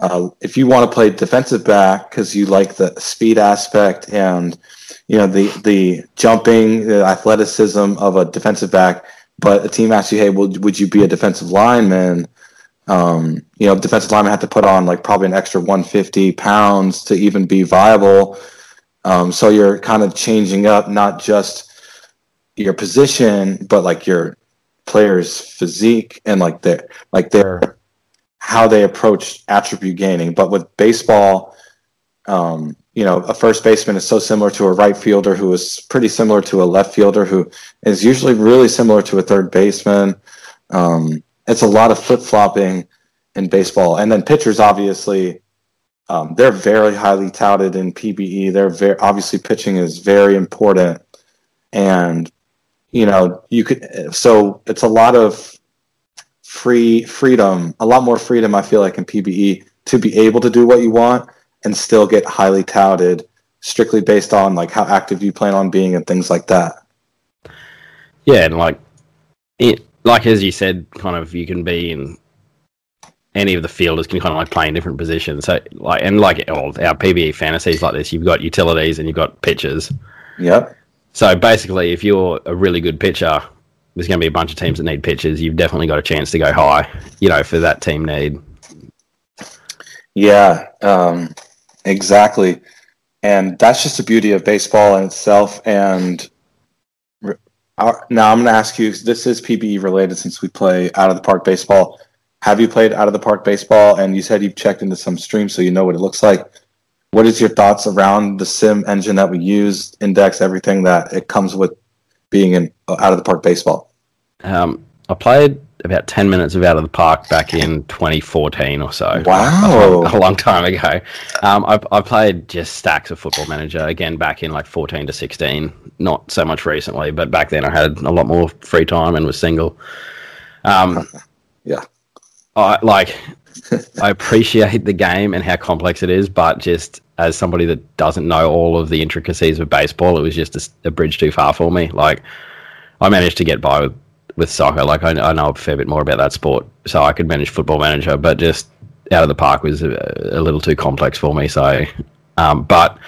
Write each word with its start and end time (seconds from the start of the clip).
uh, 0.00 0.28
if 0.40 0.56
you 0.56 0.66
want 0.66 0.90
to 0.90 0.94
play 0.94 1.10
defensive 1.10 1.64
back 1.64 2.10
because 2.10 2.34
you 2.34 2.46
like 2.46 2.74
the 2.74 2.98
speed 3.00 3.38
aspect 3.38 4.12
and 4.12 4.58
you 5.06 5.18
know 5.18 5.28
the 5.28 5.48
the 5.62 6.04
jumping, 6.16 6.86
the 6.88 7.04
athleticism 7.04 7.96
of 7.98 8.16
a 8.16 8.24
defensive 8.24 8.72
back, 8.72 9.04
but 9.38 9.64
a 9.64 9.68
team 9.68 9.92
asks 9.92 10.12
you, 10.12 10.18
hey, 10.18 10.30
well, 10.30 10.48
would 10.60 10.78
you 10.78 10.88
be 10.88 11.04
a 11.04 11.08
defensive 11.08 11.50
lineman? 11.50 12.26
Um, 12.88 13.42
you 13.58 13.66
know, 13.66 13.76
defensive 13.76 14.10
linemen 14.10 14.30
have 14.30 14.40
to 14.40 14.46
put 14.46 14.64
on 14.64 14.86
like 14.86 15.02
probably 15.02 15.26
an 15.26 15.34
extra 15.34 15.60
150 15.60 16.32
pounds 16.32 17.02
to 17.04 17.14
even 17.14 17.46
be 17.46 17.62
viable. 17.62 18.38
Um, 19.04 19.32
so 19.32 19.48
you're 19.48 19.78
kind 19.78 20.02
of 20.02 20.14
changing 20.14 20.66
up 20.66 20.88
not 20.88 21.20
just 21.20 21.72
your 22.56 22.74
position, 22.74 23.66
but 23.68 23.82
like 23.82 24.06
your 24.06 24.36
player's 24.86 25.40
physique 25.40 26.20
and 26.24 26.40
like 26.40 26.62
their 26.62 26.88
like 27.12 27.30
their 27.30 27.78
how 28.38 28.68
they 28.68 28.84
approach 28.84 29.44
attribute 29.48 29.96
gaining. 29.96 30.32
But 30.32 30.50
with 30.50 30.76
baseball, 30.76 31.56
um, 32.26 32.76
you 32.94 33.04
know, 33.04 33.18
a 33.18 33.34
first 33.34 33.62
baseman 33.62 33.96
is 33.96 34.06
so 34.06 34.18
similar 34.18 34.50
to 34.52 34.64
a 34.66 34.72
right 34.72 34.96
fielder 34.96 35.34
who 35.34 35.52
is 35.52 35.80
pretty 35.90 36.08
similar 36.08 36.40
to 36.42 36.62
a 36.62 36.64
left 36.64 36.94
fielder 36.94 37.24
who 37.24 37.50
is 37.82 38.04
usually 38.04 38.34
really 38.34 38.68
similar 38.68 39.02
to 39.02 39.18
a 39.18 39.22
third 39.22 39.50
baseman. 39.50 40.14
Um, 40.70 41.22
it's 41.46 41.62
a 41.62 41.66
lot 41.66 41.90
of 41.90 41.98
flip 41.98 42.20
flopping 42.20 42.86
in 43.34 43.48
baseball. 43.48 43.96
And 43.96 44.10
then 44.10 44.22
pitchers, 44.22 44.60
obviously, 44.60 45.40
um, 46.08 46.34
they're 46.36 46.52
very 46.52 46.94
highly 46.94 47.30
touted 47.30 47.76
in 47.76 47.92
PBE. 47.92 48.52
They're 48.52 48.70
very 48.70 48.98
obviously 48.98 49.38
pitching 49.38 49.76
is 49.76 49.98
very 49.98 50.36
important, 50.36 51.02
and 51.72 52.30
you 52.92 53.06
know 53.06 53.42
you 53.48 53.64
could. 53.64 54.14
So 54.14 54.62
it's 54.66 54.82
a 54.82 54.88
lot 54.88 55.16
of 55.16 55.52
free 56.42 57.02
freedom, 57.02 57.74
a 57.80 57.86
lot 57.86 58.04
more 58.04 58.18
freedom. 58.18 58.54
I 58.54 58.62
feel 58.62 58.80
like 58.80 58.98
in 58.98 59.04
PBE 59.04 59.64
to 59.86 59.98
be 59.98 60.16
able 60.16 60.40
to 60.40 60.50
do 60.50 60.66
what 60.66 60.80
you 60.80 60.90
want 60.90 61.28
and 61.64 61.76
still 61.76 62.06
get 62.06 62.24
highly 62.24 62.62
touted, 62.62 63.26
strictly 63.60 64.00
based 64.00 64.32
on 64.32 64.54
like 64.54 64.70
how 64.70 64.84
active 64.84 65.22
you 65.24 65.32
plan 65.32 65.54
on 65.54 65.70
being 65.70 65.96
and 65.96 66.06
things 66.06 66.30
like 66.30 66.46
that. 66.46 66.86
Yeah, 68.24 68.44
and 68.44 68.56
like 68.56 68.78
it 69.58 69.85
like 70.06 70.24
as 70.26 70.42
you 70.42 70.52
said, 70.52 70.86
kind 70.92 71.16
of 71.16 71.34
you 71.34 71.46
can 71.46 71.64
be 71.64 71.90
in 71.90 72.16
any 73.34 73.54
of 73.54 73.62
the 73.62 73.68
fielders 73.68 74.06
can 74.06 74.18
kind 74.18 74.32
of 74.32 74.38
like 74.38 74.50
play 74.50 74.66
in 74.66 74.72
different 74.72 74.96
positions. 74.96 75.44
So 75.44 75.60
like 75.72 76.00
and 76.02 76.20
like 76.20 76.48
all 76.50 76.68
our 76.80 76.94
PBE 76.94 77.34
fantasies 77.34 77.82
like 77.82 77.92
this, 77.92 78.12
you've 78.12 78.24
got 78.24 78.40
utilities 78.40 78.98
and 78.98 79.06
you've 79.06 79.16
got 79.16 79.42
pitchers. 79.42 79.92
Yep. 80.38 80.74
So 81.12 81.34
basically, 81.36 81.92
if 81.92 82.04
you're 82.04 82.40
a 82.46 82.54
really 82.54 82.80
good 82.80 83.00
pitcher, 83.00 83.40
there's 83.94 84.06
going 84.06 84.20
to 84.20 84.24
be 84.24 84.28
a 84.28 84.30
bunch 84.30 84.52
of 84.52 84.58
teams 84.58 84.78
that 84.78 84.84
need 84.84 85.02
pitchers. 85.02 85.40
You've 85.40 85.56
definitely 85.56 85.86
got 85.86 85.98
a 85.98 86.02
chance 86.02 86.30
to 86.32 86.38
go 86.38 86.52
high, 86.52 86.88
you 87.20 87.28
know, 87.28 87.42
for 87.42 87.58
that 87.58 87.80
team 87.80 88.04
need. 88.04 88.38
Yeah, 90.14 90.66
um, 90.82 91.34
exactly. 91.84 92.60
And 93.22 93.58
that's 93.58 93.82
just 93.82 93.96
the 93.96 94.02
beauty 94.02 94.32
of 94.32 94.44
baseball 94.44 94.96
in 94.96 95.04
itself. 95.04 95.60
And 95.66 96.28
now 97.78 98.32
I'm 98.32 98.38
going 98.38 98.44
to 98.44 98.50
ask 98.50 98.78
you. 98.78 98.92
This 98.92 99.26
is 99.26 99.40
PBE 99.40 99.82
related 99.82 100.16
since 100.16 100.40
we 100.40 100.48
play 100.48 100.90
out 100.94 101.10
of 101.10 101.16
the 101.16 101.22
park 101.22 101.44
baseball. 101.44 102.00
Have 102.42 102.60
you 102.60 102.68
played 102.68 102.92
out 102.92 103.06
of 103.06 103.12
the 103.12 103.18
park 103.18 103.44
baseball? 103.44 103.98
And 103.98 104.16
you 104.16 104.22
said 104.22 104.42
you've 104.42 104.56
checked 104.56 104.82
into 104.82 104.96
some 104.96 105.18
streams, 105.18 105.54
so 105.54 105.62
you 105.62 105.70
know 105.70 105.84
what 105.84 105.94
it 105.94 106.00
looks 106.00 106.22
like. 106.22 106.44
What 107.10 107.26
is 107.26 107.40
your 107.40 107.50
thoughts 107.50 107.86
around 107.86 108.38
the 108.38 108.46
sim 108.46 108.84
engine 108.86 109.16
that 109.16 109.30
we 109.30 109.38
use, 109.38 109.94
index, 110.00 110.40
everything 110.40 110.82
that 110.84 111.12
it 111.12 111.28
comes 111.28 111.54
with 111.54 111.72
being 112.30 112.52
in 112.52 112.72
out 112.88 113.12
of 113.12 113.18
the 113.18 113.24
park 113.24 113.42
baseball? 113.42 113.92
Um, 114.42 114.84
I 115.08 115.14
played 115.14 115.60
about 115.86 116.06
10 116.06 116.28
minutes 116.28 116.54
of 116.54 116.62
Out 116.62 116.76
of 116.76 116.82
the 116.82 116.88
Park 116.88 117.28
back 117.28 117.54
in 117.54 117.84
2014 117.84 118.82
or 118.82 118.92
so. 118.92 119.22
Wow. 119.24 120.02
A, 120.12 120.18
long 120.18 120.36
time 120.36 120.64
ago. 120.64 121.00
Um, 121.42 121.64
I, 121.64 121.80
I, 121.90 122.02
played 122.02 122.48
just 122.48 122.74
stacks 122.76 123.10
of 123.10 123.18
Football 123.18 123.46
Manager, 123.46 123.78
again, 123.86 124.16
back 124.16 124.42
in 124.42 124.50
like 124.50 124.66
14 124.66 125.06
to 125.06 125.12
16. 125.12 125.72
Not 125.98 126.30
so 126.30 126.44
much 126.44 126.66
recently, 126.66 127.10
but 127.10 127.30
back 127.30 127.48
then 127.48 127.64
I 127.64 127.70
had 127.70 127.98
a 127.98 128.10
lot 128.10 128.26
more 128.26 128.48
free 128.60 128.84
time 128.84 129.14
and 129.14 129.24
was 129.24 129.38
single. 129.38 129.78
Um, 130.64 131.08
yeah. 131.64 131.84
I 132.56 132.78
like, 132.82 133.18
I 134.02 134.10
appreciate 134.10 134.84
the 134.84 134.92
game 134.92 135.32
and 135.32 135.42
how 135.42 135.56
complex 135.56 136.02
it 136.02 136.10
is, 136.10 136.28
but 136.28 136.58
just 136.58 137.00
as 137.18 137.36
somebody 137.36 137.64
that 137.64 137.96
doesn't 137.96 138.28
know 138.28 138.50
all 138.50 138.78
of 138.78 138.90
the 138.90 139.00
intricacies 139.00 139.58
of 139.58 139.70
baseball, 139.70 140.18
it 140.18 140.22
was 140.22 140.34
just 140.34 140.56
a, 140.56 140.88
a 140.88 140.90
bridge 140.90 141.16
too 141.18 141.32
far 141.32 141.54
for 141.54 141.70
me. 141.70 141.88
Like, 141.88 142.22
I 143.00 143.08
managed 143.08 143.36
to 143.38 143.44
get 143.44 143.60
by 143.60 143.80
with 143.80 143.94
with 144.36 144.50
soccer. 144.50 144.84
Like 144.84 145.02
I, 145.02 145.10
I, 145.10 145.32
know 145.32 145.46
a 145.46 145.54
fair 145.54 145.76
bit 145.76 145.88
more 145.88 146.02
about 146.02 146.18
that 146.18 146.32
sport, 146.32 146.66
so 146.86 147.02
I 147.02 147.12
could 147.12 147.26
manage 147.26 147.50
Football 147.50 147.78
Manager, 147.78 148.16
but 148.16 148.38
just 148.38 148.68
out 149.12 149.22
of 149.22 149.28
the 149.28 149.34
park 149.34 149.62
was 149.62 149.82
a, 149.82 150.30
a 150.32 150.40
little 150.40 150.60
too 150.60 150.76
complex 150.76 151.18
for 151.18 151.34
me. 151.34 151.48
So, 151.48 151.84
um, 152.36 152.64
but 152.64 152.98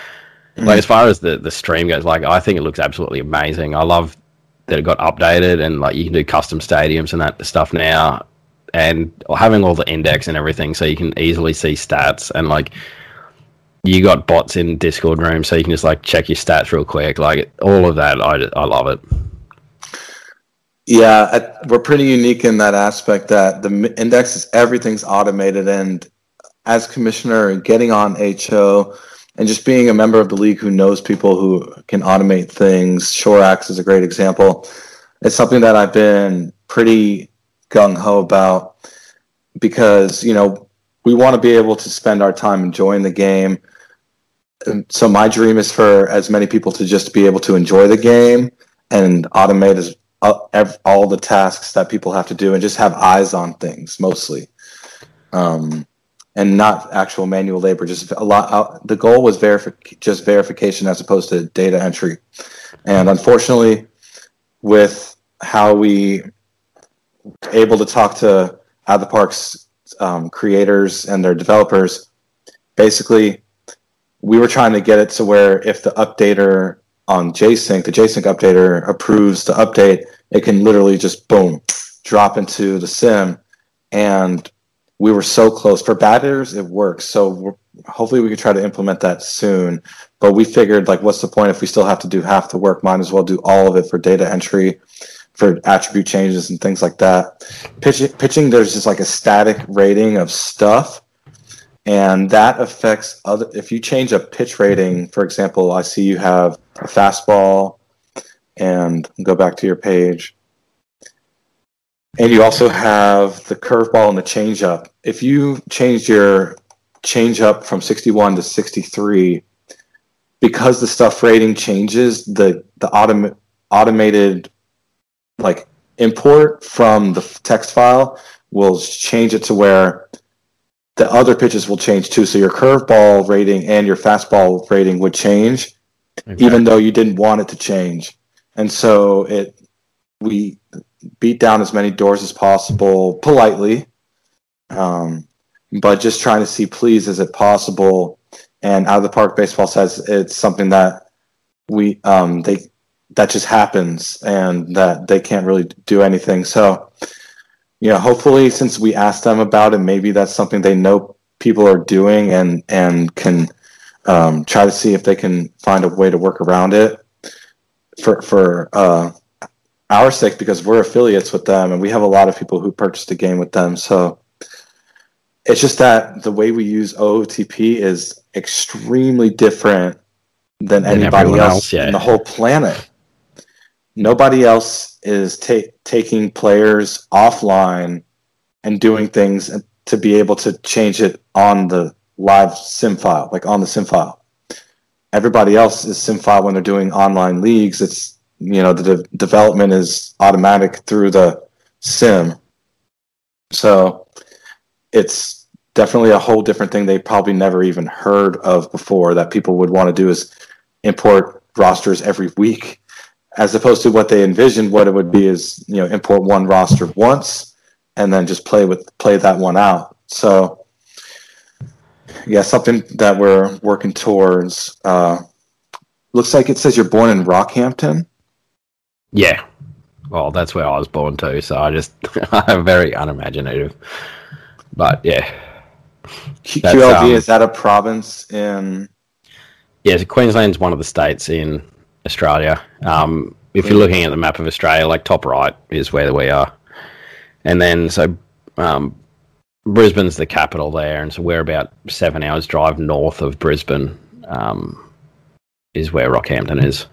like 0.56 0.78
as 0.78 0.86
far 0.86 1.06
as 1.06 1.20
the 1.20 1.36
the 1.36 1.50
stream 1.50 1.88
goes, 1.88 2.04
like 2.04 2.24
I 2.24 2.40
think 2.40 2.58
it 2.58 2.62
looks 2.62 2.78
absolutely 2.78 3.20
amazing. 3.20 3.74
I 3.74 3.82
love 3.82 4.16
that 4.66 4.78
it 4.78 4.82
got 4.82 4.98
updated 4.98 5.64
and 5.64 5.80
like 5.80 5.96
you 5.96 6.04
can 6.04 6.12
do 6.12 6.24
custom 6.24 6.58
stadiums 6.58 7.12
and 7.12 7.22
that 7.22 7.44
stuff 7.46 7.72
now, 7.72 8.26
and 8.74 9.12
having 9.36 9.64
all 9.64 9.74
the 9.74 9.88
index 9.88 10.28
and 10.28 10.36
everything, 10.36 10.74
so 10.74 10.84
you 10.84 10.96
can 10.96 11.16
easily 11.18 11.52
see 11.52 11.74
stats 11.74 12.30
and 12.34 12.48
like 12.48 12.72
you 13.84 14.02
got 14.02 14.26
bots 14.26 14.56
in 14.56 14.76
Discord 14.76 15.20
room, 15.20 15.44
so 15.44 15.56
you 15.56 15.62
can 15.62 15.70
just 15.70 15.84
like 15.84 16.02
check 16.02 16.28
your 16.28 16.36
stats 16.36 16.72
real 16.72 16.84
quick. 16.84 17.18
Like 17.18 17.50
all 17.62 17.86
of 17.86 17.96
that, 17.96 18.20
I 18.20 18.48
I 18.58 18.64
love 18.64 18.88
it. 18.88 19.00
Yeah, 20.90 21.28
I, 21.30 21.66
we're 21.66 21.80
pretty 21.80 22.04
unique 22.04 22.46
in 22.46 22.56
that 22.58 22.72
aspect 22.72 23.28
that 23.28 23.60
the 23.60 23.94
index 24.00 24.36
is 24.36 24.48
everything's 24.54 25.04
automated, 25.04 25.68
and 25.68 26.06
as 26.64 26.86
commissioner, 26.86 27.60
getting 27.60 27.92
on 27.92 28.16
HO 28.16 28.96
and 29.36 29.46
just 29.46 29.66
being 29.66 29.90
a 29.90 29.94
member 29.94 30.18
of 30.18 30.30
the 30.30 30.34
league 30.34 30.58
who 30.58 30.70
knows 30.70 31.02
people 31.02 31.38
who 31.38 31.74
can 31.88 32.00
automate 32.00 32.50
things. 32.50 33.12
Shorax 33.12 33.68
is 33.68 33.78
a 33.78 33.84
great 33.84 34.02
example. 34.02 34.66
It's 35.20 35.34
something 35.34 35.60
that 35.60 35.76
I've 35.76 35.92
been 35.92 36.54
pretty 36.68 37.32
gung 37.68 37.94
ho 37.94 38.20
about 38.20 38.76
because 39.60 40.24
you 40.24 40.32
know 40.32 40.70
we 41.04 41.12
want 41.12 41.34
to 41.34 41.40
be 41.40 41.52
able 41.52 41.76
to 41.76 41.90
spend 41.90 42.22
our 42.22 42.32
time 42.32 42.64
enjoying 42.64 43.02
the 43.02 43.12
game. 43.12 43.58
And 44.64 44.86
so 44.88 45.06
my 45.06 45.28
dream 45.28 45.58
is 45.58 45.70
for 45.70 46.08
as 46.08 46.30
many 46.30 46.46
people 46.46 46.72
to 46.72 46.86
just 46.86 47.12
be 47.12 47.26
able 47.26 47.40
to 47.40 47.56
enjoy 47.56 47.88
the 47.88 47.98
game 47.98 48.50
and 48.90 49.30
automate 49.32 49.76
as 49.76 49.94
all 50.20 51.06
the 51.06 51.16
tasks 51.16 51.72
that 51.72 51.88
people 51.88 52.12
have 52.12 52.26
to 52.26 52.34
do 52.34 52.54
and 52.54 52.62
just 52.62 52.76
have 52.76 52.92
eyes 52.94 53.34
on 53.34 53.54
things 53.54 54.00
mostly. 54.00 54.48
Um, 55.32 55.86
and 56.38 56.56
not 56.56 56.92
actual 56.92 57.26
manual 57.26 57.60
labor. 57.60 57.84
Just 57.84 58.12
a 58.12 58.22
lot. 58.22 58.52
Uh, 58.52 58.78
the 58.84 58.94
goal 58.94 59.22
was 59.22 59.38
verifi- 59.38 59.98
just 60.00 60.24
verification 60.24 60.86
as 60.86 61.00
opposed 61.00 61.28
to 61.30 61.46
data 61.46 61.82
entry. 61.82 62.18
And 62.84 63.08
unfortunately, 63.08 63.88
with 64.62 65.16
how 65.42 65.74
we 65.74 66.22
able 67.52 67.76
to 67.76 67.84
talk 67.84 68.14
to 68.18 68.58
Out 68.86 69.00
the 69.00 69.06
Parks 69.06 69.66
um, 69.98 70.30
creators 70.30 71.06
and 71.06 71.24
their 71.24 71.34
developers, 71.34 72.08
basically, 72.76 73.42
we 74.20 74.38
were 74.38 74.48
trying 74.48 74.72
to 74.72 74.80
get 74.80 75.00
it 75.00 75.10
to 75.10 75.24
where 75.24 75.60
if 75.62 75.82
the 75.82 75.90
updater 75.90 76.78
on 77.08 77.32
Jcink, 77.32 77.84
the 77.84 77.92
Jcink 77.92 78.22
updater 78.22 78.86
approves 78.88 79.44
the 79.44 79.54
update, 79.54 80.04
it 80.30 80.42
can 80.42 80.62
literally 80.62 80.98
just 80.98 81.26
boom 81.26 81.60
drop 82.04 82.36
into 82.38 82.78
the 82.78 82.86
sim. 82.86 83.38
And 83.90 84.50
we 84.98 85.12
were 85.12 85.22
so 85.22 85.50
close. 85.50 85.82
For 85.82 85.94
batters, 85.94 86.54
it 86.54 86.64
works. 86.64 87.04
So 87.06 87.58
hopefully 87.86 88.20
we 88.20 88.28
could 88.28 88.38
try 88.38 88.52
to 88.52 88.62
implement 88.62 89.00
that 89.00 89.22
soon. 89.22 89.82
But 90.20 90.32
we 90.32 90.44
figured, 90.44 90.88
like, 90.88 91.02
what's 91.02 91.20
the 91.20 91.28
point 91.28 91.50
if 91.50 91.60
we 91.60 91.66
still 91.66 91.84
have 91.84 92.00
to 92.00 92.08
do 92.08 92.20
half 92.20 92.50
the 92.50 92.58
work? 92.58 92.82
Might 92.82 93.00
as 93.00 93.12
well 93.12 93.22
do 93.22 93.40
all 93.44 93.68
of 93.68 93.76
it 93.76 93.88
for 93.88 93.98
data 93.98 94.30
entry, 94.30 94.80
for 95.34 95.60
attribute 95.64 96.06
changes 96.06 96.50
and 96.50 96.60
things 96.60 96.82
like 96.82 96.98
that. 96.98 97.44
Pitching, 97.80 98.08
pitching 98.08 98.50
there's 98.50 98.74
just 98.74 98.86
like 98.86 99.00
a 99.00 99.04
static 99.04 99.58
rating 99.68 100.16
of 100.16 100.30
stuff. 100.30 101.00
And 101.88 102.30
that 102.30 102.60
affects 102.60 103.20
other. 103.24 103.50
If 103.54 103.72
you 103.72 103.80
change 103.80 104.12
a 104.12 104.20
pitch 104.20 104.60
rating, 104.60 105.08
for 105.08 105.24
example, 105.24 105.72
I 105.72 105.82
see 105.82 106.04
you 106.04 106.18
have 106.18 106.58
a 106.76 106.86
fastball, 106.86 107.78
and 108.58 109.08
go 109.22 109.34
back 109.34 109.56
to 109.56 109.66
your 109.66 109.76
page 109.76 110.36
and 112.18 112.32
you 112.32 112.42
also 112.42 112.68
have 112.68 113.44
the 113.44 113.54
curveball 113.54 114.08
and 114.08 114.18
the 114.18 114.22
changeup. 114.22 114.88
If 115.04 115.22
you 115.22 115.62
change 115.70 116.08
your 116.08 116.56
changeup 117.02 117.64
from 117.64 117.80
61 117.80 118.36
to 118.36 118.42
63, 118.42 119.42
because 120.40 120.80
the 120.80 120.86
stuff 120.86 121.22
rating 121.22 121.54
changes, 121.54 122.24
the 122.24 122.64
the 122.78 122.88
autom- 122.88 123.36
automated 123.70 124.50
like 125.38 125.68
import 125.98 126.64
from 126.64 127.12
the 127.12 127.22
text 127.42 127.72
file 127.72 128.20
will 128.50 128.78
change 128.78 129.34
it 129.34 129.44
to 129.44 129.54
where 129.54 130.08
the 130.98 131.10
other 131.12 131.34
pitches 131.34 131.68
will 131.68 131.76
change 131.76 132.10
too. 132.10 132.26
So 132.26 132.38
your 132.38 132.50
curveball 132.50 133.28
rating 133.28 133.66
and 133.66 133.86
your 133.86 133.96
fastball 133.96 134.68
rating 134.68 134.98
would 134.98 135.14
change, 135.14 135.72
okay. 136.28 136.44
even 136.44 136.64
though 136.64 136.76
you 136.76 136.92
didn't 136.92 137.16
want 137.16 137.40
it 137.40 137.48
to 137.48 137.56
change. 137.56 138.18
And 138.56 138.70
so 138.70 139.24
it 139.24 139.58
we 140.20 140.58
beat 141.20 141.38
down 141.38 141.60
as 141.60 141.72
many 141.72 141.92
doors 141.92 142.22
as 142.22 142.32
possible 142.32 143.14
politely, 143.22 143.86
um, 144.70 145.26
but 145.80 146.00
just 146.00 146.20
trying 146.20 146.40
to 146.40 146.46
see 146.46 146.66
please 146.66 147.06
is 147.06 147.20
it 147.20 147.32
possible. 147.32 148.18
And 148.62 148.88
out 148.88 148.96
of 148.96 149.04
the 149.04 149.08
park 149.08 149.36
baseball 149.36 149.68
says 149.68 150.06
it's 150.08 150.34
something 150.34 150.70
that 150.70 151.04
we 151.68 152.00
um, 152.02 152.42
they 152.42 152.58
that 153.10 153.30
just 153.30 153.46
happens 153.46 154.20
and 154.22 154.74
that 154.74 155.06
they 155.06 155.20
can't 155.20 155.46
really 155.46 155.70
do 155.86 156.02
anything. 156.02 156.44
So 156.44 156.90
you 157.80 157.90
know, 157.90 157.98
hopefully 157.98 158.50
since 158.50 158.78
we 158.78 158.94
asked 158.94 159.24
them 159.24 159.38
about 159.38 159.74
it, 159.74 159.78
maybe 159.78 160.10
that's 160.10 160.34
something 160.34 160.60
they 160.60 160.74
know 160.74 161.16
people 161.38 161.66
are 161.66 161.78
doing 161.78 162.32
and 162.32 162.62
and 162.68 163.14
can 163.14 163.46
um, 164.06 164.44
try 164.44 164.64
to 164.64 164.70
see 164.70 164.94
if 164.94 165.04
they 165.04 165.14
can 165.14 165.48
find 165.58 165.84
a 165.84 165.88
way 165.88 166.10
to 166.10 166.18
work 166.18 166.40
around 166.40 166.74
it 166.74 166.98
for 168.02 168.20
for 168.22 168.68
uh, 168.72 169.12
our 169.90 170.10
sake 170.10 170.38
because 170.38 170.64
we're 170.64 170.80
affiliates 170.80 171.32
with 171.32 171.44
them 171.44 171.72
and 171.72 171.80
we 171.80 171.90
have 171.90 172.02
a 172.02 172.06
lot 172.06 172.28
of 172.28 172.38
people 172.38 172.60
who 172.60 172.72
purchased 172.72 173.10
a 173.10 173.14
game 173.14 173.38
with 173.38 173.52
them. 173.52 173.76
So 173.76 174.18
it's 175.44 175.60
just 175.60 175.78
that 175.78 176.22
the 176.22 176.32
way 176.32 176.50
we 176.50 176.64
use 176.64 176.94
OOTP 176.94 177.76
is 177.76 178.20
extremely 178.34 179.30
different 179.30 179.98
than, 180.60 180.82
than 180.82 181.02
anybody 181.02 181.38
else, 181.38 181.54
else 181.54 181.72
yeah. 181.72 181.86
in 181.86 181.92
the 181.92 181.98
whole 181.98 182.18
planet. 182.18 182.90
Nobody 183.98 184.44
else 184.44 184.98
is 185.02 185.36
ta- 185.36 185.72
taking 185.84 186.30
players 186.30 187.08
offline 187.12 188.04
and 188.62 188.80
doing 188.80 189.08
things 189.08 189.50
to 189.86 189.96
be 189.96 190.14
able 190.14 190.36
to 190.36 190.56
change 190.58 191.02
it 191.02 191.20
on 191.34 191.66
the 191.66 191.94
live 192.16 192.56
sim 192.56 192.96
file, 192.96 193.28
like 193.32 193.44
on 193.44 193.60
the 193.60 193.66
sim 193.66 193.84
file. 193.84 194.24
Everybody 195.12 195.56
else 195.56 195.84
is 195.84 196.00
sim 196.00 196.18
file 196.18 196.44
when 196.44 196.54
they're 196.54 196.62
doing 196.62 196.92
online 196.92 197.40
leagues. 197.40 197.82
It's 197.82 198.18
you 198.38 198.62
know 198.62 198.72
the 198.72 198.96
de- 198.96 199.16
development 199.16 199.72
is 199.72 200.14
automatic 200.20 200.76
through 200.86 201.10
the 201.10 201.42
sim 201.80 202.34
so 203.50 204.06
it's 204.92 205.46
definitely 205.74 206.10
a 206.10 206.18
whole 206.18 206.42
different 206.42 206.70
thing 206.70 206.86
they 206.86 206.98
probably 206.98 207.32
never 207.32 207.62
even 207.62 207.86
heard 207.86 208.36
of 208.38 208.70
before 208.70 209.14
that 209.14 209.30
people 209.30 209.56
would 209.56 209.70
want 209.70 209.88
to 209.88 209.92
do 209.92 210.08
is 210.08 210.32
import 210.84 211.42
rosters 211.56 212.02
every 212.02 212.30
week 212.36 212.80
as 213.38 213.54
opposed 213.54 213.82
to 213.82 213.90
what 213.90 214.08
they 214.08 214.22
envisioned 214.22 214.70
what 214.70 214.86
it 214.86 214.92
would 214.92 215.10
be 215.10 215.26
is 215.26 215.64
you 215.66 215.76
know 215.76 215.86
import 215.86 216.22
one 216.22 216.46
roster 216.46 216.86
once 216.96 217.54
and 217.96 218.12
then 218.12 218.26
just 218.26 218.44
play 218.44 218.64
with 218.64 218.86
play 218.98 219.16
that 219.16 219.38
one 219.38 219.56
out 219.56 219.96
so 220.06 220.66
yeah 222.26 222.42
something 222.42 222.82
that 222.96 223.16
we're 223.16 223.56
working 223.62 223.92
towards 223.92 224.76
uh, 224.84 225.18
looks 226.12 226.34
like 226.34 226.50
it 226.50 226.58
says 226.58 226.76
you're 226.76 226.88
born 226.88 227.10
in 227.10 227.24
rockhampton 227.24 228.04
yeah. 229.12 229.44
Well, 230.10 230.30
that's 230.30 230.54
where 230.54 230.66
I 230.66 230.78
was 230.78 230.88
born 230.88 231.16
too, 231.16 231.40
so 231.40 231.56
I 231.58 231.70
just 231.70 231.92
I'm 232.32 232.64
very 232.64 232.92
unimaginative. 232.92 233.74
But 234.74 235.04
yeah. 235.04 235.30
QLD 236.44 237.00
um, 237.00 237.10
is 237.10 237.26
that 237.26 237.42
a 237.42 237.48
province 237.48 238.30
in 238.32 238.88
Yeah, 239.84 239.96
so 239.96 240.04
Queensland's 240.06 240.58
one 240.58 240.72
of 240.72 240.78
the 240.78 240.84
states 240.84 241.28
in 241.28 241.62
Australia. 242.08 242.58
Um, 242.86 243.34
if 243.52 243.66
you're 243.66 243.76
looking 243.76 244.02
at 244.04 244.08
the 244.08 244.16
map 244.16 244.38
of 244.38 244.46
Australia, 244.46 244.86
like 244.86 245.04
top 245.04 245.26
right 245.26 245.54
is 245.68 245.92
where 245.92 246.14
we 246.14 246.30
are. 246.30 246.50
And 247.44 247.60
then 247.60 247.90
so 247.90 248.16
um, 248.56 248.94
Brisbane's 249.66 250.16
the 250.16 250.24
capital 250.24 250.70
there, 250.70 251.02
and 251.02 251.12
so 251.12 251.20
we're 251.20 251.40
about 251.40 251.74
seven 251.86 252.22
hours 252.22 252.46
drive 252.46 252.78
north 252.78 253.20
of 253.20 253.38
Brisbane. 253.38 253.98
Um, 254.26 254.90
is 255.74 255.92
where 255.92 256.10
Rockhampton 256.10 256.64
is. 256.64 256.86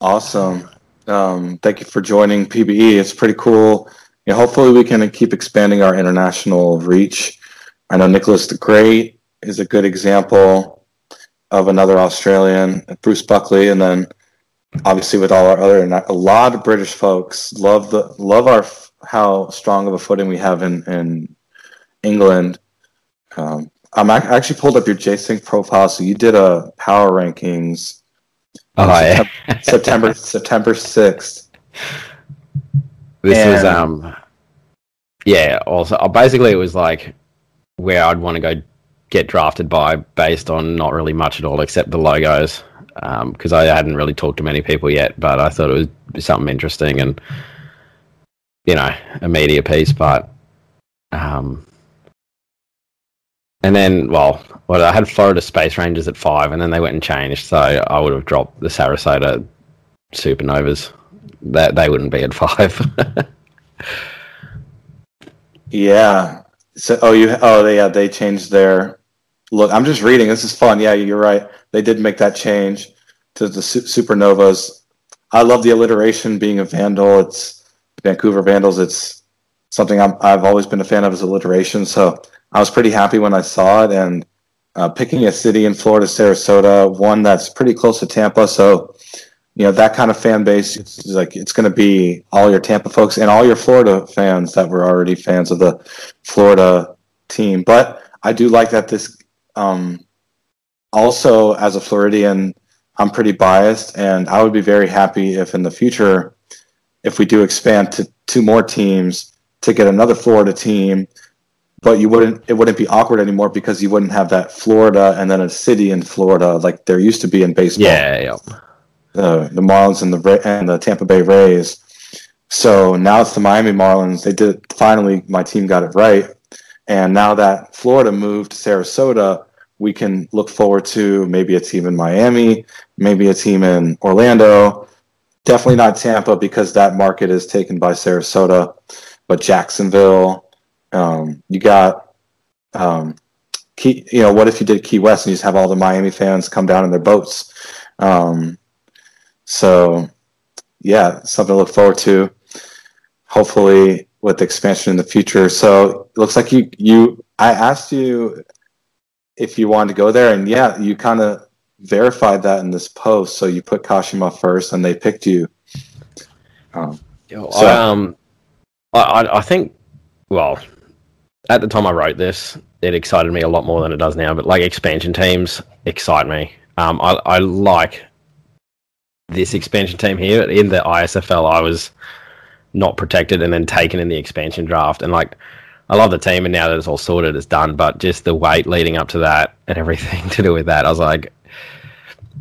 Awesome. 0.00 0.68
Um, 1.06 1.58
thank 1.58 1.80
you 1.80 1.86
for 1.86 2.02
joining 2.02 2.46
PBE. 2.46 3.00
It's 3.00 3.14
pretty 3.14 3.34
cool. 3.34 3.90
You 4.26 4.34
know, 4.34 4.38
hopefully, 4.38 4.72
we 4.72 4.84
can 4.84 5.08
keep 5.10 5.32
expanding 5.32 5.82
our 5.82 5.94
international 5.94 6.78
reach. 6.80 7.38
I 7.88 7.96
know 7.96 8.06
Nicholas 8.06 8.46
the 8.46 8.58
Great 8.58 9.18
is 9.42 9.60
a 9.60 9.64
good 9.64 9.86
example 9.86 10.77
of 11.50 11.68
another 11.68 11.98
Australian, 11.98 12.84
Bruce 13.02 13.22
Buckley, 13.22 13.68
and 13.68 13.80
then 13.80 14.06
obviously 14.84 15.18
with 15.18 15.32
all 15.32 15.46
our 15.46 15.58
other 15.58 15.82
and 15.82 15.94
a 15.94 16.12
lot 16.12 16.54
of 16.54 16.62
British 16.62 16.92
folks 16.92 17.54
love 17.54 17.90
the 17.90 18.14
love 18.18 18.46
our 18.46 18.64
how 19.06 19.48
strong 19.48 19.86
of 19.86 19.94
a 19.94 19.98
footing 19.98 20.28
we 20.28 20.36
have 20.36 20.62
in 20.62 20.82
in 20.84 21.34
England. 22.02 22.58
Um, 23.36 23.70
I'm 23.94 24.10
I 24.10 24.16
actually 24.16 24.60
pulled 24.60 24.76
up 24.76 24.86
your 24.86 24.96
Jcink 24.96 25.44
profile, 25.44 25.88
so 25.88 26.04
you 26.04 26.14
did 26.14 26.34
a 26.34 26.72
power 26.76 27.10
rankings 27.10 28.02
Oh, 28.78 28.86
September, 28.86 29.30
yeah. 29.48 29.60
September 29.62 30.14
September 30.14 30.74
sixth. 30.74 31.50
This 33.22 33.38
and, 33.38 33.50
was 33.50 33.64
um, 33.64 34.16
yeah. 35.24 35.58
Also, 35.66 35.96
uh, 35.96 36.06
basically, 36.06 36.52
it 36.52 36.56
was 36.56 36.76
like 36.76 37.14
where 37.76 38.04
I'd 38.04 38.18
want 38.18 38.36
to 38.36 38.40
go 38.40 38.62
get 39.10 39.26
drafted 39.26 39.68
by, 39.68 39.96
based 39.96 40.50
on 40.50 40.76
not 40.76 40.92
really 40.92 41.12
much 41.12 41.38
at 41.38 41.44
all 41.44 41.60
except 41.60 41.90
the 41.90 41.98
logos, 41.98 42.62
because 42.94 43.52
um, 43.52 43.58
I 43.58 43.64
hadn't 43.64 43.96
really 43.96 44.14
talked 44.14 44.38
to 44.38 44.42
many 44.42 44.62
people 44.62 44.90
yet. 44.90 45.18
But 45.18 45.40
I 45.40 45.48
thought 45.48 45.70
it 45.70 45.88
was 46.14 46.24
something 46.24 46.48
interesting 46.48 47.00
and 47.00 47.20
you 48.64 48.74
know 48.74 48.94
a 49.22 49.28
media 49.28 49.62
piece, 49.62 49.92
but 49.92 50.28
um, 51.12 51.66
and 53.62 53.74
then, 53.74 54.08
well, 54.08 54.42
well, 54.68 54.84
I 54.84 54.92
had 54.92 55.08
Florida 55.08 55.40
Space 55.40 55.78
Rangers 55.78 56.06
at 56.06 56.16
five, 56.16 56.52
and 56.52 56.62
then 56.62 56.70
they 56.70 56.80
went 56.80 56.94
and 56.94 57.02
changed, 57.02 57.46
so 57.46 57.56
I 57.56 57.98
would 57.98 58.12
have 58.12 58.24
dropped 58.24 58.60
the 58.60 58.68
Sarasota 58.68 59.44
Supernovas. 60.14 60.92
That 61.42 61.74
they 61.74 61.88
wouldn't 61.88 62.10
be 62.10 62.22
at 62.22 62.34
five. 62.34 62.80
yeah. 65.70 66.42
So, 66.76 66.98
oh, 67.02 67.12
you, 67.12 67.36
oh, 67.42 67.66
yeah, 67.66 67.88
they 67.88 68.08
changed 68.08 68.50
their 68.50 68.97
look. 69.50 69.72
I'm 69.72 69.84
just 69.84 70.02
reading. 70.02 70.28
This 70.28 70.44
is 70.44 70.56
fun. 70.56 70.80
Yeah, 70.80 70.94
you're 70.94 71.18
right. 71.18 71.48
They 71.72 71.82
did 71.82 72.00
make 72.00 72.18
that 72.18 72.36
change 72.36 72.88
to 73.34 73.48
the 73.48 73.62
su- 73.62 73.80
Supernovas. 73.80 74.82
I 75.32 75.42
love 75.42 75.62
the 75.62 75.70
alliteration 75.70 76.38
being 76.38 76.58
a 76.58 76.64
Vandal. 76.64 77.20
It's 77.20 77.70
Vancouver 78.02 78.42
Vandals. 78.42 78.78
It's 78.78 79.22
something 79.70 80.00
i 80.00 80.28
have 80.28 80.44
always 80.44 80.66
been 80.66 80.80
a 80.80 80.84
fan 80.84 81.04
of 81.04 81.12
is 81.12 81.22
alliteration. 81.22 81.84
So 81.84 82.20
I 82.52 82.60
was 82.60 82.70
pretty 82.70 82.90
happy 82.90 83.18
when 83.18 83.34
I 83.34 83.42
saw 83.42 83.84
it, 83.84 83.92
and 83.92 84.24
uh, 84.74 84.88
picking 84.88 85.26
a 85.26 85.32
city 85.32 85.64
in 85.66 85.74
Florida, 85.74 86.06
Sarasota, 86.06 86.98
one 86.98 87.22
that's 87.22 87.50
pretty 87.50 87.74
close 87.74 88.00
to 88.00 88.06
Tampa, 88.06 88.48
so 88.48 88.94
you 89.54 89.64
know 89.64 89.72
that 89.72 89.94
kind 89.94 90.10
of 90.10 90.16
fan 90.16 90.44
base. 90.44 90.76
It's 90.76 91.04
like 91.06 91.36
it's 91.36 91.52
going 91.52 91.68
to 91.68 91.74
be 91.74 92.24
all 92.32 92.50
your 92.50 92.60
Tampa 92.60 92.88
folks 92.88 93.18
and 93.18 93.28
all 93.28 93.44
your 93.44 93.56
Florida 93.56 94.06
fans 94.06 94.54
that 94.54 94.68
were 94.68 94.84
already 94.84 95.16
fans 95.16 95.50
of 95.50 95.58
the 95.58 95.78
Florida 96.22 96.96
team. 97.28 97.64
But 97.64 98.04
I 98.22 98.32
do 98.32 98.48
like 98.48 98.70
that 98.70 98.88
this. 98.88 99.17
Um, 99.58 100.06
also, 100.92 101.54
as 101.54 101.74
a 101.74 101.80
Floridian, 101.80 102.54
I'm 102.96 103.10
pretty 103.10 103.32
biased, 103.32 103.98
and 103.98 104.28
I 104.28 104.42
would 104.42 104.52
be 104.52 104.60
very 104.60 104.86
happy 104.86 105.34
if 105.34 105.54
in 105.54 105.62
the 105.62 105.70
future, 105.70 106.36
if 107.02 107.18
we 107.18 107.24
do 107.24 107.42
expand 107.42 107.92
to 107.92 108.08
two 108.26 108.42
more 108.42 108.62
teams, 108.62 109.32
to 109.62 109.72
get 109.72 109.88
another 109.88 110.14
Florida 110.14 110.52
team. 110.52 111.08
But 111.80 111.98
you 111.98 112.08
wouldn't. 112.08 112.44
It 112.48 112.54
wouldn't 112.54 112.78
be 112.78 112.88
awkward 112.88 113.20
anymore 113.20 113.48
because 113.50 113.82
you 113.82 113.90
wouldn't 113.90 114.12
have 114.12 114.28
that 114.30 114.50
Florida 114.50 115.14
and 115.18 115.30
then 115.30 115.40
a 115.40 115.48
city 115.48 115.90
in 115.90 116.02
Florida 116.02 116.56
like 116.56 116.86
there 116.86 116.98
used 116.98 117.20
to 117.20 117.28
be 117.28 117.42
in 117.42 117.54
baseball. 117.54 117.86
Yeah, 117.86 118.20
yeah. 118.20 118.36
The 119.12 119.48
the 119.52 119.62
Marlins 119.62 120.02
and 120.02 120.12
the 120.12 120.40
and 120.44 120.68
the 120.68 120.78
Tampa 120.78 121.04
Bay 121.04 121.22
Rays. 121.22 121.78
So 122.48 122.96
now 122.96 123.20
it's 123.20 123.34
the 123.34 123.40
Miami 123.40 123.72
Marlins. 123.72 124.24
They 124.24 124.32
did 124.32 124.64
finally. 124.72 125.22
My 125.28 125.44
team 125.44 125.68
got 125.68 125.84
it 125.84 125.92
right, 125.94 126.28
and 126.88 127.14
now 127.14 127.34
that 127.34 127.76
Florida 127.76 128.10
moved 128.10 128.52
to 128.52 128.56
Sarasota, 128.56 129.44
we 129.78 129.92
can 129.92 130.28
look 130.32 130.48
forward 130.48 130.84
to 130.84 131.26
maybe 131.26 131.54
a 131.54 131.60
team 131.60 131.86
in 131.86 131.94
Miami, 131.94 132.64
maybe 132.96 133.28
a 133.28 133.34
team 133.34 133.62
in 133.62 133.96
Orlando. 134.02 134.88
Definitely 135.44 135.76
not 135.76 135.96
Tampa 135.96 136.36
because 136.36 136.72
that 136.72 136.96
market 136.96 137.30
is 137.30 137.46
taken 137.46 137.78
by 137.78 137.92
Sarasota, 137.92 138.74
but 139.28 139.40
Jacksonville. 139.40 140.50
Um, 140.92 141.42
you 141.48 141.60
got, 141.60 142.14
um, 142.74 143.16
Key, 143.76 144.04
you 144.10 144.22
know, 144.22 144.32
what 144.32 144.48
if 144.48 144.60
you 144.60 144.66
did 144.66 144.82
Key 144.82 144.98
West 144.98 145.26
and 145.26 145.30
you 145.30 145.34
just 145.34 145.44
have 145.44 145.54
all 145.54 145.68
the 145.68 145.76
Miami 145.76 146.10
fans 146.10 146.48
come 146.48 146.66
down 146.66 146.84
in 146.84 146.90
their 146.90 146.98
boats? 146.98 147.54
Um, 148.00 148.58
so, 149.44 150.10
yeah, 150.80 151.22
something 151.22 151.54
to 151.54 151.56
look 151.56 151.68
forward 151.68 151.98
to. 151.98 152.30
Hopefully, 153.26 154.08
with 154.20 154.42
expansion 154.42 154.90
in 154.90 154.96
the 154.96 155.04
future. 155.04 155.48
So, 155.48 156.08
it 156.10 156.18
looks 156.18 156.34
like 156.34 156.50
you 156.50 156.68
you. 156.76 157.24
I 157.38 157.52
asked 157.52 157.92
you 157.92 158.42
if 159.38 159.58
you 159.58 159.68
wanted 159.68 159.94
to 159.94 159.96
go 159.96 160.12
there, 160.12 160.34
and 160.34 160.48
yeah, 160.48 160.78
you 160.78 160.96
kind 160.96 161.20
of 161.20 161.46
verified 161.80 162.42
that 162.42 162.60
in 162.60 162.70
this 162.70 162.88
post. 162.88 163.38
So 163.38 163.46
you 163.46 163.62
put 163.62 163.82
Kashima 163.82 164.36
first, 164.38 164.72
and 164.72 164.84
they 164.84 164.94
picked 164.94 165.26
you. 165.26 165.48
Um, 166.74 167.00
so, 167.30 167.68
um, 167.68 168.16
I, 168.92 169.28
I 169.32 169.40
think, 169.40 169.74
well, 170.28 170.58
at 171.50 171.60
the 171.60 171.68
time 171.68 171.86
I 171.86 171.92
wrote 171.92 172.16
this, 172.16 172.58
it 172.82 172.94
excited 172.94 173.32
me 173.32 173.42
a 173.42 173.48
lot 173.48 173.64
more 173.64 173.82
than 173.82 173.92
it 173.92 173.96
does 173.96 174.16
now. 174.16 174.34
But 174.34 174.46
like 174.46 174.62
expansion 174.62 175.12
teams 175.12 175.62
excite 175.84 176.26
me. 176.26 176.52
Um, 176.76 177.00
I, 177.00 177.20
I 177.26 177.38
like 177.38 178.04
this 179.28 179.54
expansion 179.54 179.98
team 179.98 180.16
here 180.16 180.42
in 180.42 180.68
the 180.68 180.80
ISFL. 180.80 181.52
I 181.52 181.60
was 181.60 181.90
not 182.72 182.96
protected 182.96 183.42
and 183.42 183.52
then 183.52 183.66
taken 183.66 183.98
in 184.00 184.08
the 184.08 184.16
expansion 184.16 184.64
draft, 184.64 185.02
and 185.02 185.12
like 185.12 185.36
I 185.90 185.96
love 185.96 186.10
the 186.10 186.18
team, 186.18 186.44
and 186.44 186.52
now 186.52 186.68
that 186.68 186.76
it's 186.76 186.86
all 186.86 186.98
sorted, 186.98 187.34
it's 187.34 187.46
done. 187.46 187.74
But 187.74 187.98
just 187.98 188.24
the 188.24 188.34
wait 188.34 188.66
leading 188.66 188.96
up 188.96 189.08
to 189.08 189.18
that 189.18 189.56
and 189.66 189.78
everything 189.78 190.28
to 190.30 190.42
do 190.42 190.52
with 190.52 190.66
that, 190.66 190.84
I 190.84 190.90
was 190.90 190.98
like, 190.98 191.32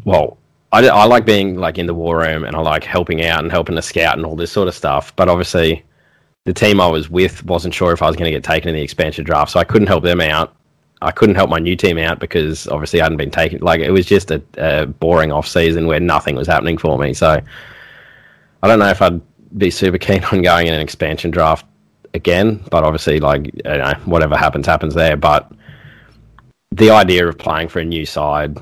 well, 0.04 0.38
I, 0.72 0.88
I 0.88 1.06
like 1.06 1.26
being 1.26 1.56
like 1.56 1.78
in 1.78 1.86
the 1.86 1.94
war 1.94 2.20
room, 2.20 2.44
and 2.44 2.56
I 2.56 2.60
like 2.60 2.84
helping 2.84 3.24
out 3.24 3.42
and 3.42 3.52
helping 3.52 3.76
the 3.76 3.82
scout 3.82 4.18
and 4.18 4.26
all 4.26 4.36
this 4.36 4.52
sort 4.52 4.68
of 4.68 4.76
stuff. 4.76 5.16
But 5.16 5.30
obviously, 5.30 5.84
the 6.44 6.54
team 6.54 6.82
I 6.82 6.88
was 6.88 7.10
with 7.10 7.46
wasn't 7.46 7.74
sure 7.74 7.94
if 7.94 8.02
I 8.02 8.08
was 8.08 8.16
going 8.16 8.32
to 8.32 8.36
get 8.36 8.44
taken 8.44 8.70
in 8.70 8.76
the 8.76 8.82
expansion 8.82 9.24
draft, 9.24 9.52
so 9.52 9.60
I 9.60 9.64
couldn't 9.64 9.88
help 9.88 10.04
them 10.04 10.22
out. 10.22 10.54
I 11.02 11.12
couldn't 11.12 11.36
help 11.36 11.50
my 11.50 11.60
new 11.60 11.76
team 11.76 12.00
out 12.00 12.20
because 12.20 12.68
obviously 12.70 13.00
I 13.00 13.04
hadn't 13.04 13.20
been 13.20 13.30
taken. 13.30 13.60
Like 13.60 13.82
it 13.82 13.92
was 13.92 14.06
just 14.06 14.32
a, 14.32 14.42
a 14.58 14.88
boring 14.88 15.32
off 15.32 15.48
season 15.48 15.86
where 15.86 16.00
nothing 16.00 16.36
was 16.36 16.48
happening 16.48 16.78
for 16.78 16.98
me. 16.98 17.14
So 17.14 17.40
I 18.64 18.68
don't 18.68 18.80
know 18.80 18.90
if 18.90 19.02
I'd 19.02 19.22
be 19.58 19.70
super 19.70 20.00
keen 20.00 20.24
on 20.32 20.42
going 20.42 20.68
in 20.68 20.74
an 20.74 20.82
expansion 20.82 21.30
draft 21.30 21.66
again, 22.14 22.64
but 22.72 22.84
obviously, 22.84 23.20
like 23.20 23.46
you 23.46 23.62
know, 23.64 23.94
whatever 24.06 24.36
happens, 24.38 24.66
happens 24.66 24.94
there. 24.94 25.18
But 25.18 25.52
the 26.72 26.90
idea 26.90 27.28
of 27.28 27.38
playing 27.38 27.70
for 27.70 27.80
a 27.80 27.86
new 27.86 28.06
side, 28.06 28.58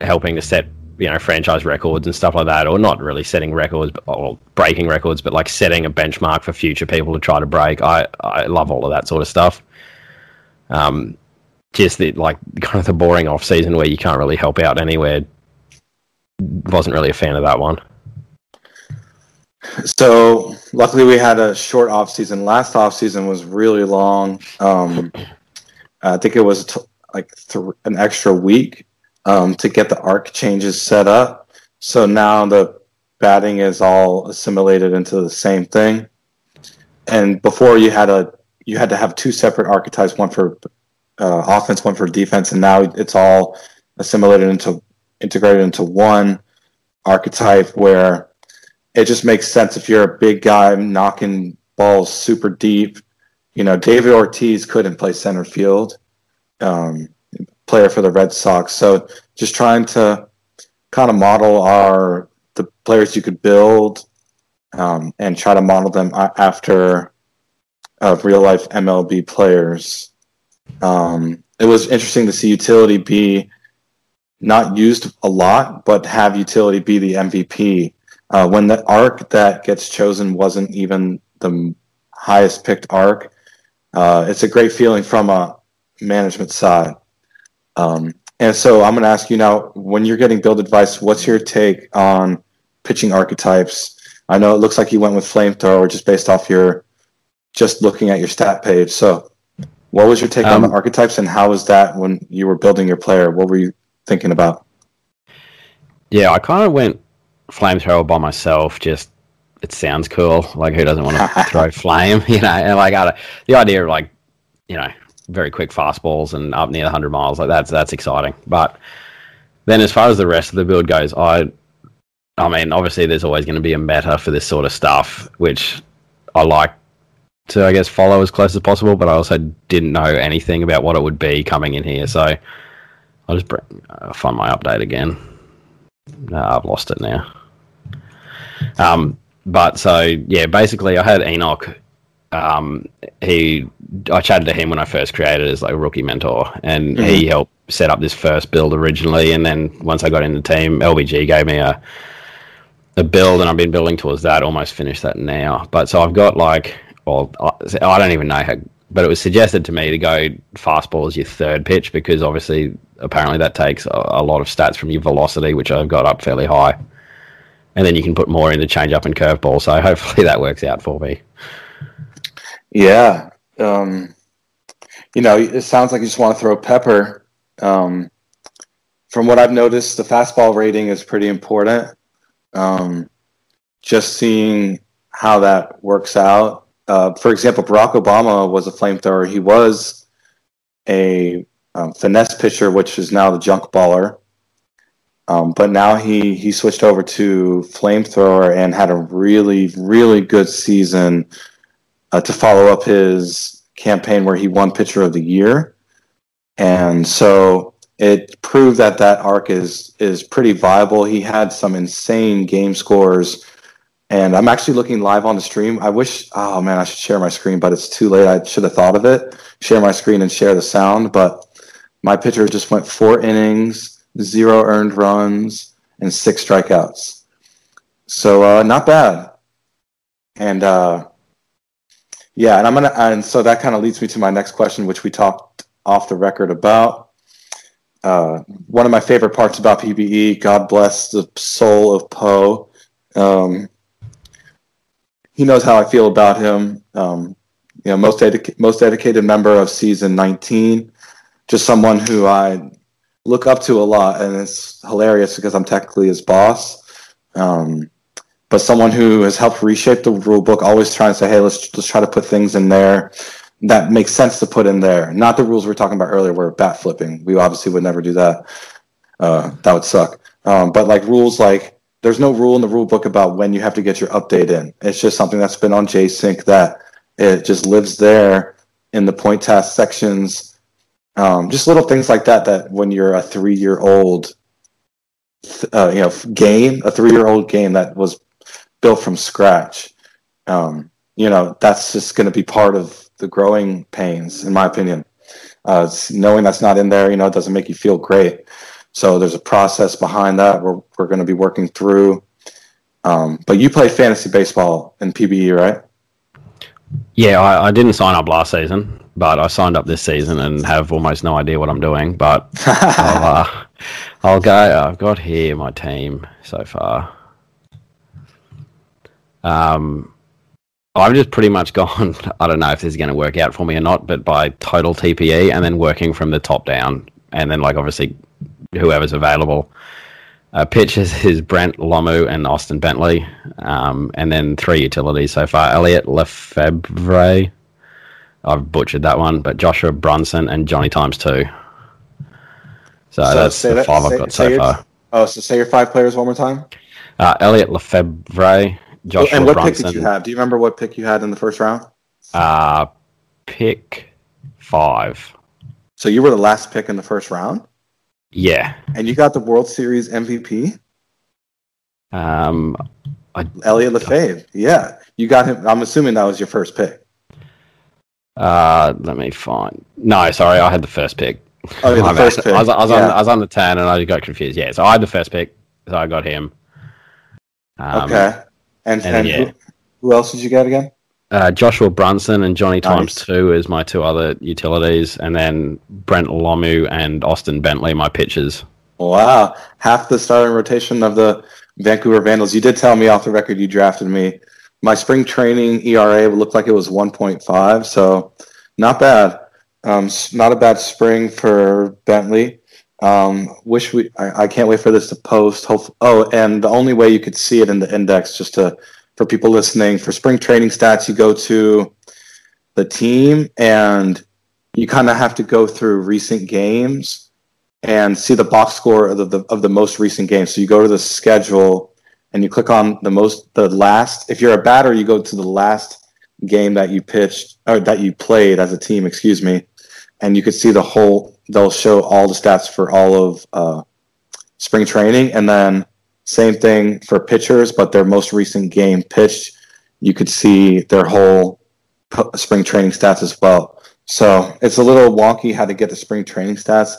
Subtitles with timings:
[0.00, 0.66] helping to set
[0.98, 4.88] you know franchise records and stuff like that, or not really setting records or breaking
[4.88, 7.82] records, but like setting a benchmark for future people to try to break.
[7.82, 9.62] I I love all of that sort of stuff.
[10.68, 11.16] Um,
[11.72, 14.80] just the like kind of the boring off season where you can't really help out
[14.80, 15.24] anywhere.
[16.40, 17.80] Wasn't really a fan of that one.
[19.84, 22.44] So luckily we had a short off season.
[22.44, 24.40] Last off season was really long.
[24.58, 25.12] Um,
[26.02, 26.80] I think it was t-
[27.12, 28.86] like th- an extra week
[29.26, 31.50] um, to get the arc changes set up.
[31.78, 32.80] So now the
[33.18, 36.06] batting is all assimilated into the same thing.
[37.06, 38.32] And before you had a
[38.66, 40.58] you had to have two separate archetypes, one for
[41.18, 43.58] uh, offense, one for defense, and now it's all
[43.98, 44.82] assimilated into
[45.20, 46.40] integrated into one
[47.04, 48.29] archetype where
[48.94, 52.98] it just makes sense if you're a big guy knocking balls super deep.
[53.54, 55.98] You know, David Ortiz couldn't play center field,
[56.60, 57.08] um,
[57.66, 58.72] player for the Red Sox.
[58.72, 60.28] So just trying to
[60.90, 64.06] kind of model our the players you could build
[64.72, 67.12] um, and try to model them after
[68.00, 70.10] uh, real life MLB players.
[70.82, 73.50] Um, it was interesting to see utility be
[74.40, 77.92] not used a lot, but have utility be the MVP
[78.30, 81.74] uh, when the arc that gets chosen wasn't even the
[82.14, 83.32] highest picked arc,
[83.94, 85.56] uh, it's a great feeling from a
[86.00, 86.94] management side.
[87.76, 91.26] Um, and so I'm going to ask you now, when you're getting build advice, what's
[91.26, 92.42] your take on
[92.84, 93.98] pitching archetypes?
[94.28, 96.84] I know it looks like you went with flamethrower just based off your
[97.52, 98.90] just looking at your stat page.
[98.90, 99.30] So,
[99.90, 102.46] what was your take um, on the um, archetypes, and how was that when you
[102.46, 103.30] were building your player?
[103.32, 103.72] What were you
[104.06, 104.64] thinking about?
[106.10, 107.00] Yeah, I kind of went
[107.50, 109.10] flamethrower by myself just
[109.62, 110.46] it sounds cool.
[110.54, 112.22] Like who doesn't want to throw flame?
[112.28, 114.10] You know, and like I, the idea of like
[114.68, 114.88] you know
[115.28, 118.34] very quick fastballs and up near 100 miles like that's that's exciting.
[118.46, 118.78] But
[119.66, 121.50] then as far as the rest of the build goes, I
[122.38, 125.28] I mean obviously there's always going to be a meta for this sort of stuff,
[125.38, 125.82] which
[126.34, 126.72] I like
[127.48, 128.96] to I guess follow as close as possible.
[128.96, 129.38] But I also
[129.68, 132.34] didn't know anything about what it would be coming in here, so
[133.28, 135.16] I'll just bring, uh, find my update again.
[136.28, 137.32] No, I've lost it now.
[138.80, 141.78] Um, but so yeah, basically, I had Enoch.
[142.32, 142.86] Um,
[143.20, 143.68] he,
[144.12, 147.06] I chatted to him when I first created as like a rookie mentor, and mm-hmm.
[147.06, 149.32] he helped set up this first build originally.
[149.32, 151.80] And then once I got in the team, LBG gave me a
[152.96, 154.42] a build, and I've been building towards that.
[154.42, 155.66] Almost finished that now.
[155.70, 158.56] But so I've got like, well, I don't even know how,
[158.90, 162.76] but it was suggested to me to go fastball as your third pitch because obviously,
[162.98, 166.22] apparently, that takes a, a lot of stats from your velocity, which I've got up
[166.22, 166.78] fairly high
[167.76, 169.60] and then you can put more in the change up and curveball.
[169.60, 171.20] So hopefully that works out for me.
[172.70, 173.30] Yeah.
[173.58, 174.14] Um,
[175.14, 177.26] you know, it sounds like you just want to throw pepper.
[177.60, 178.10] Um,
[179.08, 181.96] from what I've noticed, the fastball rating is pretty important.
[182.54, 183.10] Um,
[183.82, 184.78] just seeing
[185.10, 186.68] how that works out.
[186.86, 189.28] Uh, for example, Barack Obama was a flamethrower.
[189.28, 190.06] He was
[190.88, 191.44] a
[191.74, 194.18] um, finesse pitcher, which is now the junk baller.
[195.30, 200.48] Um, but now he he switched over to flamethrower and had a really really good
[200.48, 201.24] season
[202.10, 205.76] uh, to follow up his campaign where he won pitcher of the year,
[206.58, 211.04] and so it proved that that arc is is pretty viable.
[211.04, 213.46] He had some insane game scores,
[214.10, 215.78] and I'm actually looking live on the stream.
[215.80, 218.26] I wish, oh man, I should share my screen, but it's too late.
[218.26, 219.36] I should have thought of it.
[219.60, 221.46] Share my screen and share the sound, but
[222.02, 227.24] my pitcher just went four innings zero earned runs, and six strikeouts.
[228.06, 229.30] So uh, not bad.
[230.36, 231.08] And uh,
[232.34, 234.86] yeah, and I'm gonna, and so that kind of leads me to my next question,
[234.86, 237.10] which we talked off the record about.
[238.02, 242.70] Uh, one of my favorite parts about PBE, God bless the soul of Poe.
[243.14, 243.68] Um,
[245.32, 246.82] he knows how I feel about him.
[246.94, 247.36] Um,
[247.84, 248.22] you know, most
[248.58, 250.92] most dedicated member of season 19.
[251.48, 252.70] Just someone who I
[253.24, 256.82] look up to a lot, and it's hilarious because I'm technically his boss.
[257.34, 257.90] Um,
[258.48, 261.72] but someone who has helped reshape the rule book, always trying to say, "Hey, let's
[261.76, 263.12] let's try to put things in there
[263.62, 266.32] that makes sense to put in there." Not the rules we are talking about earlier,
[266.32, 267.24] where bat flipping.
[267.24, 268.46] We obviously would never do that.
[269.20, 270.20] Uh, that would suck.
[270.44, 273.60] Um, but like rules like there's no rule in the rule book about when you
[273.60, 274.72] have to get your update in.
[274.80, 276.78] It's just something that's been on Jcink that
[277.18, 278.56] it just lives there
[278.92, 280.49] in the point task sections
[281.16, 282.44] um, just little things like that.
[282.44, 284.34] That when you're a three year old,
[285.72, 288.20] uh, you know, game, a three year old game that was
[288.80, 289.92] built from scratch,
[290.46, 294.66] um, you know, that's just going to be part of the growing pains, in my
[294.66, 295.04] opinion.
[295.64, 298.48] Uh, knowing that's not in there, you know, it doesn't make you feel great.
[298.92, 302.22] So there's a process behind that we're, we're going to be working through.
[303.04, 305.82] Um, but you play fantasy baseball in PBE, right?
[307.14, 310.64] Yeah, I, I, didn't sign up last season, but I signed up this season and
[310.64, 312.16] have almost no idea what I'm doing.
[312.16, 313.64] But I'll, uh,
[314.22, 314.84] I'll go.
[314.86, 317.14] I've got here my team so far.
[319.42, 320.12] Um,
[320.94, 322.14] I've just pretty much gone.
[322.40, 324.24] I don't know if this is going to work out for me or not, but
[324.24, 328.16] by total TPE and then working from the top down, and then like obviously
[328.78, 329.70] whoever's available.
[330.52, 333.24] Uh, pitches is Brent Lomu and Austin Bentley,
[333.60, 337.52] um, and then three utilities so far: Elliot Lefebvre.
[338.44, 341.44] I've butchered that one, but Joshua Brunson and Johnny Times two.
[343.10, 344.86] So, so that's the that, five say, I've got so far.
[345.12, 346.64] Oh, so say your five players one more time.
[347.18, 349.84] Uh, Elliot Lefebvre, Joshua And what Brunson.
[349.84, 350.22] pick did you have?
[350.22, 351.84] Do you remember what pick you had in the first round?
[352.32, 352.86] Uh,
[353.46, 354.10] pick
[354.58, 355.36] five.
[355.96, 357.62] So you were the last pick in the first round.
[358.30, 358.76] Yeah.
[358.94, 360.78] And you got the World Series MVP?
[362.12, 362.76] Um,
[363.34, 364.46] I, Elliot Lefebvre.
[364.52, 364.98] Yeah.
[365.16, 365.66] You got him.
[365.66, 367.04] I'm assuming that was your first pick.
[368.36, 369.84] Uh, let me find.
[369.96, 371.40] No, sorry, I had the first pick.
[371.82, 372.54] Oh, the first pick.
[372.54, 373.04] I was, I, was yeah.
[373.04, 374.56] on, I was on the 10 and I got confused.
[374.56, 375.54] Yeah, so I had the first pick,
[375.88, 376.52] so I got him.
[377.78, 378.42] Um, okay.
[378.84, 379.44] And, and, and yeah.
[379.44, 379.52] who,
[380.00, 380.90] who, else did you get again?
[381.30, 383.26] Uh, Joshua Brunson and Johnny Times nice.
[383.26, 388.64] 2 is my two other utilities, and then Brent Lomu and Austin Bentley, my pitchers.
[388.98, 389.54] Wow.
[389.78, 391.44] Half the starting rotation of the
[391.78, 392.54] Vancouver Vandals.
[392.54, 394.40] You did tell me off the record you drafted me.
[394.82, 398.32] My spring training ERA looked like it was 1.5, so
[398.78, 399.38] not bad.
[399.84, 402.60] Um, not a bad spring for Bentley.
[403.02, 404.10] Um, wish we.
[404.18, 405.64] I, I, can't wait for this to post.
[405.64, 408.76] Hope, oh, and the only way you could see it in the index, just to
[409.16, 411.94] for people listening, for spring training stats, you go to
[412.74, 414.24] the team and
[414.74, 417.30] you kind of have to go through recent games
[417.82, 420.54] and see the box score of the, the, of the most recent games.
[420.54, 421.89] So you go to the schedule
[422.32, 424.30] and you click on the most the last.
[424.30, 426.06] If you're a batter, you go to the last
[426.46, 429.06] game that you pitched or that you played as a team.
[429.06, 429.66] Excuse me,
[430.20, 431.38] and you could see the whole.
[431.48, 433.82] They'll show all the stats for all of uh,
[434.58, 435.86] spring training, and then
[436.24, 439.56] same thing for pitchers, but their most recent game pitched,
[440.00, 441.60] you could see their whole
[442.36, 443.82] spring training stats as well.
[444.04, 446.94] So it's a little wonky how to get the spring training stats.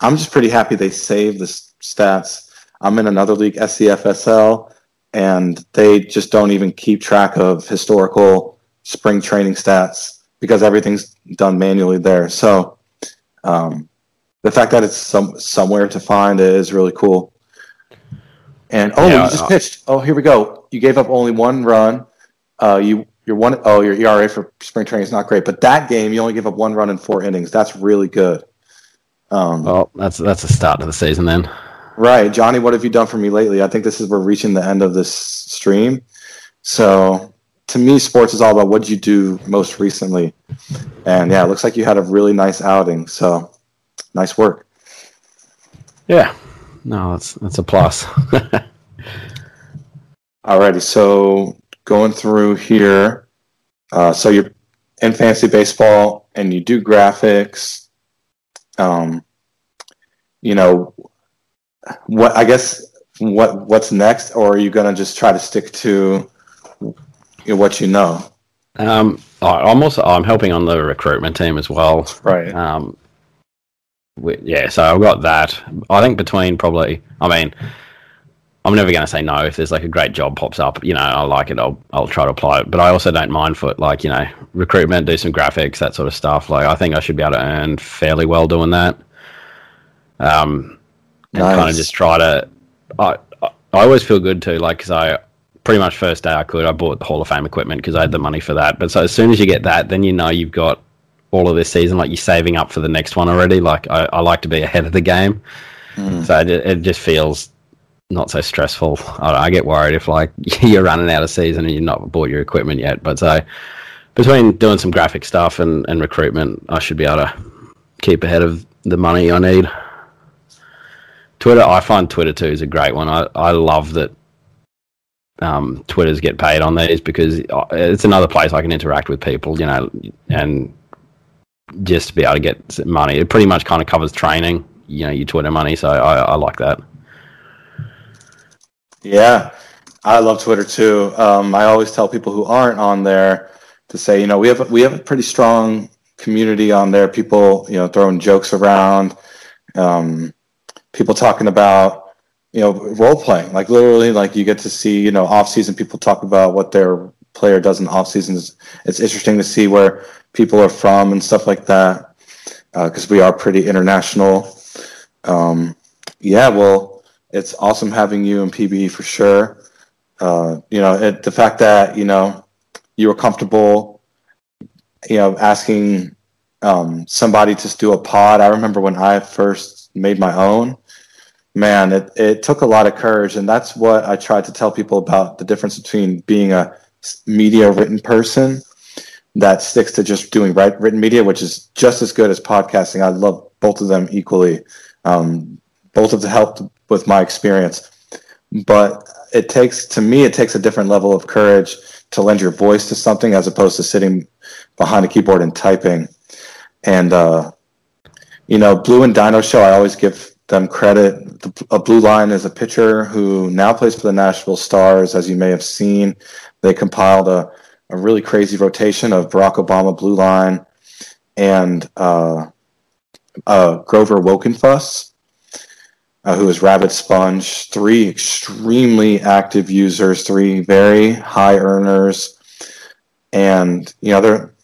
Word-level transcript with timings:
I'm 0.00 0.16
just 0.16 0.32
pretty 0.32 0.48
happy 0.48 0.76
they 0.76 0.90
saved 0.90 1.38
the 1.38 1.46
stats. 1.46 2.50
I'm 2.80 2.98
in 2.98 3.06
another 3.06 3.34
league, 3.34 3.54
SCFSL, 3.54 4.73
and 5.14 5.64
they 5.72 6.00
just 6.00 6.32
don't 6.32 6.50
even 6.50 6.72
keep 6.72 7.00
track 7.00 7.36
of 7.36 7.66
historical 7.66 8.58
spring 8.82 9.20
training 9.20 9.54
stats 9.54 10.24
because 10.40 10.62
everything's 10.62 11.14
done 11.36 11.56
manually 11.56 11.98
there. 11.98 12.28
So 12.28 12.78
um, 13.44 13.88
the 14.42 14.50
fact 14.50 14.72
that 14.72 14.82
it's 14.82 14.96
some 14.96 15.38
somewhere 15.38 15.88
to 15.88 16.00
find 16.00 16.40
is 16.40 16.72
really 16.72 16.92
cool. 16.92 17.32
And 18.70 18.92
oh, 18.96 19.06
yeah, 19.06 19.24
you 19.24 19.30
just 19.30 19.44
uh, 19.44 19.46
pitched. 19.46 19.84
Oh, 19.86 20.00
here 20.00 20.16
we 20.16 20.22
go. 20.22 20.66
You 20.72 20.80
gave 20.80 20.98
up 20.98 21.08
only 21.08 21.30
one 21.30 21.64
run. 21.64 22.06
Uh, 22.58 22.80
you 22.82 23.06
your 23.24 23.36
one 23.36 23.60
oh 23.64 23.82
your 23.82 23.94
ERA 23.94 24.28
for 24.28 24.52
spring 24.60 24.84
training 24.84 25.04
is 25.04 25.12
not 25.12 25.28
great, 25.28 25.44
but 25.44 25.60
that 25.60 25.88
game 25.88 26.12
you 26.12 26.20
only 26.20 26.34
give 26.34 26.46
up 26.46 26.54
one 26.54 26.74
run 26.74 26.90
in 26.90 26.98
four 26.98 27.22
innings. 27.22 27.52
That's 27.52 27.76
really 27.76 28.08
good. 28.08 28.42
Um, 29.30 29.62
well, 29.62 29.90
that's 29.94 30.18
that's 30.18 30.42
a 30.42 30.52
start 30.52 30.80
to 30.80 30.86
the 30.86 30.92
season 30.92 31.24
then. 31.24 31.48
Right, 31.96 32.32
Johnny. 32.32 32.58
What 32.58 32.72
have 32.72 32.82
you 32.82 32.90
done 32.90 33.06
for 33.06 33.18
me 33.18 33.30
lately? 33.30 33.62
I 33.62 33.68
think 33.68 33.84
this 33.84 34.00
is 34.00 34.08
we're 34.08 34.18
reaching 34.18 34.54
the 34.54 34.64
end 34.64 34.82
of 34.82 34.94
this 34.94 35.12
stream. 35.12 36.02
So 36.62 37.32
to 37.68 37.78
me, 37.78 37.98
sports 37.98 38.34
is 38.34 38.40
all 38.40 38.52
about 38.52 38.68
what 38.68 38.88
you 38.88 38.96
do 38.96 39.38
most 39.46 39.78
recently. 39.78 40.34
And 41.06 41.30
yeah, 41.30 41.44
it 41.44 41.48
looks 41.48 41.62
like 41.62 41.76
you 41.76 41.84
had 41.84 41.96
a 41.96 42.02
really 42.02 42.32
nice 42.32 42.60
outing. 42.60 43.06
So 43.06 43.52
nice 44.12 44.36
work. 44.36 44.66
Yeah, 46.08 46.34
no, 46.84 47.12
that's 47.12 47.34
that's 47.34 47.58
a 47.58 47.62
plus. 47.62 48.04
Alrighty, 50.44 50.82
so 50.82 51.56
going 51.84 52.12
through 52.12 52.56
here, 52.56 53.28
uh, 53.92 54.12
so 54.12 54.28
you're 54.28 54.50
in 55.00 55.12
fantasy 55.12 55.48
baseball 55.48 56.28
and 56.34 56.52
you 56.52 56.60
do 56.60 56.82
graphics. 56.82 57.88
Um, 58.76 59.24
you 60.42 60.54
know, 60.54 60.94
what 62.06 62.36
I 62.36 62.44
guess 62.44 62.84
what 63.18 63.66
what's 63.66 63.92
next, 63.92 64.32
or 64.32 64.54
are 64.54 64.58
you 64.58 64.70
gonna 64.70 64.94
just 64.94 65.16
try 65.16 65.32
to 65.32 65.38
stick 65.38 65.72
to 65.72 66.30
what 67.46 67.80
you 67.80 67.86
know? 67.86 68.24
Um, 68.76 69.20
I'm 69.42 69.82
also 69.82 70.02
I'm 70.02 70.24
helping 70.24 70.52
on 70.52 70.64
the 70.64 70.82
recruitment 70.82 71.36
team 71.36 71.58
as 71.58 71.70
well. 71.70 72.08
Right. 72.22 72.52
Um, 72.54 72.96
we, 74.16 74.38
yeah, 74.42 74.68
so 74.68 74.82
I've 74.82 75.00
got 75.00 75.22
that. 75.22 75.60
I 75.90 76.00
think 76.00 76.16
between 76.16 76.56
probably, 76.56 77.02
I 77.20 77.28
mean, 77.28 77.52
I'm 78.64 78.74
never 78.74 78.90
going 78.90 79.02
to 79.02 79.08
say 79.08 79.22
no 79.22 79.44
if 79.44 79.56
there's 79.56 79.72
like 79.72 79.82
a 79.82 79.88
great 79.88 80.12
job 80.12 80.36
pops 80.36 80.58
up. 80.58 80.82
You 80.82 80.94
know, 80.94 81.00
I 81.00 81.22
like 81.22 81.50
it. 81.50 81.58
I'll 81.58 81.78
I'll 81.92 82.08
try 82.08 82.24
to 82.24 82.30
apply 82.30 82.60
it. 82.60 82.70
But 82.70 82.80
I 82.80 82.88
also 82.88 83.10
don't 83.10 83.30
mind 83.30 83.58
for 83.58 83.74
like 83.78 84.04
you 84.04 84.10
know 84.10 84.26
recruitment, 84.54 85.06
do 85.06 85.16
some 85.16 85.32
graphics, 85.32 85.78
that 85.78 85.94
sort 85.94 86.08
of 86.08 86.14
stuff. 86.14 86.48
Like 86.48 86.66
I 86.66 86.74
think 86.74 86.94
I 86.94 87.00
should 87.00 87.16
be 87.16 87.22
able 87.22 87.32
to 87.32 87.44
earn 87.44 87.76
fairly 87.76 88.24
well 88.24 88.46
doing 88.46 88.70
that. 88.70 88.98
Um, 90.18 90.78
and 91.34 91.42
nice. 91.42 91.56
kind 91.56 91.70
of 91.70 91.76
just 91.76 91.92
try 91.92 92.18
to. 92.18 92.48
I 92.98 93.16
I 93.42 93.82
always 93.82 94.02
feel 94.02 94.20
good 94.20 94.40
too, 94.40 94.58
like 94.58 94.78
because 94.78 94.90
I 94.90 95.18
pretty 95.64 95.80
much 95.80 95.96
first 95.96 96.22
day 96.22 96.32
I 96.32 96.44
could, 96.44 96.64
I 96.64 96.72
bought 96.72 96.98
the 96.98 97.04
Hall 97.04 97.20
of 97.20 97.28
Fame 97.28 97.46
equipment 97.46 97.80
because 97.80 97.94
I 97.94 98.02
had 98.02 98.12
the 98.12 98.18
money 98.18 98.40
for 98.40 98.54
that. 98.54 98.78
But 98.78 98.90
so 98.90 99.02
as 99.02 99.12
soon 99.12 99.30
as 99.30 99.40
you 99.40 99.46
get 99.46 99.62
that, 99.64 99.88
then 99.88 100.02
you 100.02 100.12
know 100.12 100.28
you've 100.28 100.52
got 100.52 100.80
all 101.30 101.48
of 101.48 101.56
this 101.56 101.70
season, 101.70 101.98
like 101.98 102.10
you're 102.10 102.16
saving 102.16 102.56
up 102.56 102.70
for 102.70 102.80
the 102.80 102.88
next 102.88 103.16
one 103.16 103.28
already. 103.28 103.60
Like 103.60 103.90
I, 103.90 104.08
I 104.12 104.20
like 104.20 104.42
to 104.42 104.48
be 104.48 104.62
ahead 104.62 104.86
of 104.86 104.92
the 104.92 105.00
game, 105.00 105.42
mm. 105.96 106.24
so 106.24 106.38
it, 106.38 106.48
it, 106.48 106.82
just 106.82 107.00
feels 107.00 107.50
not 108.10 108.30
so 108.30 108.40
stressful. 108.40 108.98
I, 109.18 109.46
I, 109.46 109.50
get 109.50 109.66
worried 109.66 109.94
if 109.94 110.06
like 110.06 110.30
you're 110.60 110.84
running 110.84 111.10
out 111.10 111.24
of 111.24 111.30
season 111.30 111.64
and 111.64 111.74
you're 111.74 111.82
not 111.82 112.12
bought 112.12 112.30
your 112.30 112.40
equipment 112.40 112.78
yet. 112.78 113.02
But 113.02 113.18
so 113.18 113.40
between 114.14 114.52
doing 114.58 114.78
some 114.78 114.92
graphic 114.92 115.24
stuff 115.24 115.58
and, 115.58 115.84
and 115.88 116.00
recruitment, 116.00 116.64
I 116.68 116.78
should 116.78 116.96
be 116.96 117.04
able 117.04 117.16
to 117.16 117.34
keep 118.00 118.22
ahead 118.22 118.42
of 118.42 118.64
the 118.84 118.96
money 118.96 119.32
I 119.32 119.38
need. 119.38 119.68
Twitter, 121.38 121.62
I 121.62 121.80
find 121.80 122.08
Twitter 122.08 122.32
too 122.32 122.46
is 122.46 122.62
a 122.62 122.66
great 122.66 122.94
one. 122.94 123.08
I, 123.08 123.26
I 123.34 123.50
love 123.50 123.92
that 123.94 124.12
um, 125.40 125.84
Twitters 125.88 126.20
get 126.20 126.38
paid 126.38 126.62
on 126.62 126.74
these 126.74 127.00
because 127.00 127.40
uh, 127.50 127.66
it's 127.72 128.04
another 128.04 128.28
place 128.28 128.52
I 128.52 128.62
can 128.62 128.72
interact 128.72 129.08
with 129.08 129.20
people, 129.20 129.58
you 129.58 129.66
know, 129.66 129.90
and 130.28 130.72
just 131.82 132.08
to 132.08 132.14
be 132.14 132.22
able 132.22 132.34
to 132.34 132.40
get 132.40 132.86
money. 132.86 133.16
It 133.16 133.28
pretty 133.28 133.46
much 133.46 133.64
kind 133.64 133.82
of 133.82 133.88
covers 133.88 134.12
training, 134.12 134.64
you 134.86 135.06
know, 135.06 135.12
your 135.12 135.26
Twitter 135.26 135.50
money. 135.50 135.76
So 135.76 135.90
I, 135.90 136.18
I 136.18 136.34
like 136.36 136.56
that. 136.56 136.80
Yeah, 139.02 139.50
I 140.04 140.20
love 140.20 140.42
Twitter 140.42 140.64
too. 140.64 141.12
Um, 141.16 141.54
I 141.54 141.64
always 141.64 141.92
tell 141.92 142.08
people 142.08 142.32
who 142.32 142.44
aren't 142.44 142.78
on 142.78 143.02
there 143.02 143.50
to 143.88 143.98
say, 143.98 144.20
you 144.20 144.26
know, 144.26 144.38
we 144.38 144.48
have 144.48 144.70
we 144.70 144.80
have 144.82 144.94
a 144.94 144.98
pretty 144.98 145.22
strong 145.22 145.90
community 146.16 146.72
on 146.72 146.90
there. 146.90 147.08
People, 147.08 147.66
you 147.68 147.76
know, 147.76 147.88
throwing 147.88 148.18
jokes 148.20 148.52
around. 148.52 149.16
Um, 149.74 150.32
people 150.94 151.14
talking 151.14 151.48
about 151.48 152.04
you 152.52 152.60
know 152.60 152.72
role 152.72 153.20
playing. 153.20 153.52
Like 153.52 153.68
literally 153.68 154.12
like 154.12 154.34
you 154.34 154.44
get 154.44 154.58
to 154.58 154.70
see 154.70 155.00
you 155.00 155.10
know 155.10 155.26
off 155.26 155.48
season 155.48 155.74
people 155.74 155.98
talk 155.98 156.22
about 156.22 156.54
what 156.54 156.72
their 156.72 157.12
player 157.34 157.60
does 157.60 157.80
in 157.80 157.88
off 157.88 158.06
seasons 158.06 158.56
it's 158.84 159.00
interesting 159.00 159.36
to 159.36 159.42
see 159.42 159.66
where 159.66 160.04
people 160.32 160.60
are 160.60 160.68
from 160.68 161.10
and 161.10 161.22
stuff 161.22 161.48
like 161.48 161.66
that 161.66 162.14
because 162.72 163.10
uh, 163.10 163.14
we 163.14 163.20
are 163.20 163.32
pretty 163.32 163.66
international. 163.66 164.56
Um, 165.24 165.76
yeah 166.20 166.48
well 166.48 167.02
it's 167.30 167.54
awesome 167.58 167.90
having 167.90 168.24
you 168.24 168.42
in 168.42 168.50
pbe 168.50 168.90
for 168.90 169.02
sure. 169.02 169.58
Uh, 170.20 170.60
you 170.70 170.80
know 170.80 170.94
it, 170.94 171.22
the 171.24 171.32
fact 171.32 171.58
that 171.58 171.96
you 171.98 172.04
know 172.04 172.44
you 172.96 173.08
were 173.08 173.14
comfortable 173.14 174.00
you 175.10 175.16
know 175.16 175.36
asking 175.38 176.14
um, 176.62 177.06
somebody 177.06 177.54
to 177.54 177.76
do 177.76 177.92
a 177.92 177.98
pod 177.98 178.40
i 178.40 178.46
remember 178.46 178.80
when 178.80 178.96
i 178.96 179.18
first 179.20 179.90
made 179.94 180.18
my 180.18 180.34
own 180.34 180.76
man, 181.54 181.92
it, 181.92 182.10
it 182.16 182.42
took 182.42 182.60
a 182.60 182.66
lot 182.66 182.86
of 182.86 182.96
courage. 182.96 183.36
And 183.36 183.48
that's 183.48 183.76
what 183.76 184.04
I 184.04 184.16
tried 184.16 184.44
to 184.44 184.52
tell 184.52 184.72
people 184.72 184.98
about 184.98 185.38
the 185.38 185.44
difference 185.44 185.78
between 185.78 186.20
being 186.20 186.52
a 186.52 186.76
media 187.26 187.70
written 187.70 187.98
person 188.00 188.60
that 189.36 189.62
sticks 189.62 189.92
to 189.92 190.04
just 190.04 190.32
doing 190.32 190.54
write, 190.54 190.80
written 190.80 191.00
media, 191.00 191.24
which 191.24 191.42
is 191.42 191.66
just 191.74 192.02
as 192.02 192.12
good 192.12 192.30
as 192.30 192.40
podcasting. 192.40 193.02
I 193.02 193.08
love 193.08 193.48
both 193.60 193.80
of 193.80 193.88
them 193.88 194.08
equally. 194.10 194.60
Um, 195.04 195.60
both 195.92 196.12
of 196.12 196.22
them 196.22 196.30
helped 196.30 196.62
with 196.88 197.06
my 197.06 197.20
experience. 197.20 197.90
But 198.66 199.08
it 199.32 199.48
takes, 199.48 199.86
to 199.86 200.00
me, 200.00 200.24
it 200.24 200.32
takes 200.32 200.54
a 200.54 200.60
different 200.60 200.88
level 200.88 201.14
of 201.14 201.26
courage 201.26 201.76
to 202.10 202.22
lend 202.22 202.40
your 202.40 202.52
voice 202.52 202.88
to 202.88 202.94
something 202.94 203.34
as 203.34 203.46
opposed 203.46 203.76
to 203.76 203.82
sitting 203.82 204.26
behind 204.76 205.04
a 205.04 205.08
keyboard 205.08 205.42
and 205.42 205.54
typing. 205.54 206.08
And, 206.84 207.12
uh, 207.12 207.50
you 208.46 208.58
know, 208.58 208.76
Blue 208.76 209.02
and 209.02 209.14
Dino 209.14 209.40
Show, 209.40 209.60
I 209.60 209.72
always 209.72 209.96
give 209.96 210.33
them 210.48 210.68
credit. 210.68 211.40
The, 211.40 211.66
a 211.70 211.78
blue 211.78 212.00
line 212.00 212.30
is 212.30 212.44
a 212.44 212.50
pitcher 212.50 213.04
who 213.04 213.50
now 213.50 213.72
plays 213.72 213.94
for 213.94 214.02
the 214.02 214.12
Nashville 214.12 214.56
Stars. 214.56 215.14
As 215.14 215.28
you 215.28 215.36
may 215.36 215.50
have 215.50 215.62
seen, 215.62 216.14
they 216.60 216.74
compiled 216.74 217.28
a, 217.28 217.50
a 217.90 217.96
really 217.96 218.20
crazy 218.20 218.56
rotation 218.56 219.12
of 219.12 219.30
Barack 219.30 219.54
Obama 219.54 219.96
blue 219.96 220.14
line 220.14 220.64
and 221.36 221.88
uh, 221.96 222.46
uh, 223.46 223.78
Grover 223.78 224.16
Wokenfuss, 224.16 225.12
uh, 226.24 226.36
who 226.36 226.48
is 226.48 226.62
Rabbit 226.62 226.92
Sponge. 226.92 227.70
Three 227.70 228.08
extremely 228.08 229.20
active 229.20 229.70
users, 229.70 230.26
three 230.26 230.60
very 230.60 231.12
high 231.12 231.58
earners, 231.58 232.38
and 233.32 233.92
you 234.00 234.10
know 234.10 234.20
they're 234.20 234.54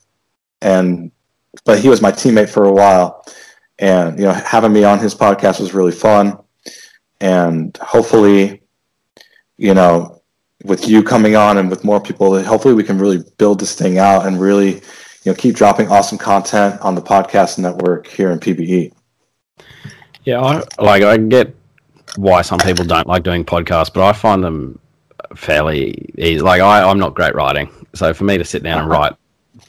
and 0.62 1.10
but 1.64 1.80
he 1.80 1.88
was 1.88 2.00
my 2.00 2.12
teammate 2.12 2.50
for 2.50 2.64
a 2.64 2.72
while 2.72 3.24
and 3.80 4.18
you 4.18 4.24
know 4.24 4.32
having 4.32 4.72
me 4.72 4.84
on 4.84 4.98
his 4.98 5.14
podcast 5.14 5.60
was 5.60 5.74
really 5.74 5.92
fun. 5.92 6.38
And 7.20 7.76
hopefully 7.78 8.62
you 9.58 9.74
know 9.74 10.22
with 10.64 10.88
you 10.88 11.02
coming 11.02 11.36
on 11.36 11.58
and 11.58 11.68
with 11.68 11.84
more 11.84 12.00
people 12.00 12.40
hopefully 12.42 12.74
we 12.74 12.84
can 12.84 12.98
really 12.98 13.22
build 13.38 13.58
this 13.58 13.74
thing 13.74 13.98
out 13.98 14.26
and 14.26 14.40
really 14.40 14.74
you 14.74 15.26
know 15.26 15.34
keep 15.34 15.54
dropping 15.54 15.88
awesome 15.88 16.18
content 16.18 16.80
on 16.80 16.94
the 16.94 17.02
podcast 17.02 17.58
network 17.58 18.06
here 18.06 18.30
in 18.30 18.38
pbe 18.38 18.92
yeah 20.24 20.40
I, 20.40 20.62
like 20.78 21.02
i 21.02 21.16
get 21.16 21.54
why 22.16 22.42
some 22.42 22.58
people 22.58 22.84
don't 22.84 23.06
like 23.06 23.22
doing 23.22 23.44
podcasts 23.44 23.92
but 23.92 24.02
i 24.02 24.12
find 24.12 24.44
them 24.44 24.78
fairly 25.34 26.12
easy. 26.18 26.40
Like 26.40 26.60
I, 26.60 26.82
i'm 26.82 26.98
not 26.98 27.14
great 27.14 27.34
writing. 27.34 27.70
So 27.94 28.12
for 28.14 28.24
me 28.24 28.38
to 28.38 28.44
sit 28.44 28.62
down 28.62 28.80
and 28.80 28.88
write 28.90 29.14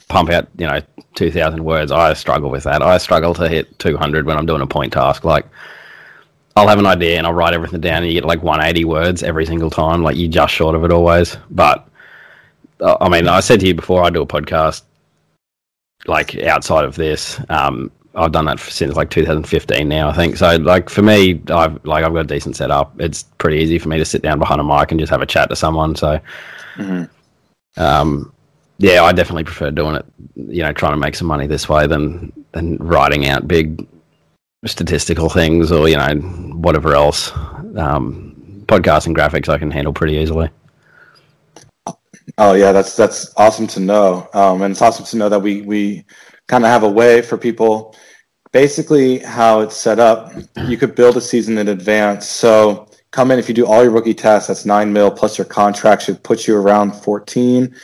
pump 0.08 0.30
out, 0.30 0.48
you 0.58 0.66
know, 0.66 0.80
2,000 1.14 1.64
words. 1.64 1.92
I 1.92 2.12
struggle 2.14 2.50
with 2.50 2.64
that. 2.64 2.82
I 2.82 2.98
struggle 2.98 3.34
to 3.34 3.48
hit 3.48 3.78
200 3.78 4.26
when 4.26 4.36
I'm 4.36 4.46
doing 4.46 4.62
a 4.62 4.66
point 4.66 4.92
task. 4.92 5.24
Like, 5.24 5.46
I'll 6.56 6.68
have 6.68 6.78
an 6.78 6.86
idea 6.86 7.18
and 7.18 7.26
I'll 7.26 7.32
write 7.32 7.54
everything 7.54 7.80
down 7.80 8.02
and 8.02 8.06
you 8.06 8.14
get 8.14 8.24
like 8.24 8.42
180 8.42 8.84
words 8.84 9.22
every 9.22 9.46
single 9.46 9.70
time. 9.70 10.02
Like, 10.02 10.16
you're 10.16 10.30
just 10.30 10.54
short 10.54 10.74
of 10.74 10.84
it 10.84 10.92
always. 10.92 11.36
But, 11.50 11.88
uh, 12.80 12.96
I 13.00 13.08
mean, 13.08 13.28
I 13.28 13.40
said 13.40 13.60
to 13.60 13.66
you 13.66 13.74
before 13.74 14.02
I 14.04 14.10
do 14.10 14.22
a 14.22 14.26
podcast, 14.26 14.82
like, 16.06 16.36
outside 16.38 16.84
of 16.84 16.96
this, 16.96 17.40
um, 17.48 17.90
I've 18.14 18.32
done 18.32 18.44
that 18.44 18.60
since 18.60 18.94
like 18.94 19.10
2015 19.10 19.88
now, 19.88 20.08
I 20.08 20.12
think. 20.12 20.36
So, 20.36 20.56
like 20.56 20.90
for 20.90 21.02
me, 21.02 21.40
I've 21.48 21.82
like 21.84 22.04
I've 22.04 22.12
got 22.12 22.20
a 22.20 22.24
decent 22.24 22.56
setup. 22.56 23.00
It's 23.00 23.22
pretty 23.38 23.58
easy 23.58 23.78
for 23.78 23.88
me 23.88 23.98
to 23.98 24.04
sit 24.04 24.22
down 24.22 24.38
behind 24.38 24.60
a 24.60 24.64
mic 24.64 24.90
and 24.90 25.00
just 25.00 25.10
have 25.10 25.22
a 25.22 25.26
chat 25.26 25.48
to 25.48 25.56
someone. 25.56 25.96
So, 25.96 26.20
mm-hmm. 26.76 27.82
um, 27.82 28.32
yeah, 28.82 29.04
I 29.04 29.12
definitely 29.12 29.44
prefer 29.44 29.70
doing 29.70 29.94
it. 29.94 30.04
You 30.34 30.64
know, 30.64 30.72
trying 30.72 30.92
to 30.92 30.98
make 30.98 31.14
some 31.14 31.28
money 31.28 31.46
this 31.46 31.68
way 31.68 31.86
than 31.86 32.32
than 32.50 32.76
writing 32.78 33.28
out 33.28 33.46
big 33.46 33.86
statistical 34.66 35.28
things 35.28 35.70
or 35.70 35.88
you 35.88 35.96
know 35.96 36.14
whatever 36.54 36.94
else. 36.94 37.30
Um, 37.76 38.64
podcasts 38.66 39.06
and 39.06 39.16
graphics 39.16 39.48
I 39.48 39.58
can 39.58 39.70
handle 39.70 39.92
pretty 39.92 40.14
easily. 40.14 40.50
Oh 42.38 42.54
yeah, 42.54 42.72
that's 42.72 42.96
that's 42.96 43.32
awesome 43.36 43.68
to 43.68 43.80
know, 43.80 44.28
um, 44.34 44.62
and 44.62 44.72
it's 44.72 44.82
awesome 44.82 45.06
to 45.06 45.16
know 45.16 45.28
that 45.28 45.38
we 45.38 45.62
we 45.62 46.04
kind 46.48 46.64
of 46.64 46.70
have 46.70 46.82
a 46.82 46.90
way 46.90 47.22
for 47.22 47.38
people. 47.38 47.94
Basically, 48.50 49.18
how 49.20 49.60
it's 49.60 49.76
set 49.76 50.00
up, 50.00 50.32
you 50.66 50.76
could 50.76 50.96
build 50.96 51.16
a 51.16 51.20
season 51.20 51.56
in 51.56 51.68
advance. 51.68 52.26
So 52.26 52.88
come 53.12 53.30
in 53.30 53.38
if 53.38 53.48
you 53.48 53.54
do 53.54 53.64
all 53.64 53.84
your 53.84 53.92
rookie 53.92 54.12
tests. 54.12 54.48
That's 54.48 54.66
nine 54.66 54.92
mil 54.92 55.10
plus 55.10 55.38
your 55.38 55.44
contract 55.44 56.02
should 56.02 56.20
put 56.24 56.48
you 56.48 56.56
around 56.56 56.92
fourteen 56.96 57.76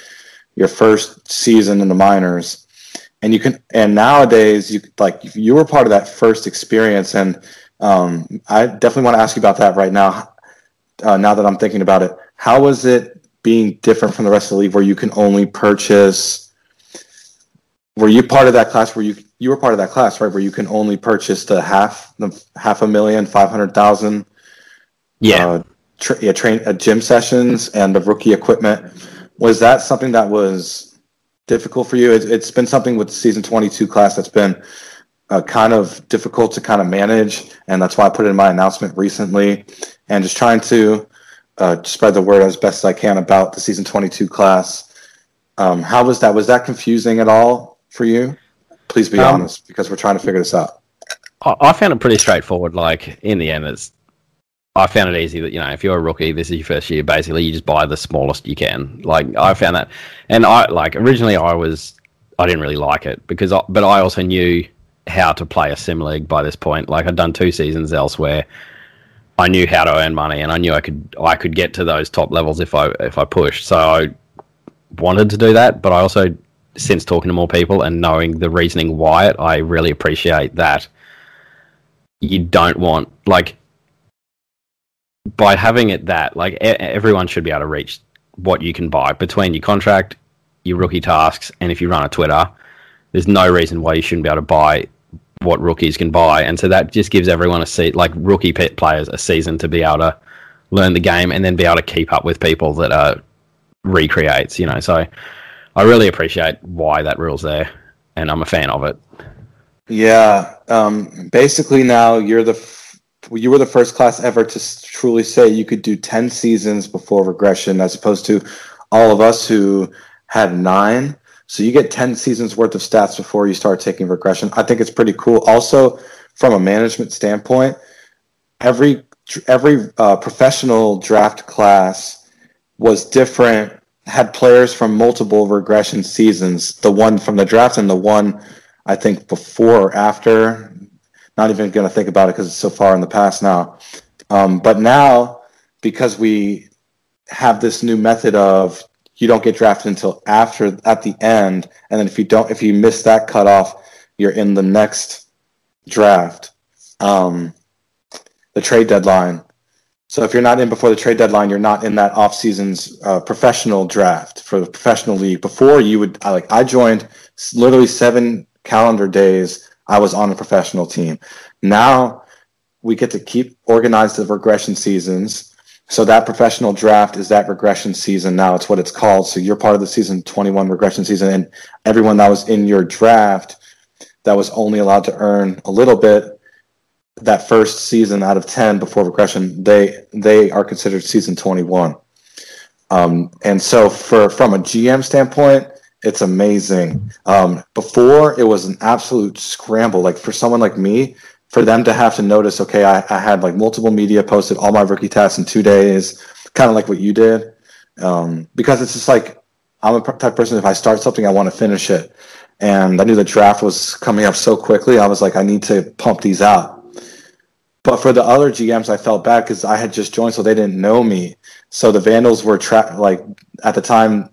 your 0.58 0.66
first 0.66 1.30
season 1.30 1.80
in 1.80 1.88
the 1.88 1.94
minors, 1.94 2.66
and 3.22 3.32
you 3.32 3.38
can. 3.38 3.62
And 3.72 3.94
nowadays, 3.94 4.72
you 4.72 4.80
like 4.98 5.20
you 5.36 5.54
were 5.54 5.64
part 5.64 5.86
of 5.86 5.90
that 5.90 6.08
first 6.08 6.48
experience, 6.48 7.14
and 7.14 7.40
um, 7.78 8.40
I 8.48 8.66
definitely 8.66 9.04
want 9.04 9.16
to 9.16 9.22
ask 9.22 9.36
you 9.36 9.40
about 9.40 9.56
that 9.58 9.76
right 9.76 9.92
now. 9.92 10.32
Uh, 11.04 11.16
now 11.16 11.32
that 11.32 11.46
I'm 11.46 11.56
thinking 11.56 11.80
about 11.80 12.02
it, 12.02 12.10
how 12.34 12.60
was 12.60 12.84
it 12.84 13.24
being 13.44 13.78
different 13.82 14.12
from 14.16 14.24
the 14.24 14.32
rest 14.32 14.50
of 14.50 14.56
the 14.56 14.62
league, 14.62 14.74
where 14.74 14.82
you 14.82 14.96
can 14.96 15.12
only 15.14 15.46
purchase? 15.46 16.52
Were 17.96 18.08
you 18.08 18.24
part 18.24 18.48
of 18.48 18.52
that 18.54 18.70
class 18.70 18.96
where 18.96 19.04
you 19.04 19.14
you 19.38 19.50
were 19.50 19.56
part 19.56 19.74
of 19.74 19.78
that 19.78 19.90
class, 19.90 20.20
right? 20.20 20.32
Where 20.32 20.42
you 20.42 20.50
can 20.50 20.66
only 20.66 20.96
purchase 20.96 21.44
the 21.44 21.62
half 21.62 22.16
the 22.18 22.30
half 22.56 22.82
a 22.82 22.86
million, 22.88 23.26
five 23.26 23.48
hundred 23.48 23.74
thousand. 23.74 24.26
Yeah. 25.20 25.46
Uh, 25.46 25.62
tra- 25.98 26.18
yeah, 26.20 26.32
train 26.32 26.60
uh, 26.66 26.72
gym 26.72 27.00
sessions 27.00 27.68
and 27.70 27.94
the 27.94 28.00
rookie 28.00 28.32
equipment. 28.32 28.92
Was 29.38 29.58
that 29.60 29.80
something 29.80 30.12
that 30.12 30.28
was 30.28 30.98
difficult 31.46 31.88
for 31.88 31.96
you? 31.96 32.12
It, 32.12 32.30
it's 32.30 32.50
been 32.50 32.66
something 32.66 32.96
with 32.96 33.08
the 33.08 33.14
season 33.14 33.42
twenty 33.42 33.68
two 33.68 33.86
class 33.86 34.16
that's 34.16 34.28
been 34.28 34.60
uh, 35.30 35.42
kind 35.42 35.72
of 35.72 36.06
difficult 36.08 36.52
to 36.52 36.60
kind 36.60 36.80
of 36.80 36.86
manage, 36.86 37.50
and 37.68 37.80
that's 37.80 37.96
why 37.96 38.06
I 38.06 38.10
put 38.10 38.26
it 38.26 38.30
in 38.30 38.36
my 38.36 38.50
announcement 38.50 38.96
recently, 38.96 39.64
and 40.08 40.24
just 40.24 40.36
trying 40.36 40.60
to 40.60 41.06
uh, 41.58 41.82
spread 41.82 42.14
the 42.14 42.22
word 42.22 42.42
as 42.42 42.56
best 42.56 42.78
as 42.80 42.84
I 42.84 42.92
can 42.92 43.18
about 43.18 43.52
the 43.52 43.60
season 43.60 43.84
twenty 43.84 44.08
two 44.08 44.28
class. 44.28 44.92
Um, 45.56 45.82
how 45.82 46.04
was 46.04 46.20
that? 46.20 46.34
Was 46.34 46.46
that 46.46 46.64
confusing 46.64 47.20
at 47.20 47.28
all 47.28 47.78
for 47.90 48.04
you? 48.04 48.36
Please 48.88 49.08
be 49.08 49.18
Um, 49.18 49.34
honest, 49.34 49.66
because 49.66 49.90
we're 49.90 49.96
trying 49.96 50.16
to 50.16 50.24
figure 50.24 50.40
this 50.40 50.54
out. 50.54 50.82
I, 51.42 51.54
I 51.60 51.72
found 51.72 51.92
it 51.92 52.00
pretty 52.00 52.18
straightforward. 52.18 52.74
Like 52.74 53.18
in 53.22 53.38
the 53.38 53.50
end, 53.50 53.64
it's 53.66 53.92
I 54.78 54.86
found 54.86 55.14
it 55.14 55.20
easy 55.20 55.40
that 55.40 55.52
you 55.52 55.58
know 55.58 55.70
if 55.70 55.82
you're 55.82 55.96
a 55.96 56.00
rookie, 56.00 56.30
this 56.30 56.50
is 56.50 56.56
your 56.56 56.64
first 56.64 56.88
year. 56.88 57.02
Basically, 57.02 57.42
you 57.42 57.52
just 57.52 57.66
buy 57.66 57.84
the 57.84 57.96
smallest 57.96 58.46
you 58.46 58.54
can. 58.54 59.00
Like 59.02 59.26
I 59.36 59.52
found 59.54 59.74
that, 59.74 59.88
and 60.28 60.46
I 60.46 60.66
like 60.70 60.94
originally 60.94 61.36
I 61.36 61.52
was 61.54 61.94
I 62.38 62.46
didn't 62.46 62.60
really 62.60 62.76
like 62.76 63.04
it 63.04 63.26
because 63.26 63.52
I, 63.52 63.60
but 63.68 63.82
I 63.82 64.00
also 64.00 64.22
knew 64.22 64.66
how 65.08 65.32
to 65.32 65.44
play 65.44 65.72
a 65.72 65.76
sim 65.76 66.00
league 66.00 66.28
by 66.28 66.42
this 66.42 66.54
point. 66.54 66.88
Like 66.88 67.06
I'd 67.06 67.16
done 67.16 67.32
two 67.32 67.50
seasons 67.50 67.92
elsewhere. 67.92 68.44
I 69.38 69.48
knew 69.48 69.66
how 69.66 69.84
to 69.84 69.96
earn 69.96 70.14
money, 70.14 70.40
and 70.40 70.52
I 70.52 70.58
knew 70.58 70.72
I 70.72 70.80
could 70.80 71.16
I 71.20 71.34
could 71.34 71.56
get 71.56 71.74
to 71.74 71.84
those 71.84 72.08
top 72.08 72.30
levels 72.30 72.60
if 72.60 72.74
I 72.74 72.90
if 73.00 73.18
I 73.18 73.24
pushed. 73.24 73.66
So 73.66 73.76
I 73.76 74.08
wanted 74.98 75.28
to 75.30 75.36
do 75.36 75.52
that, 75.54 75.82
but 75.82 75.92
I 75.92 76.00
also 76.00 76.36
since 76.76 77.04
talking 77.04 77.28
to 77.28 77.32
more 77.32 77.48
people 77.48 77.82
and 77.82 78.00
knowing 78.00 78.38
the 78.38 78.48
reasoning 78.48 78.96
why 78.96 79.26
it, 79.28 79.34
I 79.40 79.56
really 79.56 79.90
appreciate 79.90 80.54
that 80.54 80.86
you 82.20 82.38
don't 82.38 82.78
want 82.78 83.10
like 83.26 83.56
by 85.36 85.56
having 85.56 85.90
it 85.90 86.06
that 86.06 86.36
like 86.36 86.54
e- 86.54 86.78
everyone 86.78 87.26
should 87.26 87.44
be 87.44 87.50
able 87.50 87.60
to 87.60 87.66
reach 87.66 88.00
what 88.36 88.62
you 88.62 88.72
can 88.72 88.88
buy 88.88 89.12
between 89.12 89.54
your 89.54 89.62
contract, 89.62 90.16
your 90.64 90.76
rookie 90.76 91.00
tasks, 91.00 91.50
and 91.60 91.72
if 91.72 91.80
you 91.80 91.88
run 91.88 92.04
a 92.04 92.08
Twitter, 92.08 92.48
there's 93.12 93.28
no 93.28 93.50
reason 93.50 93.82
why 93.82 93.94
you 93.94 94.02
shouldn't 94.02 94.22
be 94.22 94.28
able 94.28 94.36
to 94.36 94.42
buy 94.42 94.86
what 95.42 95.60
rookies 95.60 95.96
can 95.96 96.10
buy, 96.10 96.42
and 96.42 96.58
so 96.58 96.68
that 96.68 96.92
just 96.92 97.10
gives 97.10 97.28
everyone 97.28 97.62
a 97.62 97.66
seat, 97.66 97.94
like 97.94 98.12
rookie 98.14 98.52
pet 98.52 98.76
players, 98.76 99.08
a 99.08 99.18
season 99.18 99.58
to 99.58 99.68
be 99.68 99.82
able 99.82 99.98
to 99.98 100.16
learn 100.70 100.92
the 100.92 101.00
game 101.00 101.32
and 101.32 101.44
then 101.44 101.56
be 101.56 101.64
able 101.64 101.76
to 101.76 101.82
keep 101.82 102.12
up 102.12 102.24
with 102.24 102.40
people 102.40 102.74
that 102.74 102.92
are 102.92 103.22
recreates. 103.84 104.58
You 104.58 104.66
know, 104.66 104.80
so 104.80 105.06
I 105.76 105.82
really 105.82 106.08
appreciate 106.08 106.62
why 106.62 107.02
that 107.02 107.18
rule's 107.18 107.42
there, 107.42 107.70
and 108.16 108.30
I'm 108.30 108.42
a 108.42 108.46
fan 108.46 108.70
of 108.70 108.84
it. 108.84 108.96
Yeah. 109.88 110.56
Um, 110.68 111.28
basically, 111.32 111.82
now 111.82 112.18
you're 112.18 112.44
the 112.44 112.54
you 113.32 113.50
were 113.50 113.58
the 113.58 113.66
first 113.66 113.94
class 113.94 114.20
ever 114.20 114.44
to 114.44 114.82
truly 114.82 115.22
say 115.22 115.48
you 115.48 115.64
could 115.64 115.82
do 115.82 115.96
ten 115.96 116.30
seasons 116.30 116.86
before 116.86 117.24
regression, 117.24 117.80
as 117.80 117.94
opposed 117.94 118.24
to 118.26 118.40
all 118.90 119.10
of 119.10 119.20
us 119.20 119.46
who 119.46 119.92
had 120.26 120.58
nine. 120.58 121.16
So 121.46 121.62
you 121.62 121.72
get 121.72 121.90
ten 121.90 122.14
seasons 122.14 122.56
worth 122.56 122.74
of 122.74 122.82
stats 122.82 123.16
before 123.16 123.46
you 123.46 123.54
start 123.54 123.80
taking 123.80 124.08
regression. 124.08 124.50
I 124.54 124.62
think 124.62 124.80
it's 124.80 124.90
pretty 124.90 125.14
cool. 125.14 125.42
Also, 125.46 125.98
from 126.34 126.52
a 126.52 126.60
management 126.60 127.12
standpoint, 127.12 127.76
every 128.60 129.02
every 129.46 129.90
uh, 129.98 130.16
professional 130.16 130.98
draft 130.98 131.46
class 131.46 132.30
was 132.78 133.04
different. 133.08 133.72
Had 134.06 134.32
players 134.32 134.72
from 134.72 134.96
multiple 134.96 135.46
regression 135.46 136.02
seasons. 136.02 136.76
The 136.76 136.90
one 136.90 137.18
from 137.18 137.36
the 137.36 137.44
draft 137.44 137.76
and 137.76 137.90
the 137.90 137.96
one 137.96 138.42
I 138.86 138.96
think 138.96 139.28
before 139.28 139.82
or 139.82 139.94
after. 139.94 140.72
Not 141.38 141.50
even 141.50 141.70
going 141.70 141.88
to 141.88 141.94
think 141.94 142.08
about 142.08 142.28
it 142.28 142.32
because 142.32 142.48
it's 142.48 142.56
so 142.56 142.68
far 142.68 142.96
in 142.96 143.00
the 143.00 143.06
past 143.06 143.44
now. 143.44 143.78
Um, 144.28 144.58
but 144.58 144.80
now, 144.80 145.42
because 145.80 146.18
we 146.18 146.68
have 147.28 147.60
this 147.60 147.84
new 147.84 147.96
method 147.96 148.34
of 148.34 148.82
you 149.16 149.28
don't 149.28 149.42
get 149.42 149.56
drafted 149.56 149.86
until 149.86 150.20
after 150.26 150.76
at 150.84 151.02
the 151.02 151.14
end, 151.20 151.68
and 151.90 152.00
then 152.00 152.08
if 152.08 152.18
you 152.18 152.24
don't, 152.24 152.50
if 152.50 152.60
you 152.60 152.74
miss 152.74 153.04
that 153.04 153.28
cutoff, 153.28 153.88
you're 154.18 154.32
in 154.32 154.54
the 154.54 154.62
next 154.62 155.28
draft, 155.88 156.50
um, 156.98 157.54
the 158.54 158.60
trade 158.60 158.88
deadline. 158.88 159.40
So 160.08 160.24
if 160.24 160.32
you're 160.32 160.42
not 160.42 160.58
in 160.58 160.68
before 160.68 160.90
the 160.90 160.96
trade 160.96 161.18
deadline, 161.18 161.50
you're 161.50 161.58
not 161.60 161.84
in 161.84 161.94
that 161.96 162.12
off 162.12 162.34
season's 162.34 163.00
uh, 163.04 163.20
professional 163.20 163.86
draft 163.86 164.42
for 164.42 164.58
the 164.58 164.66
professional 164.66 165.16
league. 165.16 165.40
Before 165.40 165.80
you 165.80 166.00
would, 166.00 166.18
I 166.22 166.30
like 166.30 166.50
I 166.50 166.64
joined 166.64 167.06
literally 167.54 167.86
seven 167.86 168.44
calendar 168.64 169.06
days. 169.06 169.67
I 169.88 169.98
was 169.98 170.14
on 170.14 170.30
a 170.30 170.36
professional 170.36 170.86
team. 170.86 171.18
Now 171.62 172.24
we 172.82 172.94
get 172.94 173.10
to 173.12 173.20
keep 173.20 173.56
organized 173.64 174.16
the 174.16 174.26
regression 174.26 174.74
seasons. 174.74 175.54
So 175.88 176.04
that 176.04 176.26
professional 176.26 176.72
draft 176.72 177.16
is 177.16 177.28
that 177.30 177.48
regression 177.48 177.94
season. 177.94 178.36
Now 178.36 178.54
it's 178.54 178.68
what 178.68 178.78
it's 178.78 178.90
called. 178.90 179.26
So 179.26 179.40
you're 179.40 179.56
part 179.56 179.74
of 179.74 179.80
the 179.80 179.86
season 179.86 180.22
21 180.22 180.68
regression 180.68 181.04
season, 181.04 181.32
and 181.32 181.50
everyone 181.86 182.18
that 182.18 182.28
was 182.28 182.48
in 182.48 182.66
your 182.66 182.84
draft 182.84 183.56
that 184.24 184.36
was 184.36 184.50
only 184.50 184.78
allowed 184.78 185.04
to 185.04 185.16
earn 185.16 185.60
a 185.64 185.70
little 185.70 185.96
bit 185.96 186.38
that 187.22 187.48
first 187.48 187.86
season 187.86 188.22
out 188.22 188.36
of 188.36 188.46
10 188.46 188.78
before 188.78 189.04
regression 189.04 189.62
they 189.64 189.96
they 190.12 190.50
are 190.50 190.64
considered 190.64 191.02
season 191.02 191.34
21 191.34 191.96
um, 192.90 193.30
and 193.42 193.60
so 193.60 193.90
for 193.90 194.30
from 194.30 194.54
a 194.54 194.58
gm 194.58 195.02
standpoint 195.02 195.66
it's 196.02 196.22
amazing. 196.22 197.10
Um, 197.26 197.62
before 197.74 198.38
it 198.38 198.44
was 198.44 198.66
an 198.66 198.76
absolute 198.80 199.38
scramble. 199.38 200.00
Like 200.00 200.16
for 200.16 200.32
someone 200.32 200.60
like 200.60 200.78
me 200.78 201.16
for 201.48 201.64
them 201.64 201.82
to 201.84 201.92
have 201.92 202.14
to 202.16 202.22
notice 202.22 202.60
okay 202.60 202.84
i, 202.84 203.02
I 203.08 203.18
had 203.18 203.42
like 203.42 203.54
multiple 203.54 203.90
media 203.90 204.22
posted 204.22 204.56
all 204.58 204.72
my 204.72 204.82
rookie 204.82 205.08
tasks 205.08 205.38
in 205.38 205.44
two 205.44 205.62
days 205.62 206.24
kind 206.54 206.68
of 206.68 206.76
like 206.76 206.88
what 206.88 207.00
you 207.00 207.12
did 207.12 207.52
um, 208.00 208.48
because 208.54 208.80
it's 208.80 208.92
just 208.92 209.08
like 209.08 209.42
i'm 209.82 209.96
a 209.96 210.00
type 210.00 210.22
of 210.22 210.36
person 210.36 210.58
if 210.58 210.64
i 210.64 210.72
start 210.72 211.00
something 211.00 211.26
i 211.26 211.32
want 211.32 211.50
to 211.50 211.56
finish 211.56 211.90
it. 211.90 212.14
And 212.60 213.00
i 213.00 213.04
knew 213.04 213.14
the 213.14 213.24
draft 213.24 213.62
was 213.62 213.94
coming 213.96 214.24
up 214.24 214.34
so 214.34 214.56
quickly 214.56 214.98
i 214.98 215.06
was 215.06 215.22
like 215.22 215.36
i 215.36 215.42
need 215.42 215.62
to 215.64 215.94
pump 215.98 216.20
these 216.20 216.42
out. 216.42 216.76
But 217.84 217.98
for 217.98 218.12
the 218.12 218.22
other 218.22 218.50
GMs, 218.50 218.90
I 218.90 218.98
felt 218.98 219.24
bad 219.24 219.44
because 219.44 219.64
I 219.64 219.76
had 219.76 219.94
just 219.94 220.12
joined, 220.12 220.34
so 220.34 220.42
they 220.42 220.52
didn't 220.52 220.78
know 220.78 221.02
me. 221.02 221.36
So 221.70 221.90
the 221.90 222.00
Vandals 222.00 222.44
were 222.44 222.58
tra- 222.58 222.94
like 222.98 223.20
at 223.64 223.74
the 223.74 223.80
time 223.80 224.28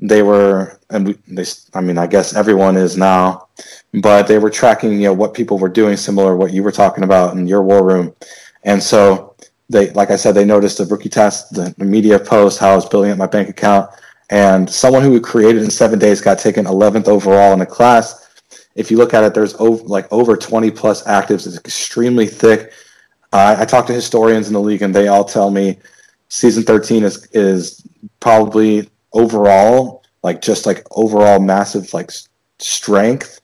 they 0.00 0.22
were, 0.22 0.78
and 0.90 1.06
we, 1.06 1.18
they, 1.28 1.44
I 1.72 1.80
mean, 1.80 1.98
I 1.98 2.06
guess 2.06 2.34
everyone 2.34 2.76
is 2.76 2.96
now, 2.96 3.48
but 3.92 4.26
they 4.26 4.38
were 4.38 4.50
tracking, 4.50 4.92
you 4.92 5.08
know, 5.08 5.12
what 5.12 5.34
people 5.34 5.58
were 5.58 5.68
doing, 5.68 5.96
similar 5.96 6.36
what 6.36 6.52
you 6.52 6.62
were 6.62 6.72
talking 6.72 7.04
about 7.04 7.36
in 7.36 7.46
your 7.46 7.62
war 7.62 7.84
room, 7.84 8.14
and 8.64 8.82
so 8.82 9.34
they, 9.70 9.90
like 9.90 10.10
I 10.10 10.16
said, 10.16 10.32
they 10.32 10.44
noticed 10.44 10.78
the 10.78 10.86
rookie 10.86 11.08
test, 11.08 11.54
the, 11.54 11.74
media 11.78 12.18
post, 12.18 12.58
how 12.58 12.70
I 12.70 12.76
was 12.76 12.88
building 12.88 13.12
up 13.12 13.18
my 13.18 13.26
bank 13.26 13.48
account, 13.48 13.90
and 14.30 14.68
someone 14.68 15.02
who 15.02 15.20
created 15.20 15.62
in 15.62 15.70
seven 15.70 15.98
days 15.98 16.20
got 16.20 16.38
taken 16.38 16.66
11th 16.66 17.08
overall 17.08 17.52
in 17.52 17.60
a 17.60 17.66
class 17.66 18.24
if 18.74 18.90
you 18.90 18.96
look 18.96 19.14
at 19.14 19.24
it, 19.24 19.34
there's 19.34 19.54
over, 19.56 19.82
like 19.84 20.12
over 20.12 20.36
20 20.36 20.70
plus 20.70 21.04
actives. 21.04 21.46
It's 21.46 21.56
extremely 21.56 22.26
thick. 22.26 22.72
Uh, 23.32 23.56
I 23.58 23.64
talk 23.64 23.86
to 23.86 23.92
historians 23.92 24.48
in 24.48 24.52
the 24.52 24.60
league, 24.60 24.82
and 24.82 24.94
they 24.94 25.08
all 25.08 25.24
tell 25.24 25.50
me 25.50 25.78
season 26.28 26.62
13 26.64 27.04
is 27.04 27.26
is 27.32 27.86
probably 28.20 28.88
overall 29.14 30.04
like 30.22 30.40
just 30.42 30.66
like 30.66 30.84
overall 30.90 31.38
massive 31.38 31.94
like 31.94 32.10
strength. 32.58 33.40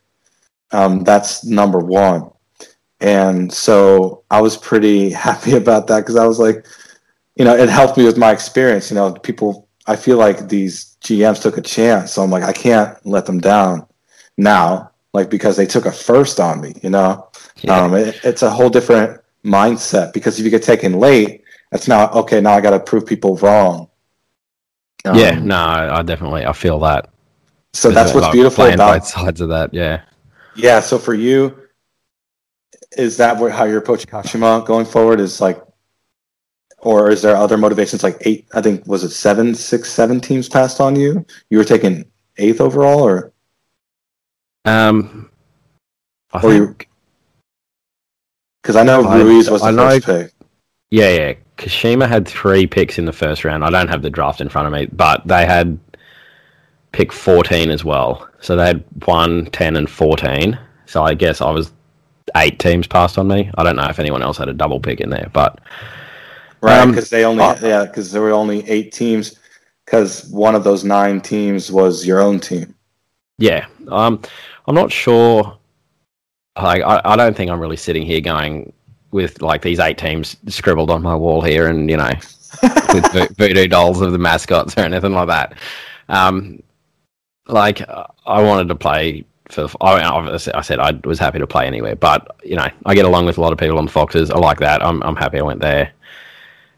Um, 0.73 1.05
that's 1.05 1.45
number 1.45 1.79
one, 1.79 2.31
and 3.01 3.53
so 3.53 4.25
I 4.31 4.41
was 4.41 4.57
pretty 4.57 5.11
happy 5.29 5.57
about 5.57 5.87
that 5.89 6.01
because 6.01 6.17
I 6.17 6.27
was 6.27 6.39
like, 6.39 6.67
you 7.37 7.45
know, 7.45 7.57
it 7.57 7.69
helped 7.69 7.97
me 7.97 8.05
with 8.05 8.19
my 8.19 8.33
experience. 8.33 8.91
You 8.91 8.97
know, 8.97 9.13
people. 9.13 9.69
I 9.87 9.97
feel 9.97 10.19
like 10.19 10.49
these 10.49 10.97
GMs 11.03 11.43
took 11.43 11.57
a 11.57 11.63
chance, 11.63 12.13
so 12.13 12.23
I'm 12.23 12.31
like, 12.31 12.45
I 12.45 12.53
can't 12.53 12.95
let 13.05 13.27
them 13.27 13.41
down 13.41 13.87
now 14.37 14.91
like 15.13 15.31
because 15.31 15.57
they 15.57 15.67
took 15.67 15.87
a 15.87 15.93
first 15.93 16.39
on 16.39 16.61
me, 16.61 16.75
you 16.83 16.91
know. 16.91 17.29
Yeah. 17.63 17.81
Um, 17.81 17.95
it, 17.95 18.21
it's 18.23 18.43
a 18.43 18.51
whole 18.51 18.71
different 18.71 19.21
mindset 19.45 20.13
because 20.13 20.39
if 20.39 20.45
you 20.45 20.51
get 20.51 20.63
taken 20.63 20.93
late, 20.93 21.43
that's 21.71 21.89
now 21.89 22.11
okay. 22.11 22.41
Now 22.41 22.53
I 22.53 22.61
got 22.61 22.71
to 22.71 22.81
prove 22.81 23.07
people 23.07 23.37
wrong. 23.39 23.90
Um, 25.05 25.17
yeah, 25.17 25.39
no, 25.39 25.57
I 25.57 26.03
definitely 26.03 26.45
I 26.45 26.53
feel 26.53 26.79
that. 26.81 27.09
So 27.73 27.91
that's 27.91 28.13
what's 28.13 28.25
Like, 28.27 28.33
beautiful 28.33 28.67
about 28.67 29.01
both 29.01 29.07
sides 29.09 29.41
of 29.41 29.49
that. 29.51 29.73
Yeah. 29.73 30.03
yeah. 30.57 30.81
So 30.81 30.99
for 30.99 31.15
you, 31.15 31.57
is 32.99 33.17
that 33.19 33.37
what, 33.39 33.53
how 33.53 33.65
you're 33.65 33.79
approaching 33.79 34.11
Kashima 34.11 34.65
going 34.67 34.85
forward? 34.85 35.21
Is 35.21 35.41
like 35.41 35.63
or 36.79 37.11
is 37.11 37.23
there 37.23 37.37
other 37.37 37.57
motivations 37.57 38.03
like 38.03 38.17
eight? 38.23 38.47
I 38.55 38.61
think 38.61 38.87
was 38.87 39.05
it 39.05 39.11
seven, 39.11 39.55
six, 39.55 39.91
seven 39.91 40.21
teams 40.21 40.49
passed 40.49 40.81
on 40.81 40.97
you. 40.97 41.25
You 41.51 41.59
were 41.59 41.65
taking 41.65 42.05
eighth 42.39 42.61
overall, 42.61 43.01
or 43.03 43.33
Um, 44.65 45.31
I 46.33 46.39
or 46.39 46.51
think, 46.51 46.89
Because 48.63 48.77
I 48.77 48.83
know 48.83 49.05
I- 49.07 49.19
Ruiz 49.19 49.49
was 49.51 49.63
the 49.63 49.69
I 49.69 49.71
know- 49.71 49.89
first 49.91 50.07
pick. 50.07 50.33
yeah, 50.91 51.09
yeah. 51.09 51.33
Kashima 51.61 52.09
had 52.09 52.27
three 52.27 52.67
picks 52.67 52.99
in 52.99 53.05
the 53.05 53.13
first 53.13 53.45
round. 53.45 53.65
I 53.65 53.71
don't 53.71 53.89
have 53.89 54.03
the 54.03 54.11
draft 54.11 54.41
in 54.41 54.49
front 54.49 54.67
of 54.67 54.73
me, 54.73 54.87
but 54.87 55.27
they 55.27 55.45
had 55.45 55.79
pick 56.93 57.13
14 57.13 57.71
as 57.71 57.85
well. 57.85 58.29
So 58.41 58.57
they 58.57 58.67
had 58.67 58.83
1, 59.05 59.47
10, 59.47 59.77
and 59.77 59.89
14. 59.89 60.59
So 60.87 61.05
I 61.05 61.15
guess 61.15 61.41
I 61.41 61.51
was 61.51 61.71
eight 62.37 62.59
teams 62.59 62.87
passed 62.87 63.19
on 63.19 63.29
me. 63.29 63.51
I 63.57 63.63
don't 63.63 63.77
know 63.77 63.89
if 63.89 63.99
anyone 63.99 64.23
else 64.23 64.39
had 64.39 64.49
a 64.49 64.55
double 64.55 64.81
pick 64.81 65.01
in 65.01 65.11
there, 65.11 65.29
but 65.33 65.61
Right, 66.63 66.81
Um, 66.81 66.91
because 66.91 67.11
they 67.11 67.25
only 67.25 67.43
uh, 67.43 67.57
yeah, 67.63 67.85
because 67.85 68.13
there 68.13 68.23
were 68.23 68.33
only 68.33 68.69
eight 68.69 68.93
teams. 68.93 69.39
Because 69.85 70.27
one 70.27 70.55
of 70.55 70.63
those 70.63 70.85
nine 70.85 71.21
teams 71.21 71.73
was 71.73 72.07
your 72.07 72.21
own 72.21 72.39
team. 72.39 72.75
Yeah, 73.39 73.67
um, 73.89 74.21
I'm 74.67 74.75
not 74.75 74.93
sure. 74.93 75.59
Like, 76.57 76.83
I, 76.83 77.01
I 77.05 77.17
don't 77.17 77.37
think 77.37 77.51
I'm 77.51 77.61
really 77.61 77.77
sitting 77.77 78.05
here 78.05 78.21
going 78.21 78.73
with 79.11 79.43
like 79.43 79.63
these 79.63 79.79
eight 79.79 79.99
teams 79.99 80.37
scribbled 80.49 80.91
on 80.91 81.03
my 81.03 81.15
wall 81.15 81.41
here, 81.41 81.69
and 81.69 81.91
you 81.91 81.97
know, 81.97 82.11
with 82.63 83.13
vo- 83.13 83.35
voodoo 83.37 83.69
dolls 83.69 84.01
of 84.01 84.13
the 84.13 84.19
mascots 84.19 84.77
or 84.77 84.81
anything 84.81 85.13
like 85.13 85.29
that. 85.29 85.55
Um, 86.09 86.63
like, 87.49 87.83
I 88.27 88.43
wanted 88.43 88.69
to 88.69 88.75
play 88.75 89.25
for. 89.51 89.69
I, 89.81 90.03
obviously, 90.03 90.53
I 90.55 90.61
said 90.61 90.79
I 90.79 90.93
was 91.05 91.19
happy 91.19 91.39
to 91.39 91.47
play 91.47 91.67
anywhere, 91.67 91.97
but 91.97 92.37
you 92.45 92.57
know, 92.57 92.69
I 92.87 92.95
get 92.95 93.05
along 93.05 93.27
with 93.27 93.39
a 93.39 93.41
lot 93.41 93.53
of 93.53 93.59
people 93.59 93.79
on 93.79 93.89
Foxes. 93.89 94.31
I 94.31 94.39
like 94.39 94.59
that. 94.61 94.83
I'm 94.85 95.03
I'm 95.03 95.17
happy 95.17 95.39
I 95.39 95.43
went 95.43 95.61
there. 95.61 95.93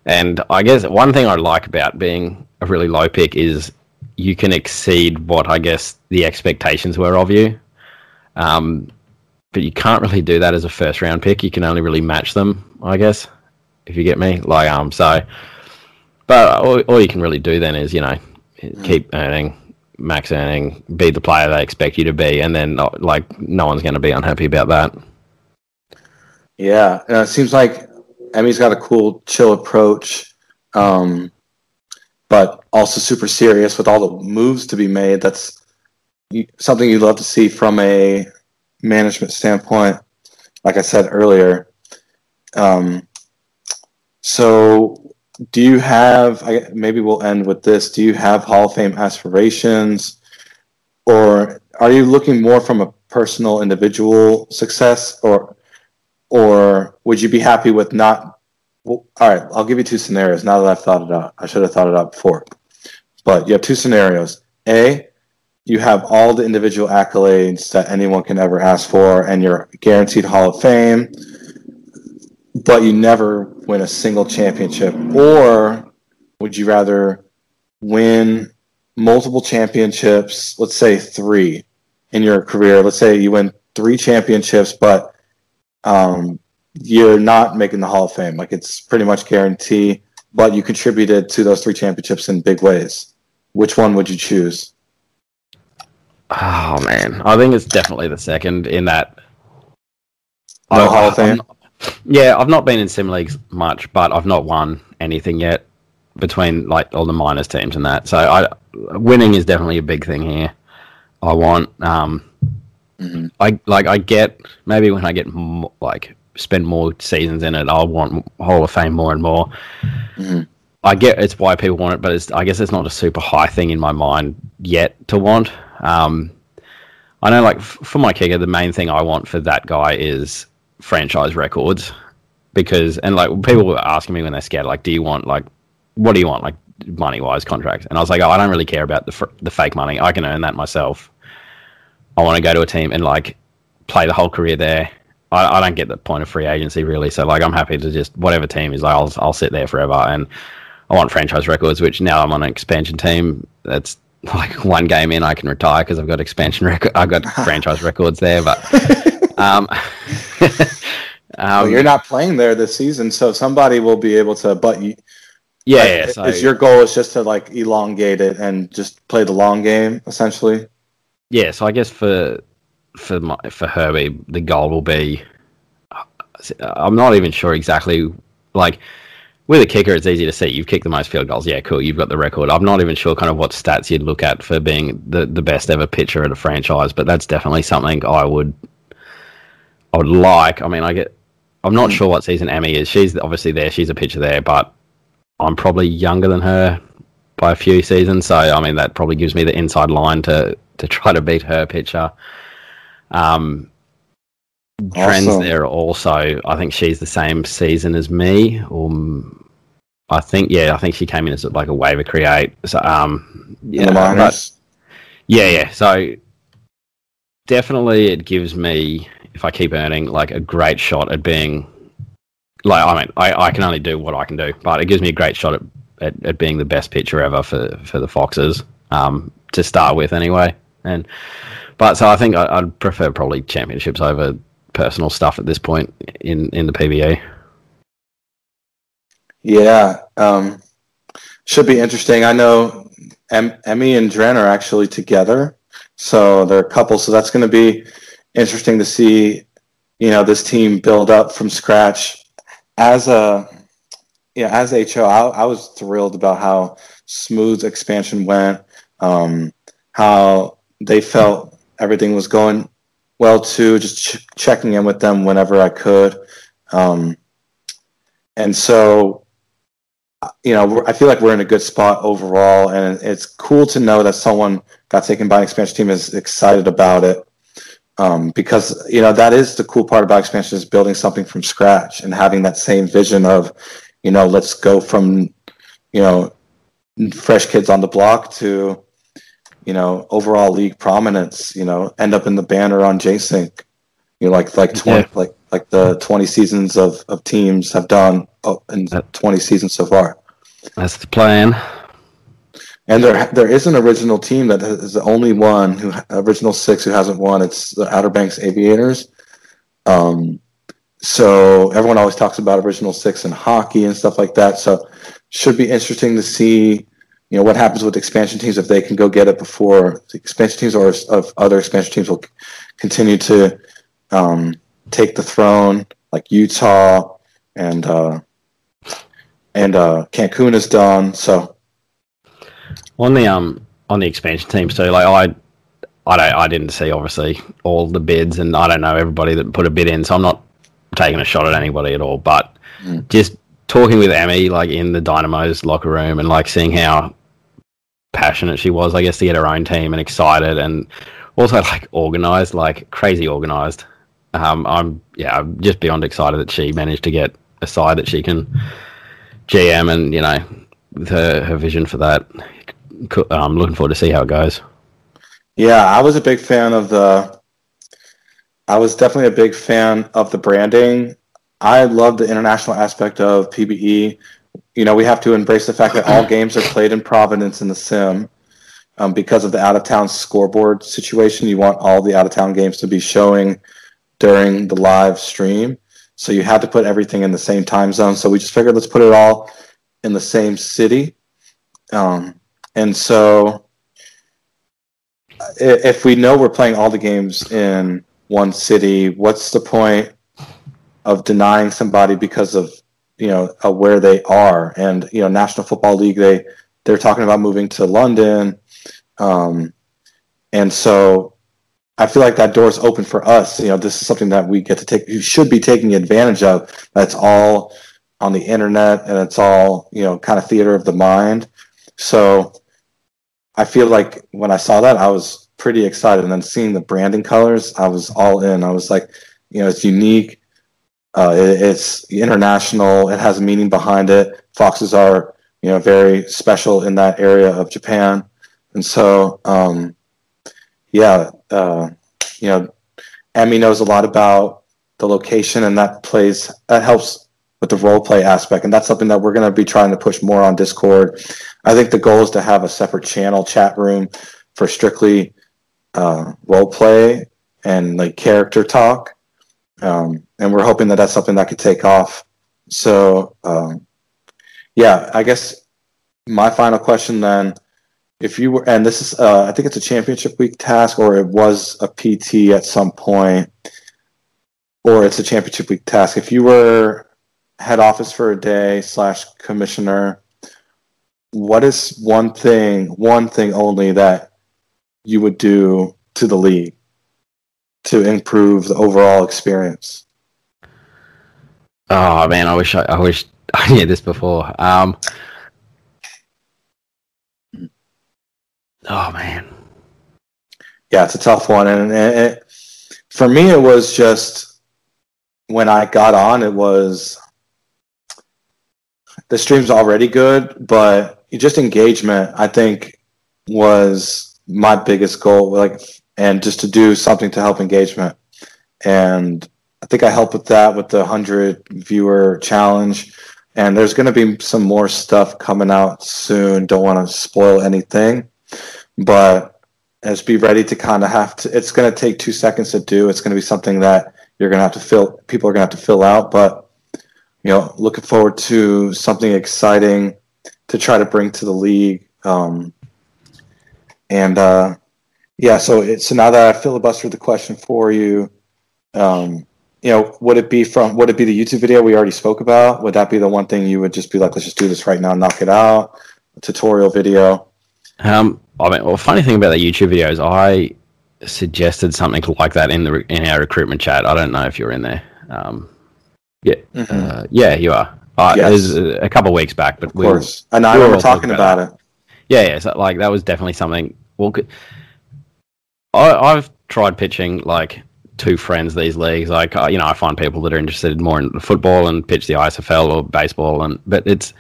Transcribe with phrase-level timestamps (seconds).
[0.05, 3.71] And I guess one thing I like about being a really low pick is
[4.17, 7.59] you can exceed what I guess the expectations were of you.
[8.37, 8.89] Um,
[9.53, 11.43] but you can't really do that as a first round pick.
[11.43, 13.27] You can only really match them, I guess,
[13.87, 14.41] if you get me.
[14.41, 15.21] Like um, so,
[16.27, 18.19] but all, all you can really do then is you know
[18.83, 22.91] keep earning, max earning, be the player they expect you to be, and then uh,
[22.99, 24.95] like no one's going to be unhappy about that.
[26.59, 27.89] Yeah, it seems like
[28.35, 30.35] Emmy's got a cool, chill approach,
[30.75, 31.31] um,
[32.29, 35.21] but also super serious with all the moves to be made.
[35.21, 35.61] That's
[36.59, 38.27] something you'd love to see from a
[38.83, 39.97] management standpoint.
[40.65, 41.69] Like I said earlier,
[42.55, 43.07] um,
[44.21, 45.15] so
[45.51, 46.43] do you have?
[46.45, 47.91] I, maybe we'll end with this.
[47.91, 50.21] Do you have Hall of Fame aspirations,
[51.07, 55.57] or are you looking more from a personal, individual success, or
[56.31, 58.39] or would you be happy with not?
[58.85, 60.45] Well, all right, I'll give you two scenarios.
[60.45, 62.45] Now that I've thought it out, I should have thought it out before.
[63.25, 64.43] But you have two scenarios.
[64.69, 65.09] A,
[65.65, 70.25] you have all the individual accolades that anyone can ever ask for, and you're guaranteed
[70.25, 71.13] Hall of Fame,
[72.65, 74.95] but you never win a single championship.
[75.15, 75.93] Or
[76.41, 77.25] would you rather
[77.81, 78.51] win
[78.97, 81.65] multiple championships, let's say three
[82.11, 82.83] in your career?
[82.83, 85.15] Let's say you win three championships, but
[85.85, 86.41] um,
[86.75, 88.37] you're not making the Hall of Fame.
[88.37, 90.03] Like it's pretty much guarantee,
[90.35, 93.15] but you contributed to those three championships in big ways.
[93.53, 94.75] Which one would you choose?
[96.41, 99.19] Oh man, I think it's definitely the second in that.
[100.71, 101.43] No I- Hall of Fame?
[102.05, 105.67] yeah, I've not been in sim leagues much, but I've not won anything yet
[106.17, 108.09] between like all the minors teams and that.
[108.09, 108.49] So I
[108.97, 110.53] winning is definitely a big thing here.
[111.23, 112.25] I want um,
[113.01, 113.31] Mhm.
[113.41, 117.69] I like I get maybe when I get mo- like spend more seasons in it,
[117.69, 119.51] I'll want Hall of Fame more and more.
[120.17, 120.47] Mhm.
[120.85, 123.21] I get it's why people want it, but it's, I guess it's not a super
[123.21, 125.51] high thing in my mind yet to want.
[125.83, 126.31] Um,
[127.23, 129.95] I know, like f- for my kicker, the main thing I want for that guy
[129.95, 130.47] is
[130.81, 131.93] franchise records,
[132.55, 135.45] because and like people were asking me when they're scared, like, do you want like,
[135.95, 136.55] what do you want, like
[136.87, 137.87] money wise contracts?
[137.89, 140.01] And I was like, oh, I don't really care about the fr- the fake money.
[140.01, 141.11] I can earn that myself.
[142.17, 143.37] I want to go to a team and like
[143.87, 144.91] play the whole career there.
[145.31, 147.91] I, I don't get the point of free agency really, so like I'm happy to
[147.91, 150.27] just whatever team is, like, I'll I'll sit there forever and.
[150.91, 153.47] I want franchise records, which now I'm on an expansion team.
[153.63, 153.97] That's
[154.35, 156.93] like one game in, I can retire because I've got expansion record.
[156.95, 159.69] I've got franchise records there, but um,
[161.39, 164.55] Well, um, you're not playing there this season, so somebody will be able to.
[164.55, 164.95] But you,
[165.65, 166.07] yeah, like, yeah.
[166.07, 169.63] So, is your goal is just to like elongate it and just play the long
[169.63, 170.67] game, essentially.
[171.31, 172.39] yeah, so I guess for
[172.97, 175.23] for my, for Herbie, the goal will be.
[176.61, 178.13] I'm not even sure exactly.
[178.55, 178.81] Like
[179.49, 180.49] with a kicker, it's easy to see.
[180.49, 181.47] You've kicked the most field goals.
[181.47, 181.83] Yeah, cool.
[181.83, 182.49] You've got the record.
[182.49, 185.43] I'm not even sure kind of what stats you'd look at for being the, the
[185.43, 188.55] best ever pitcher at a franchise, but that's definitely something I would
[189.93, 190.63] I would like.
[190.63, 191.17] I mean, I get.
[191.65, 192.89] I'm not sure what season Emmy is.
[192.89, 193.71] She's obviously there.
[193.71, 194.73] She's a pitcher there, but
[195.39, 196.81] I'm probably younger than her
[197.37, 198.27] by a few seasons.
[198.27, 201.43] So I mean, that probably gives me the inside line to to try to beat
[201.43, 202.13] her pitcher.
[203.11, 203.71] Um,
[204.95, 205.43] trends Awesome.
[205.43, 206.41] there also.
[206.45, 208.63] I think she's the same season as me.
[208.69, 209.45] Or mm,
[210.09, 212.53] I think yeah, I think she came in as like a waiver create.
[212.65, 214.51] So um, yeah, in the but-
[215.29, 215.71] yeah, yeah.
[215.71, 216.15] So
[217.47, 221.67] definitely, it gives me if I keep earning like a great shot at being
[222.65, 225.03] like I mean I, I can only do what I can do, but it gives
[225.03, 225.63] me a great shot at,
[226.01, 230.13] at, at being the best pitcher ever for for the Foxes um, to start with
[230.13, 230.55] anyway.
[230.85, 231.07] And
[231.79, 234.37] but so I think I, I'd prefer probably championships over
[234.73, 237.21] personal stuff at this point in in the PBA.
[239.43, 240.63] Yeah, um,
[241.45, 242.25] should be interesting.
[242.25, 242.91] I know
[243.31, 245.57] em- Emmy and Dren are actually together,
[245.97, 246.99] so they're a couple.
[246.99, 247.85] So that's going to be
[248.35, 249.45] interesting to see.
[249.99, 252.25] You know, this team build up from scratch.
[252.77, 253.49] As a
[254.35, 256.77] yeah, as HO, I, I was thrilled about how
[257.07, 258.63] smooth expansion went.
[259.01, 259.53] Um,
[259.93, 262.69] how they felt everything was going
[263.23, 263.79] well too.
[263.79, 266.17] Just ch- checking in with them whenever I could.
[266.73, 267.17] Um,
[268.37, 269.25] and so
[270.43, 273.81] you know, I feel like we're in a good spot overall, and it's cool to
[273.81, 277.19] know that someone got taken by an expansion team is excited about it.
[277.99, 281.43] Um, because you know that is the cool part about expansion is building something from
[281.43, 283.53] scratch and having that same vision of,
[284.03, 285.33] you know, let's go from,
[285.93, 286.33] you know,
[287.15, 288.83] fresh kids on the block to,
[289.65, 291.55] you know, overall league prominence.
[291.57, 293.63] You know, end up in the banner on Jcink.
[294.21, 295.09] You know, like like twenty yeah.
[295.15, 299.87] like like the twenty seasons of, of teams have done oh, in twenty seasons so
[299.87, 300.19] far.
[300.77, 301.57] That's the plan.
[302.89, 306.85] And there there is an original team that is the only one who original six
[306.85, 307.43] who hasn't won.
[307.43, 309.09] It's the Outer Banks Aviators.
[309.87, 310.41] Um,
[311.01, 314.59] so everyone always talks about original six in hockey and stuff like that.
[314.59, 314.89] So
[315.31, 316.87] should be interesting to see,
[317.33, 320.19] you know, what happens with expansion teams if they can go get it before the
[320.19, 322.23] expansion teams or of other expansion teams will
[322.77, 323.59] continue to
[324.11, 324.55] um,
[324.91, 327.17] take the throne, like Utah
[327.57, 328.21] and uh,
[329.55, 331.15] and uh, Cancun is done.
[331.15, 331.57] So
[332.99, 335.35] on the um on the expansion team, so like I.
[336.05, 336.35] I don't.
[336.35, 339.71] I didn't see obviously all the bids, and I don't know everybody that put a
[339.71, 340.03] bid in.
[340.03, 340.43] So I'm not
[340.97, 342.19] taking a shot at anybody at all.
[342.19, 343.09] But mm.
[343.09, 343.37] just
[343.69, 347.15] talking with Emmy, like in the Dynamo's locker room, and like seeing how
[348.13, 350.87] passionate she was, I guess, to get her own team and excited, and
[351.37, 353.85] also like organized, like crazy organized
[354.35, 358.09] um, I'm yeah, I'm just beyond excited that she managed to get a side that
[358.09, 358.47] she can
[359.49, 360.39] GM, and you know,
[361.09, 362.27] her her vision for that.
[363.31, 364.61] I'm looking forward to see how it goes.
[365.57, 367.41] Yeah, I was a big fan of the.
[368.69, 371.17] I was definitely a big fan of the branding.
[371.61, 374.19] I love the international aspect of PBE.
[374.75, 377.61] You know, we have to embrace the fact that all games are played in Providence
[377.61, 378.29] in the sim.
[378.99, 382.33] Um, because of the out of town scoreboard situation, you want all the out of
[382.33, 383.59] town games to be showing
[384.19, 385.79] during the live stream.
[386.17, 388.17] So you had to put everything in the same time zone.
[388.17, 389.51] So we just figured let's put it all
[390.05, 391.17] in the same city.
[391.93, 392.39] Um,
[392.75, 393.67] and so
[395.59, 400.13] if we know we're playing all the games in one city, what's the point
[401.05, 402.73] of denying somebody because of
[403.23, 404.75] you know uh, where they are?
[404.77, 406.45] And you know, National Football League they
[406.85, 408.59] they're talking about moving to London,
[409.19, 409.73] um,
[410.53, 411.37] and so
[411.99, 413.61] I feel like that door is open for us.
[413.61, 415.07] You know, this is something that we get to take.
[415.09, 416.69] You should be taking advantage of.
[416.95, 417.73] That's all
[418.21, 421.49] on the internet, and it's all you know, kind of theater of the mind.
[421.99, 422.53] So,
[423.55, 426.25] I feel like when I saw that, I was pretty excited.
[426.25, 428.65] And then seeing the branding colors, I was all in.
[428.65, 429.09] I was like,
[429.51, 430.42] you know, it's unique.
[431.15, 433.11] Uh, it, it's international.
[433.11, 434.45] It has a meaning behind it.
[434.55, 438.25] Foxes are, you know, very special in that area of Japan,
[438.75, 439.41] and so.
[439.45, 439.97] Um,
[440.93, 441.91] yeah, uh,
[442.39, 442.75] you know,
[443.35, 444.65] Emmy knows a lot about
[444.99, 447.29] the location, and that plays that helps
[447.61, 449.97] with the role play aspect, and that's something that we're going to be trying to
[449.97, 451.21] push more on Discord.
[451.65, 454.09] I think the goal is to have a separate channel chat room
[454.55, 455.33] for strictly
[455.95, 457.27] uh, role play
[457.65, 459.15] and like character talk,
[459.81, 462.25] um, and we're hoping that that's something that could take off.
[462.69, 463.87] So, um,
[464.75, 465.67] yeah, I guess
[466.27, 467.55] my final question then
[468.21, 471.17] if you were, and this is, uh, I think it's a championship week task, or
[471.17, 473.51] it was a PT at some point,
[474.85, 476.17] or it's a championship week task.
[476.17, 477.09] If you were
[477.59, 480.23] head office for a day slash commissioner,
[481.33, 484.33] what is one thing, one thing only that
[485.05, 486.77] you would do to the league
[487.85, 490.07] to improve the overall experience?
[491.93, 494.51] Oh man, I wish I, I wish I knew this before.
[494.59, 494.97] Um,
[498.89, 499.47] Oh man.
[500.91, 502.45] Yeah, it's a tough one, and it,
[503.11, 504.61] for me, it was just
[505.47, 506.43] when I got on.
[506.43, 507.19] It was
[509.29, 512.33] the stream's already good, but just engagement.
[512.37, 512.99] I think
[513.49, 515.51] was my biggest goal.
[515.51, 515.81] Like,
[516.17, 518.17] and just to do something to help engagement,
[518.85, 519.49] and
[519.83, 523.19] I think I helped with that with the hundred viewer challenge.
[523.55, 526.65] And there's going to be some more stuff coming out soon.
[526.67, 528.29] Don't want to spoil anything
[528.99, 529.61] but
[530.05, 531.57] just be ready to kind of have to.
[531.57, 533.09] It's going to take two seconds to do.
[533.09, 535.19] It's going to be something that you're going to have to fill.
[535.27, 536.71] People are going to have to fill out, but
[537.45, 540.15] you know, looking forward to something exciting
[540.69, 542.09] to try to bring to the league.
[542.25, 542.73] Um,
[544.11, 544.77] and uh,
[545.39, 548.31] yeah, so it, so now that I filibustered the question for you,
[548.95, 549.47] um,
[549.83, 552.41] you know, would it be from would it be the YouTube video we already spoke
[552.41, 552.83] about?
[552.83, 554.87] Would that be the one thing you would just be like, let's just do this
[554.87, 555.99] right now, knock it out?
[556.37, 557.49] A tutorial video.
[557.99, 560.75] Um, I mean, well, funny thing about the YouTube videos, I
[561.27, 564.07] suggested something like that in the in our recruitment chat.
[564.07, 565.03] I don't know if you're in there.
[565.31, 565.69] Um,
[566.45, 567.11] yeah, Mm-hmm.
[567.11, 567.99] uh, yeah, you are.
[568.19, 568.49] Uh, Yes.
[568.49, 571.31] It was a couple of weeks back, but Of course, and I we were talking
[571.31, 571.81] about about it.
[572.29, 572.59] Yeah, yeah.
[572.59, 573.95] So, like that was definitely something.
[574.17, 574.33] Well,
[575.95, 577.83] I, I've tried pitching like
[578.23, 579.29] two friends these leagues.
[579.29, 582.27] Like uh, you know, I find people that are interested more in football and pitch
[582.27, 584.33] the ISFL or baseball, and but it's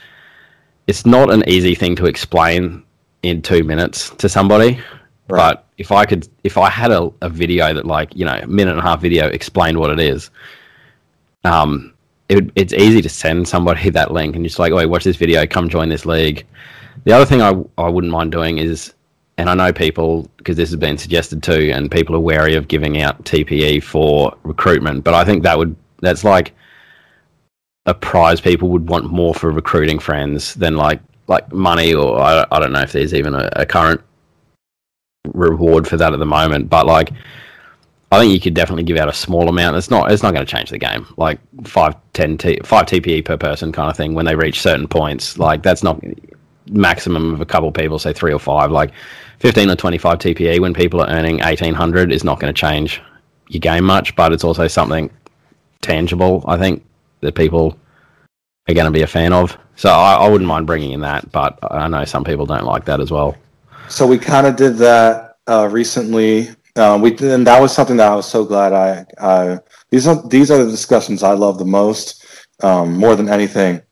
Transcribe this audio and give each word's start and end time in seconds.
it's 0.86 1.04
not 1.04 1.32
an 1.32 1.42
easy 1.48 1.74
thing 1.74 1.96
to 1.96 2.06
explain 2.06 2.82
in 3.22 3.42
two 3.42 3.64
minutes 3.64 4.10
to 4.10 4.28
somebody. 4.28 4.80
Right. 5.28 5.54
But 5.54 5.66
if 5.78 5.92
I 5.92 6.04
could, 6.04 6.28
if 6.44 6.58
I 6.58 6.68
had 6.70 6.90
a, 6.90 7.10
a 7.22 7.28
video 7.28 7.74
that 7.74 7.86
like 7.86 8.14
you 8.14 8.24
know, 8.24 8.38
a 8.42 8.46
minute 8.46 8.72
and 8.72 8.80
a 8.80 8.82
half 8.82 9.00
video 9.00 9.26
explained 9.26 9.78
what 9.78 9.90
it 9.90 10.00
is, 10.00 10.30
um, 11.44 11.92
it, 12.28 12.50
it's 12.54 12.72
easy 12.72 13.02
to 13.02 13.08
send 13.08 13.48
somebody 13.48 13.90
that 13.98 14.12
link 14.12 14.36
and 14.36 14.44
just 14.44 14.58
like, 14.58 14.72
wait, 14.72 14.86
watch 14.86 15.04
this 15.04 15.16
video, 15.16 15.46
come 15.46 15.68
join 15.68 15.88
this 15.88 16.06
league. 16.06 16.46
The 17.04 17.12
other 17.12 17.24
thing 17.24 17.42
I, 17.42 17.52
I 17.78 17.88
wouldn't 17.88 18.12
mind 18.12 18.32
doing 18.32 18.58
is, 18.58 18.92
and 19.38 19.48
I 19.48 19.54
know 19.54 19.72
people, 19.72 20.28
because 20.36 20.56
this 20.56 20.70
has 20.70 20.76
been 20.76 20.98
suggested 20.98 21.42
too, 21.42 21.70
and 21.72 21.90
people 21.90 22.14
are 22.14 22.20
wary 22.20 22.54
of 22.54 22.68
giving 22.68 23.00
out 23.00 23.24
TPE 23.24 23.82
for 23.82 24.36
recruitment, 24.42 25.04
but 25.04 25.14
I 25.14 25.24
think 25.24 25.42
that 25.42 25.58
would, 25.58 25.74
that's 26.00 26.24
like 26.24 26.54
a 27.86 27.94
prize 27.94 28.40
people 28.40 28.68
would 28.68 28.88
want 28.88 29.10
more 29.10 29.34
for 29.34 29.50
recruiting 29.50 29.98
friends 29.98 30.54
than 30.54 30.76
like, 30.76 31.00
like 31.28 31.50
money 31.52 31.94
or 31.94 32.20
I, 32.20 32.46
I 32.50 32.60
don't 32.60 32.72
know 32.72 32.82
if 32.82 32.92
there's 32.92 33.14
even 33.14 33.34
a, 33.34 33.48
a 33.54 33.66
current 33.66 34.00
reward 35.32 35.88
for 35.88 35.96
that 35.96 36.12
at 36.12 36.18
the 36.18 36.26
moment, 36.26 36.68
but 36.68 36.86
like, 36.86 37.12
I 38.12 38.18
think 38.20 38.30
you 38.34 38.40
could 38.40 38.52
definitely 38.52 38.82
give 38.82 38.98
out 38.98 39.08
a 39.08 39.14
small 39.14 39.48
amount. 39.48 39.78
It's 39.78 39.90
not 39.90 40.12
it's 40.12 40.22
not 40.22 40.34
going 40.34 40.44
to 40.44 40.50
change 40.52 40.68
the 40.68 40.76
game. 40.76 41.06
Like 41.16 41.40
five, 41.64 41.96
10 42.12 42.36
T, 42.36 42.58
five 42.62 42.84
TPE 42.84 43.24
per 43.24 43.38
person 43.38 43.72
kind 43.72 43.88
of 43.88 43.96
thing. 43.96 44.12
When 44.12 44.26
they 44.26 44.36
reach 44.36 44.60
certain 44.60 44.86
points, 44.86 45.38
like 45.38 45.62
that's 45.62 45.82
not 45.82 45.98
maximum 46.68 47.34
of 47.34 47.40
a 47.40 47.46
couple 47.46 47.70
people, 47.72 47.98
say 47.98 48.12
three 48.12 48.32
or 48.32 48.38
five. 48.38 48.70
Like 48.70 48.92
fifteen 49.38 49.70
or 49.70 49.76
twenty 49.76 49.98
five 49.98 50.18
TPE 50.18 50.60
when 50.60 50.74
people 50.74 51.00
are 51.00 51.08
earning 51.08 51.40
eighteen 51.44 51.74
hundred 51.74 52.12
is 52.12 52.24
not 52.24 52.40
going 52.40 52.52
to 52.52 52.58
change 52.58 53.00
your 53.48 53.60
game 53.60 53.84
much. 53.84 54.14
But 54.16 54.32
it's 54.32 54.44
also 54.44 54.68
something 54.68 55.10
tangible. 55.80 56.44
I 56.46 56.56
think 56.56 56.84
that 57.20 57.34
people 57.34 57.78
are 58.68 58.74
going 58.74 58.86
to 58.86 58.92
be 58.92 59.02
a 59.02 59.06
fan 59.06 59.32
of. 59.32 59.56
So 59.76 59.90
I, 59.90 60.14
I 60.14 60.28
wouldn't 60.28 60.48
mind 60.48 60.66
bringing 60.66 60.92
in 60.92 61.00
that, 61.00 61.30
but 61.32 61.58
I 61.70 61.88
know 61.88 62.04
some 62.04 62.24
people 62.24 62.46
don't 62.46 62.64
like 62.64 62.84
that 62.84 63.00
as 63.00 63.10
well. 63.10 63.36
So 63.88 64.06
we 64.06 64.18
kind 64.18 64.46
of 64.46 64.56
did 64.56 64.76
that 64.76 65.36
uh, 65.46 65.68
recently. 65.70 66.50
Uh, 66.76 66.98
we 67.02 67.10
and 67.18 67.46
that 67.46 67.60
was 67.60 67.72
something 67.72 67.96
that 67.96 68.10
I 68.10 68.14
was 68.14 68.26
so 68.26 68.44
glad 68.44 68.72
I. 68.72 69.04
I 69.20 69.58
these 69.90 70.06
are 70.06 70.26
these 70.28 70.50
are 70.50 70.64
the 70.64 70.70
discussions 70.70 71.22
I 71.22 71.32
love 71.32 71.58
the 71.58 71.66
most, 71.66 72.24
um, 72.62 72.96
more 72.96 73.14
than 73.16 73.28
anything. 73.28 73.82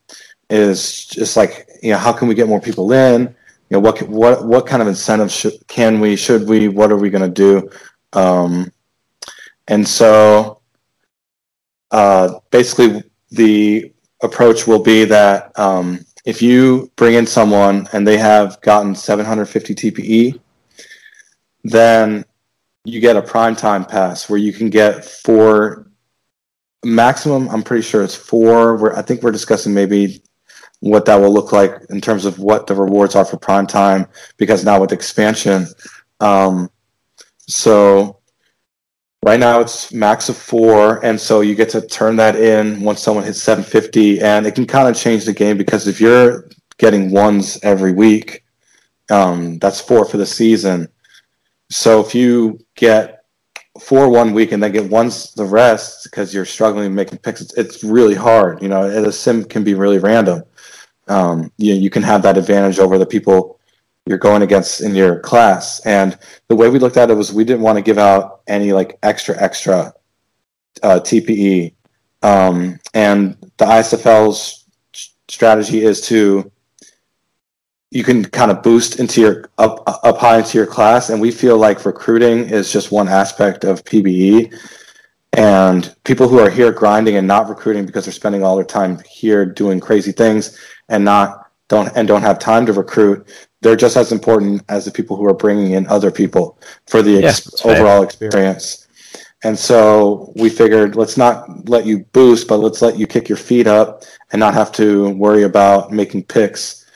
Is 0.49 1.07
just 1.07 1.37
like 1.37 1.69
you 1.83 1.91
know, 1.93 1.99
how 1.99 2.13
can 2.13 2.29
we 2.29 2.35
get 2.35 2.49
more 2.49 2.61
people 2.61 2.93
in? 2.93 3.23
You 3.23 3.77
know, 3.77 3.81
what 3.81 4.03
what 4.03 4.45
what 4.45 4.67
kind 4.67 4.83
of 4.83 4.89
incentives 4.89 5.35
should, 5.35 5.55
can 5.69 6.01
we? 6.01 6.17
Should 6.17 6.49
we? 6.49 6.69
What 6.69 6.91
are 6.91 6.97
we 6.97 7.11
going 7.11 7.33
to 7.33 7.35
do? 7.35 7.71
Um, 8.13 8.73
and 9.69 9.87
so, 9.87 10.61
uh, 11.91 12.41
basically, 12.51 13.05
the 13.31 13.93
approach 14.23 14.67
will 14.67 14.83
be 14.83 15.05
that 15.05 15.57
um, 15.59 16.05
if 16.25 16.43
you 16.43 16.91
bring 16.97 17.15
in 17.15 17.27
someone 17.27 17.89
and 17.93 18.07
they 18.07 18.19
have 18.19 18.61
gotten 18.61 18.95
750 18.95 19.75
TPE, 19.75 20.41
then 21.65 22.25
you 22.85 23.01
get 23.01 23.17
a 23.17 23.23
prime 23.23 23.55
time 23.55 23.85
pass 23.85 24.29
where 24.29 24.39
you 24.39 24.53
can 24.53 24.71
get 24.71 25.05
four 25.05 25.91
maximum. 26.85 27.49
I'm 27.49 27.63
pretty 27.63 27.83
sure 27.83 28.03
it's 28.03 28.15
four. 28.15 28.77
We're, 28.77 28.95
I 28.95 29.03
think 29.03 29.23
we're 29.23 29.33
discussing 29.33 29.75
maybe 29.75 30.23
what 30.81 31.05
that 31.05 31.17
will 31.17 31.33
look 31.33 31.53
like 31.53 31.73
in 31.91 32.01
terms 32.01 32.25
of 32.25 32.39
what 32.39 32.67
the 32.67 32.75
rewards 32.75 33.15
are 33.15 33.25
for 33.25 33.37
prime 33.37 33.67
time 33.67 34.07
because 34.37 34.65
now 34.65 34.81
with 34.81 34.93
expansion, 34.93 35.67
um, 36.21 36.71
so 37.47 38.21
right 39.25 39.41
now 39.41 39.61
it's 39.61 39.93
max 39.93 40.29
of 40.29 40.37
four, 40.37 41.05
and 41.05 41.21
so 41.21 41.41
you 41.41 41.55
get 41.55 41.69
to 41.71 41.87
turn 41.87 42.17
that 42.17 42.37
in 42.37 42.81
once 42.81 43.01
someone 43.01 43.25
hits 43.25 43.43
750, 43.43 44.21
and 44.21 44.47
it 44.47 44.55
can 44.55 44.67
kind 44.67 44.89
of 44.89 44.97
change 44.97 45.25
the 45.25 45.33
game 45.33 45.57
because 45.57 45.87
if 45.87 46.01
you're 46.01 46.49
getting 46.79 47.11
ones 47.11 47.59
every 47.63 47.93
week, 47.93 48.45
um, 49.11 49.59
that's 49.59 49.81
four 49.81 50.05
for 50.05 50.17
the 50.17 50.27
season. 50.27 50.89
So 51.71 52.01
if 52.01 52.15
you 52.15 52.59
get 52.75 53.25
four 53.81 54.09
one 54.09 54.33
week 54.33 54.53
and 54.53 54.63
then 54.63 54.73
get 54.73 54.91
ones 54.91 55.33
the 55.35 55.45
rest 55.45 56.05
because 56.05 56.35
you're 56.35 56.45
struggling 56.45 56.95
making 56.95 57.19
picks, 57.19 57.41
it's, 57.41 57.55
it's 57.55 57.85
really 57.85 58.15
hard. 58.15 58.63
You 58.63 58.69
know, 58.69 59.01
the 59.01 59.13
sim 59.13 59.45
can 59.45 59.63
be 59.65 59.75
really 59.75 59.99
random. 59.99 60.43
Um, 61.11 61.53
you 61.59 61.75
you 61.75 61.91
can 61.91 62.03
have 62.03 62.23
that 62.23 62.39
advantage 62.39 62.79
over 62.79 62.97
the 62.99 63.07
people 63.07 63.61
you're 64.07 64.19
going 64.19 64.43
against 64.43 64.81
in 64.81 64.95
your 64.95 65.21
class. 65.21 65.81
And 65.87 66.19
the 66.49 66.57
way 66.57 66.69
we 66.69 66.79
looked 66.79 66.97
at 66.97 67.11
it 67.11 67.15
was 67.15 67.33
we 67.33 67.45
didn't 67.45 67.63
want 67.63 67.77
to 67.77 67.83
give 67.83 67.99
out 67.99 68.41
any 68.47 68.73
like 68.73 68.99
extra 69.03 69.41
extra 69.41 69.93
uh, 70.83 71.01
TPE. 71.01 71.75
Um, 72.23 72.79
and 72.95 73.37
the 73.59 73.67
ISFL's 73.67 74.67
strategy 75.29 75.85
is 75.85 76.01
to 76.09 76.51
you 77.93 78.05
can 78.05 78.25
kind 78.25 78.51
of 78.51 78.63
boost 78.63 79.01
into 79.01 79.21
your 79.21 79.51
up 79.59 79.83
up 79.87 80.19
high 80.19 80.39
into 80.39 80.59
your 80.59 80.67
class 80.67 81.11
and 81.11 81.21
we 81.21 81.31
feel 81.31 81.57
like 81.57 81.85
recruiting 81.85 82.49
is 82.49 82.73
just 82.73 82.93
one 82.93 83.09
aspect 83.09 83.65
of 83.65 83.85
PBE 83.85 84.53
and 85.33 85.95
people 86.05 86.29
who 86.29 86.39
are 86.41 86.51
here 86.51 86.73
grinding 86.73 87.17
and 87.17 87.27
not 87.27 87.49
recruiting 87.49 87.87
because 87.87 88.05
they're 88.05 88.13
spending 88.13 88.43
all 88.43 88.57
their 88.57 88.65
time 88.65 89.01
here 89.09 89.45
doing 89.47 89.79
crazy 89.79 90.13
things 90.13 90.59
and 90.91 91.05
not 91.05 91.51
don't 91.69 91.91
and 91.97 92.09
don't 92.09 92.23
have 92.23 92.39
time 92.39 92.67
to 92.67 92.75
recruit 92.75 93.27
they're 93.63 93.77
just 93.77 93.97
as 93.97 94.13
important 94.13 94.63
as 94.69 94.85
the 94.87 94.93
people 94.93 95.17
who 95.17 95.27
are 95.27 95.35
bringing 95.35 95.73
in 95.73 95.87
other 95.89 96.13
people 96.13 96.59
for 96.89 97.03
the 97.03 97.19
Yeah, 97.19 97.31
ex- 97.31 97.51
fair. 97.65 97.65
overall 97.65 98.03
experience 98.05 98.89
and 99.45 99.59
so 99.59 100.33
we 100.37 100.51
figured 100.51 100.97
let's 100.97 101.17
not 101.19 101.69
let 101.69 101.87
you 101.87 102.01
boost 102.13 102.49
but 102.49 102.59
let's 102.59 102.83
let 102.83 102.99
you 102.99 103.07
kick 103.07 103.29
your 103.29 103.39
feet 103.39 103.67
up 103.67 104.05
and 104.33 104.41
not 104.41 104.55
have 104.55 104.73
to 104.73 105.11
worry 105.11 105.45
about 105.45 105.93
making 105.93 106.25
picks 106.25 106.87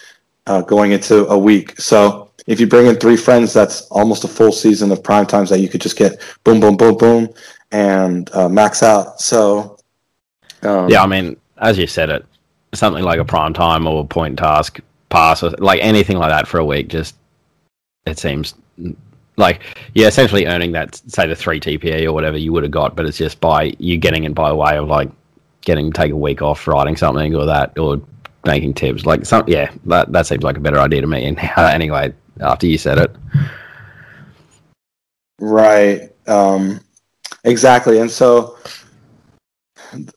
uh, 0.46 0.62
going 0.62 0.92
into 0.92 1.26
a 1.28 1.38
week. 1.38 1.78
So 1.80 2.30
if 2.46 2.60
you 2.60 2.66
bring 2.66 2.86
in 2.86 2.96
three 2.96 3.16
friends, 3.16 3.52
that's 3.52 3.82
almost 3.88 4.24
a 4.24 4.28
full 4.28 4.52
season 4.52 4.90
of 4.92 5.02
prime 5.02 5.26
times 5.26 5.50
that 5.50 5.60
you 5.60 5.68
could 5.68 5.80
just 5.80 5.96
get 5.96 6.20
boom, 6.44 6.60
boom, 6.60 6.76
boom, 6.76 6.96
boom, 6.96 7.28
and 7.72 8.30
uh, 8.34 8.48
max 8.48 8.82
out. 8.82 9.20
So 9.20 9.78
um, 10.62 10.90
Yeah, 10.90 11.02
I 11.02 11.06
mean, 11.06 11.36
as 11.58 11.78
you 11.78 11.86
said 11.86 12.10
it, 12.10 12.24
something 12.74 13.04
like 13.04 13.18
a 13.18 13.24
prime 13.24 13.52
time 13.52 13.86
or 13.86 14.02
a 14.02 14.06
point 14.06 14.38
task 14.38 14.80
pass 15.08 15.42
or 15.42 15.50
like 15.58 15.80
anything 15.82 16.18
like 16.18 16.30
that 16.30 16.46
for 16.46 16.58
a 16.58 16.64
week, 16.64 16.88
just 16.88 17.16
it 18.06 18.18
seems 18.18 18.54
like 19.36 19.62
yeah, 19.94 20.06
essentially 20.06 20.46
earning 20.46 20.72
that 20.72 20.96
say 21.10 21.26
the 21.26 21.36
three 21.36 21.60
TPE 21.60 22.04
or 22.04 22.12
whatever 22.12 22.36
you 22.36 22.52
would 22.52 22.62
have 22.62 22.72
got, 22.72 22.96
but 22.96 23.06
it's 23.06 23.18
just 23.18 23.40
by 23.40 23.74
you 23.78 23.96
getting 23.96 24.24
it 24.24 24.34
by 24.34 24.52
way 24.52 24.76
of 24.76 24.88
like 24.88 25.10
getting 25.62 25.92
take 25.92 26.12
a 26.12 26.16
week 26.16 26.42
off 26.42 26.66
writing 26.68 26.96
something 26.96 27.34
or 27.34 27.46
that 27.46 27.76
or 27.78 28.00
making 28.44 28.74
tips. 28.74 29.06
Like 29.06 29.24
some 29.24 29.44
yeah, 29.46 29.72
that 29.86 30.12
that 30.12 30.26
seems 30.26 30.44
like 30.44 30.56
a 30.56 30.60
better 30.60 30.78
idea 30.78 31.00
to 31.00 31.06
me. 31.06 31.24
And 31.24 31.38
anyway, 31.56 32.12
after 32.40 32.66
you 32.66 32.78
said 32.78 32.98
it, 32.98 33.16
Right. 35.40 36.10
Um, 36.26 36.80
exactly. 37.44 37.98
And 37.98 38.10
so 38.10 38.56